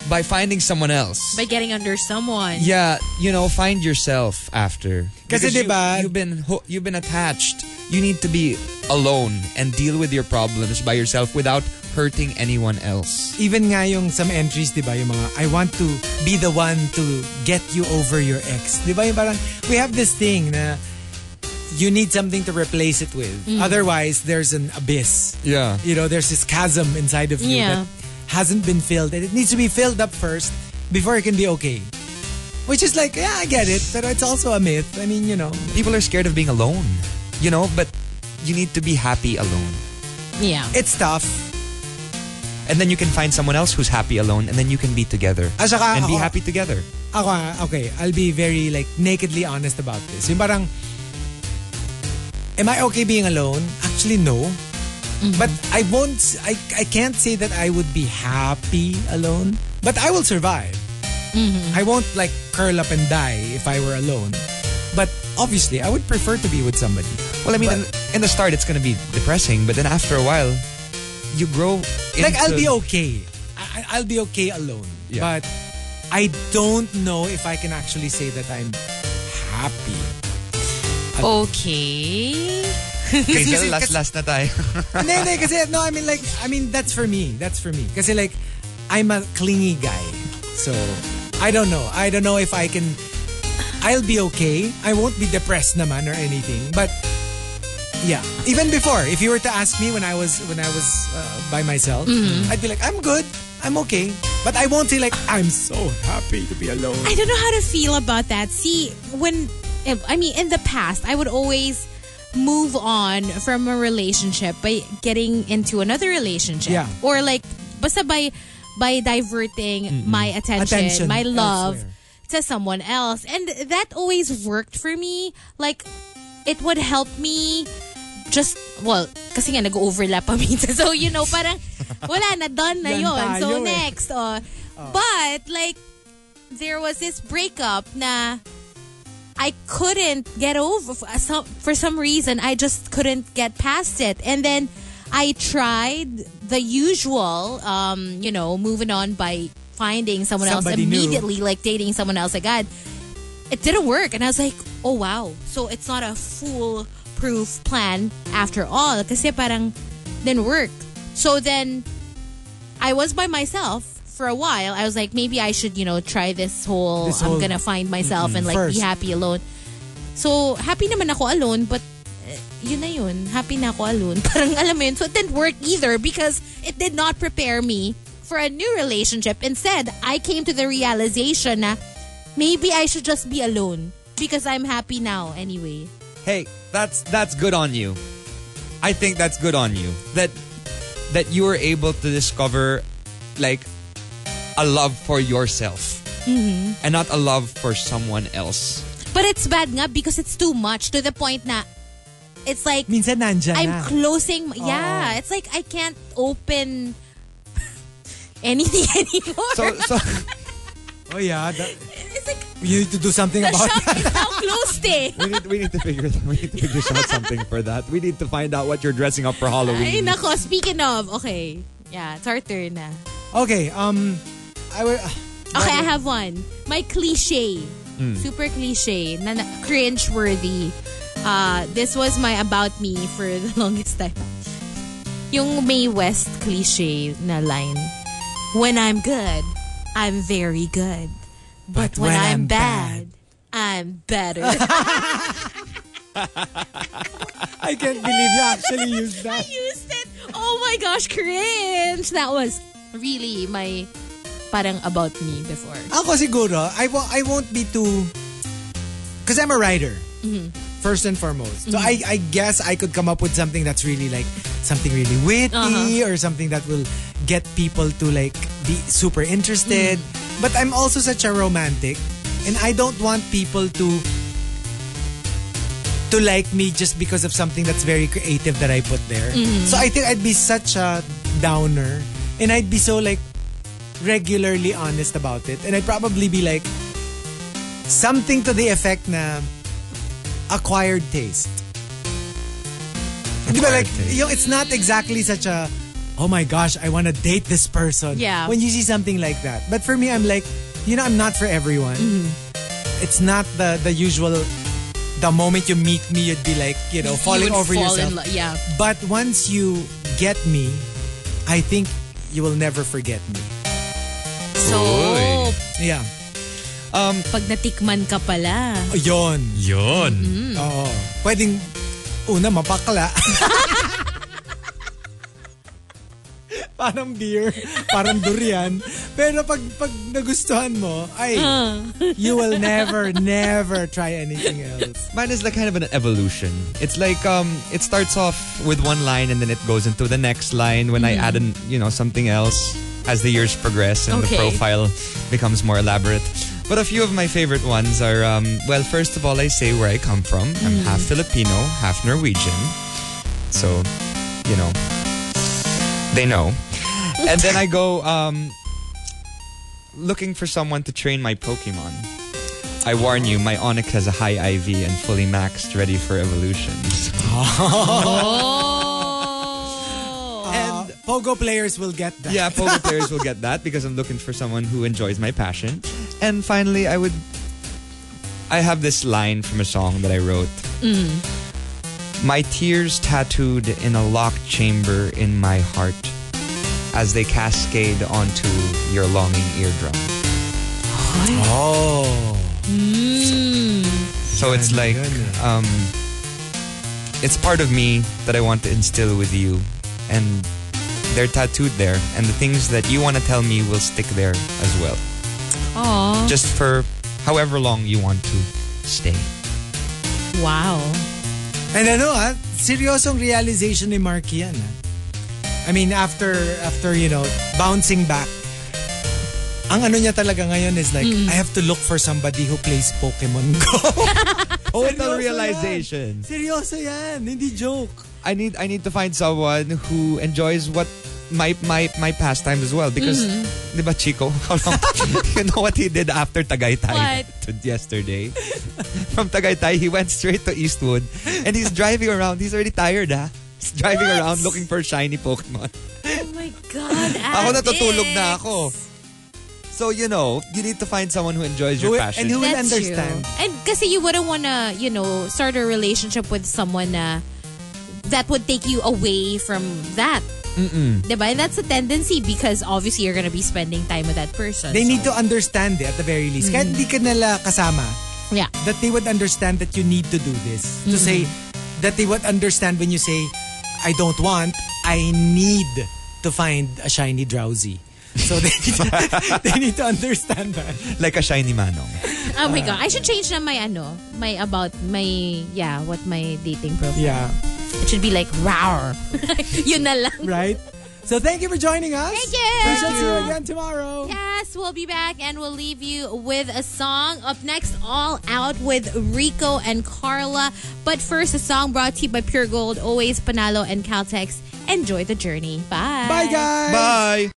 [0.10, 1.36] by finding someone else.
[1.38, 2.58] By getting under someone.
[2.60, 5.08] yeah, you know, find yourself after.
[5.30, 7.66] Kasi Because you, diba- you've been you've been attached.
[7.90, 8.58] You need to be
[8.90, 11.64] alone and deal with your problems by yourself without
[11.96, 13.34] hurting anyone else.
[13.42, 15.90] Even nga yung some entries, di ba, yung mga, I want to
[16.22, 18.78] be the one to get you over your ex.
[18.86, 19.38] Di ba yung parang,
[19.70, 20.78] we have this thing na
[21.80, 23.32] you need something to replace it with.
[23.62, 25.36] Otherwise, there's an abyss.
[25.44, 25.78] Yeah.
[25.84, 27.84] You know, there's this chasm inside of you Yeah.
[27.84, 27.88] that
[28.28, 29.14] hasn't been filled.
[29.14, 30.52] And it needs to be filled up first
[30.92, 31.82] before it can be okay.
[32.68, 33.82] Which is like, yeah, I get it.
[33.94, 35.00] But it's also a myth.
[35.02, 35.52] I mean, you know.
[35.74, 36.86] People are scared of being alone.
[37.42, 37.88] You know, but
[38.44, 39.72] you need to be happy alone.
[40.40, 40.68] Yeah.
[40.76, 41.26] It's tough.
[42.70, 45.04] And then you can find someone else who's happy alone and then you can be
[45.04, 45.50] together.
[45.58, 46.78] Ah, saka and be happy together.
[47.18, 50.30] Ako, ah, okay, I'll be very like nakedly honest about this.
[50.30, 50.70] Yung parang,
[52.60, 53.64] am I okay being alone?
[53.84, 54.36] Actually, no.
[54.36, 55.40] Mm-hmm.
[55.40, 59.58] But I won't, I, I can't say that I would be happy alone.
[59.82, 60.76] But I will survive.
[61.32, 61.78] Mm-hmm.
[61.78, 64.32] I won't like curl up and die if I were alone.
[64.96, 67.08] But obviously, I would prefer to be with somebody.
[67.46, 69.86] Well, I mean, But- in, in the start, it's going to be depressing, but then
[69.86, 70.52] after a while,
[71.36, 71.76] you grow.
[71.76, 73.24] Into, like I'll be okay.
[73.58, 74.88] I, I'll be okay alone.
[75.10, 75.22] Yeah.
[75.40, 75.48] But
[76.12, 78.72] I don't know if I can actually say that I'm
[79.54, 80.19] happy.
[81.24, 82.64] Okay.
[83.10, 84.48] Okay, Kasi- last, last na tayo.
[85.02, 87.34] Hindi, hindi, kasi, no, I mean, like, I mean, that's for me.
[87.42, 87.88] That's for me.
[87.96, 88.32] Kasi, like,
[88.90, 90.06] I'm a clingy guy.
[90.54, 90.70] So,
[91.42, 91.82] I don't know.
[91.94, 92.86] I don't know if I can,
[93.82, 94.72] I'll be okay.
[94.86, 96.70] I won't be depressed naman or anything.
[96.78, 96.94] But,
[98.06, 98.22] yeah.
[98.46, 101.42] Even before, if you were to ask me when I was, when I was uh,
[101.50, 102.06] by myself,
[102.54, 103.26] I'd be like, I'm good.
[103.64, 104.14] I'm okay.
[104.46, 105.76] But I won't say like, I'm so
[106.08, 106.96] happy to be alone.
[107.04, 108.50] I don't know how to feel about that.
[108.50, 109.50] See, when
[110.08, 111.88] I mean in the past, I would always
[112.36, 116.74] move on from a relationship by getting into another relationship.
[116.74, 116.88] Yeah.
[117.02, 117.42] Or like
[117.82, 118.32] basta by
[118.78, 121.94] by diverting my attention, Attention my love elsewhere.
[122.30, 123.26] to someone else.
[123.26, 125.34] And that always worked for me.
[125.58, 125.84] Like
[126.46, 127.66] it would help me
[128.30, 130.72] just well, kasi nga nag-overlap pa minsan.
[130.74, 131.58] So, you know, parang
[132.08, 133.42] wala na, done na yun.
[133.42, 133.66] So, eh.
[133.66, 134.12] next.
[134.14, 134.40] Oh.
[134.94, 135.76] But, like,
[136.52, 138.40] there was this breakup na
[139.40, 140.94] I couldn't get over.
[140.94, 144.20] For some, for some reason, I just couldn't get past it.
[144.26, 144.68] And then
[145.12, 151.38] I tried the usual, um, you know, moving on by finding someone Somebody else immediately,
[151.38, 152.34] like dating someone else.
[152.34, 152.68] Like, God,
[153.50, 154.14] it didn't work.
[154.14, 154.54] And I was like,
[154.84, 155.32] oh wow.
[155.46, 159.02] So it's not a foolproof plan after all.
[159.06, 159.72] Kasi parang
[160.26, 160.72] didn't work.
[161.14, 161.84] So then
[162.82, 164.76] I was by myself for a while.
[164.76, 167.88] I was like, maybe I should, you know, try this whole, This I'm gonna find
[167.88, 168.76] myself and like First.
[168.76, 169.40] be happy alone.
[170.20, 171.80] So, happy naman ako alone, but
[172.28, 172.36] eh,
[172.68, 173.32] yun na yun.
[173.32, 174.20] Happy na ako alone.
[174.28, 175.00] Parang alam mo yun.
[175.00, 177.96] So, it didn't work either because it did not prepare me
[178.28, 179.40] for a new relationship.
[179.40, 181.80] Instead, I came to the realization na
[182.36, 185.88] maybe I should just be alone because I'm happy now anyway.
[186.28, 186.44] hey,
[186.76, 187.96] that's that's good on you.
[188.84, 189.96] I think that's good on you.
[190.20, 190.28] That
[191.16, 192.84] that you were able to discover
[193.40, 193.64] like
[194.60, 198.84] a love for yourself and not a love for someone else.
[199.16, 201.64] But it's bad nga because it's too much to the point na
[202.46, 203.84] it's like Minsan nandyan I'm na.
[203.88, 204.52] closing.
[204.56, 206.94] Yeah, it's like I can't open
[208.44, 209.54] anything anymore.
[209.56, 209.96] So so
[211.16, 211.52] oh yeah.
[211.52, 211.70] That,
[212.14, 215.16] it's like You need to do something The about shop is now closed eh.
[215.16, 217.88] We need, we need to figure we need to figure out something for that.
[217.88, 219.80] We need to find out what you're dressing up for Halloween.
[219.82, 220.12] Ay, Halloween.
[220.12, 220.36] nako.
[220.36, 221.64] Speaking of, okay.
[221.90, 222.92] Yeah, it's our turn na.
[223.34, 224.20] Okay, um,
[224.74, 225.00] I will.
[225.50, 226.44] Okay, I have one.
[226.68, 227.58] My cliche.
[228.22, 229.18] Super cliche.
[229.18, 230.70] Na, na, cringe-worthy.
[231.26, 234.14] Uh, this was my about me for the longest time.
[235.32, 237.82] Yung Mae West cliche na line.
[238.54, 239.44] When I'm good,
[239.96, 241.10] I'm very good.
[241.68, 243.10] But, when, I'm, bad,
[243.52, 244.46] I'm better.
[246.16, 249.46] I can't believe you actually used that.
[249.46, 250.08] I used it.
[250.34, 252.12] Oh my gosh, cringe.
[252.12, 252.62] That was
[252.94, 253.86] really my
[254.52, 255.78] parang about me before.
[255.94, 256.90] Ako siguro, I,
[257.24, 258.06] won't be too...
[259.22, 259.94] Because I'm a writer.
[260.26, 260.50] Mm-hmm.
[260.82, 261.72] First and foremost.
[261.72, 262.08] So mm-hmm.
[262.08, 264.26] I, I guess I could come up with something that's really like
[264.64, 266.10] something really witty uh-huh.
[266.12, 266.84] or something that will
[267.26, 268.34] get people to like
[268.66, 270.00] be super interested.
[270.00, 270.42] Mm-hmm.
[270.42, 271.98] But I'm also such a romantic
[272.48, 273.88] and I don't want people to
[276.10, 279.30] to like me just because of something that's very creative that I put there.
[279.68, 281.04] So I think I'd be such a
[281.40, 282.02] downer
[282.40, 283.20] and I'd be so like
[284.04, 285.64] regularly honest about it.
[285.66, 286.64] And I'd probably be like
[287.86, 289.42] something to the effect na
[290.52, 291.50] acquired taste.
[293.52, 294.14] Di ba like, taste.
[294.16, 295.68] yung, it's not exactly such a,
[296.18, 298.18] oh my gosh, I want to date this person.
[298.20, 298.48] Yeah.
[298.48, 299.64] When you see something like that.
[299.70, 300.46] But for me, I'm like,
[300.86, 301.96] you know, I'm not for everyone.
[301.98, 303.04] Mm-hmm.
[303.04, 304.36] It's not the the usual,
[305.24, 308.12] the moment you meet me, you'd be like, you know, falling You over fall yourself.
[308.12, 308.58] in lo- yeah.
[308.78, 309.82] But once you
[310.20, 310.68] get me,
[311.48, 311.88] I think
[312.36, 313.40] you will never forget me.
[314.70, 315.50] So, Uy.
[315.82, 316.06] Yeah.
[317.34, 318.78] pag natikman ka pala.
[318.94, 319.42] Yon.
[319.58, 320.14] Yun.
[320.54, 320.86] Oo.
[321.26, 321.58] Pwedeng,
[322.30, 323.10] una, mapakla.
[326.78, 327.50] parang beer,
[327.90, 328.78] parang durian.
[329.18, 331.42] Pero pag, pag nagustuhan mo, ay,
[332.14, 335.10] you will never, never try anything else.
[335.18, 336.54] Mine is like kind of an evolution.
[336.78, 338.38] It's like um, it starts off
[338.70, 341.58] with one line and then it goes into the next line when I add an,
[341.66, 342.78] you know something else
[343.10, 344.30] as the years progress and Okay.
[344.30, 344.86] the profile
[345.32, 346.22] becomes more elaborate.
[346.70, 349.74] But a few of my favorite ones are um, well, first of all, I say
[349.74, 350.46] where I come from.
[350.66, 352.60] I'm half Filipino, half Norwegian,
[353.50, 353.68] so
[354.50, 354.70] you know
[356.14, 356.54] they know.
[357.30, 358.52] And then I go um,
[359.98, 361.94] looking for someone to train my Pokemon.
[362.86, 367.10] I warn you, my Onix has a high IV and fully maxed, ready for evolutions.
[367.62, 368.69] Oh.
[371.10, 372.32] Pogo players will get that.
[372.32, 375.82] Yeah, Pogo players will get that because I'm looking for someone who enjoys my passion.
[376.22, 377.14] And finally, I would.
[378.52, 380.50] I have this line from a song that I wrote.
[382.24, 385.96] My tears tattooed in a locked chamber in my heart
[386.94, 388.48] as they cascade onto
[388.92, 389.94] your longing eardrum.
[391.50, 392.38] Oh.
[394.38, 394.96] So it's like,
[395.42, 395.66] um,
[397.24, 399.60] it's part of me that I want to instill with you,
[400.12, 400.48] and
[401.20, 404.32] they're tattooed there, and the things that you want to tell me will stick there
[404.64, 404.96] as well,
[405.76, 406.24] Aw.
[406.32, 406.88] just for
[407.28, 408.38] however long you want to
[408.88, 409.20] stay.
[410.40, 410.80] Wow.
[411.76, 414.72] And ano ah, seryosong realization ni Mark yan ah.
[415.68, 417.28] I mean, after, after, you know,
[417.60, 418.32] bouncing back,
[419.68, 422.96] ang ano niya talaga ngayon is like, I have to look for somebody who plays
[423.04, 423.76] Pokemon Go.
[424.88, 426.24] Total realization.
[426.24, 426.26] Yan.
[426.26, 427.28] Seryoso yan.
[427.28, 428.09] Hindi joke.
[428.24, 430.88] I need I need to find someone who enjoys what
[431.32, 432.92] my my my pastime as well.
[432.92, 433.22] Because
[433.76, 434.80] di ba Chico how long?
[435.38, 436.90] You know what he did after Tagaytay?
[436.92, 437.26] What?
[437.48, 438.30] to yesterday.
[439.16, 441.04] From Tagaytay he went straight to Eastwood.
[441.46, 442.42] And he's driving around.
[442.42, 443.30] He's already tired ah.
[443.60, 444.20] He's driving What?
[444.20, 445.70] around looking for shiny Pokemon.
[446.08, 448.72] Oh my God, ako natutulog na ako.
[449.70, 452.28] So you know you need to find someone who enjoys your Who- passion.
[452.28, 453.24] and who will understand.
[453.24, 453.44] True.
[453.48, 457.20] And kasi you wouldn't wanna, you know, start a relationship with someone na
[458.08, 459.64] that would take you away from
[459.96, 460.22] that.
[460.56, 461.02] Mm-mm.
[461.06, 461.32] Diba?
[461.32, 464.74] And that's a tendency because obviously you're gonna be spending time with that person.
[464.74, 466.52] They so- need to understand it at the very least.
[466.52, 467.86] Kahit di ka nila kasama,
[468.32, 468.48] Yeah.
[468.66, 470.84] that they would understand that you need to do this.
[470.86, 471.26] To say,
[471.82, 473.18] that they would understand when you say,
[473.86, 474.56] I don't want,
[474.86, 475.70] I need
[476.24, 477.80] to find a shiny drowsy.
[478.16, 481.00] So they need to, they need to understand that.
[481.00, 481.88] like a shiny manong
[482.38, 482.80] Oh my God.
[482.80, 487.00] I should change na my ano, my about, my, yeah, what my dating profile.
[487.00, 487.30] Yeah.
[487.82, 488.96] It should be like, rawr.
[489.66, 490.26] Yun na lang.
[490.26, 490.58] Right?
[491.10, 492.14] So thank you for joining us.
[492.14, 492.70] Thank you.
[492.70, 494.06] We shall see you again tomorrow.
[494.08, 497.18] Yes, we'll be back and we'll leave you with a song.
[497.26, 500.54] Up next, All Out with Rico and Carla.
[500.86, 504.38] But first, a song brought to you by Puregold, always Panalo and Caltex.
[504.70, 505.64] Enjoy the journey.
[505.68, 506.06] Bye.
[506.08, 506.72] Bye, guys.
[506.72, 507.28] bye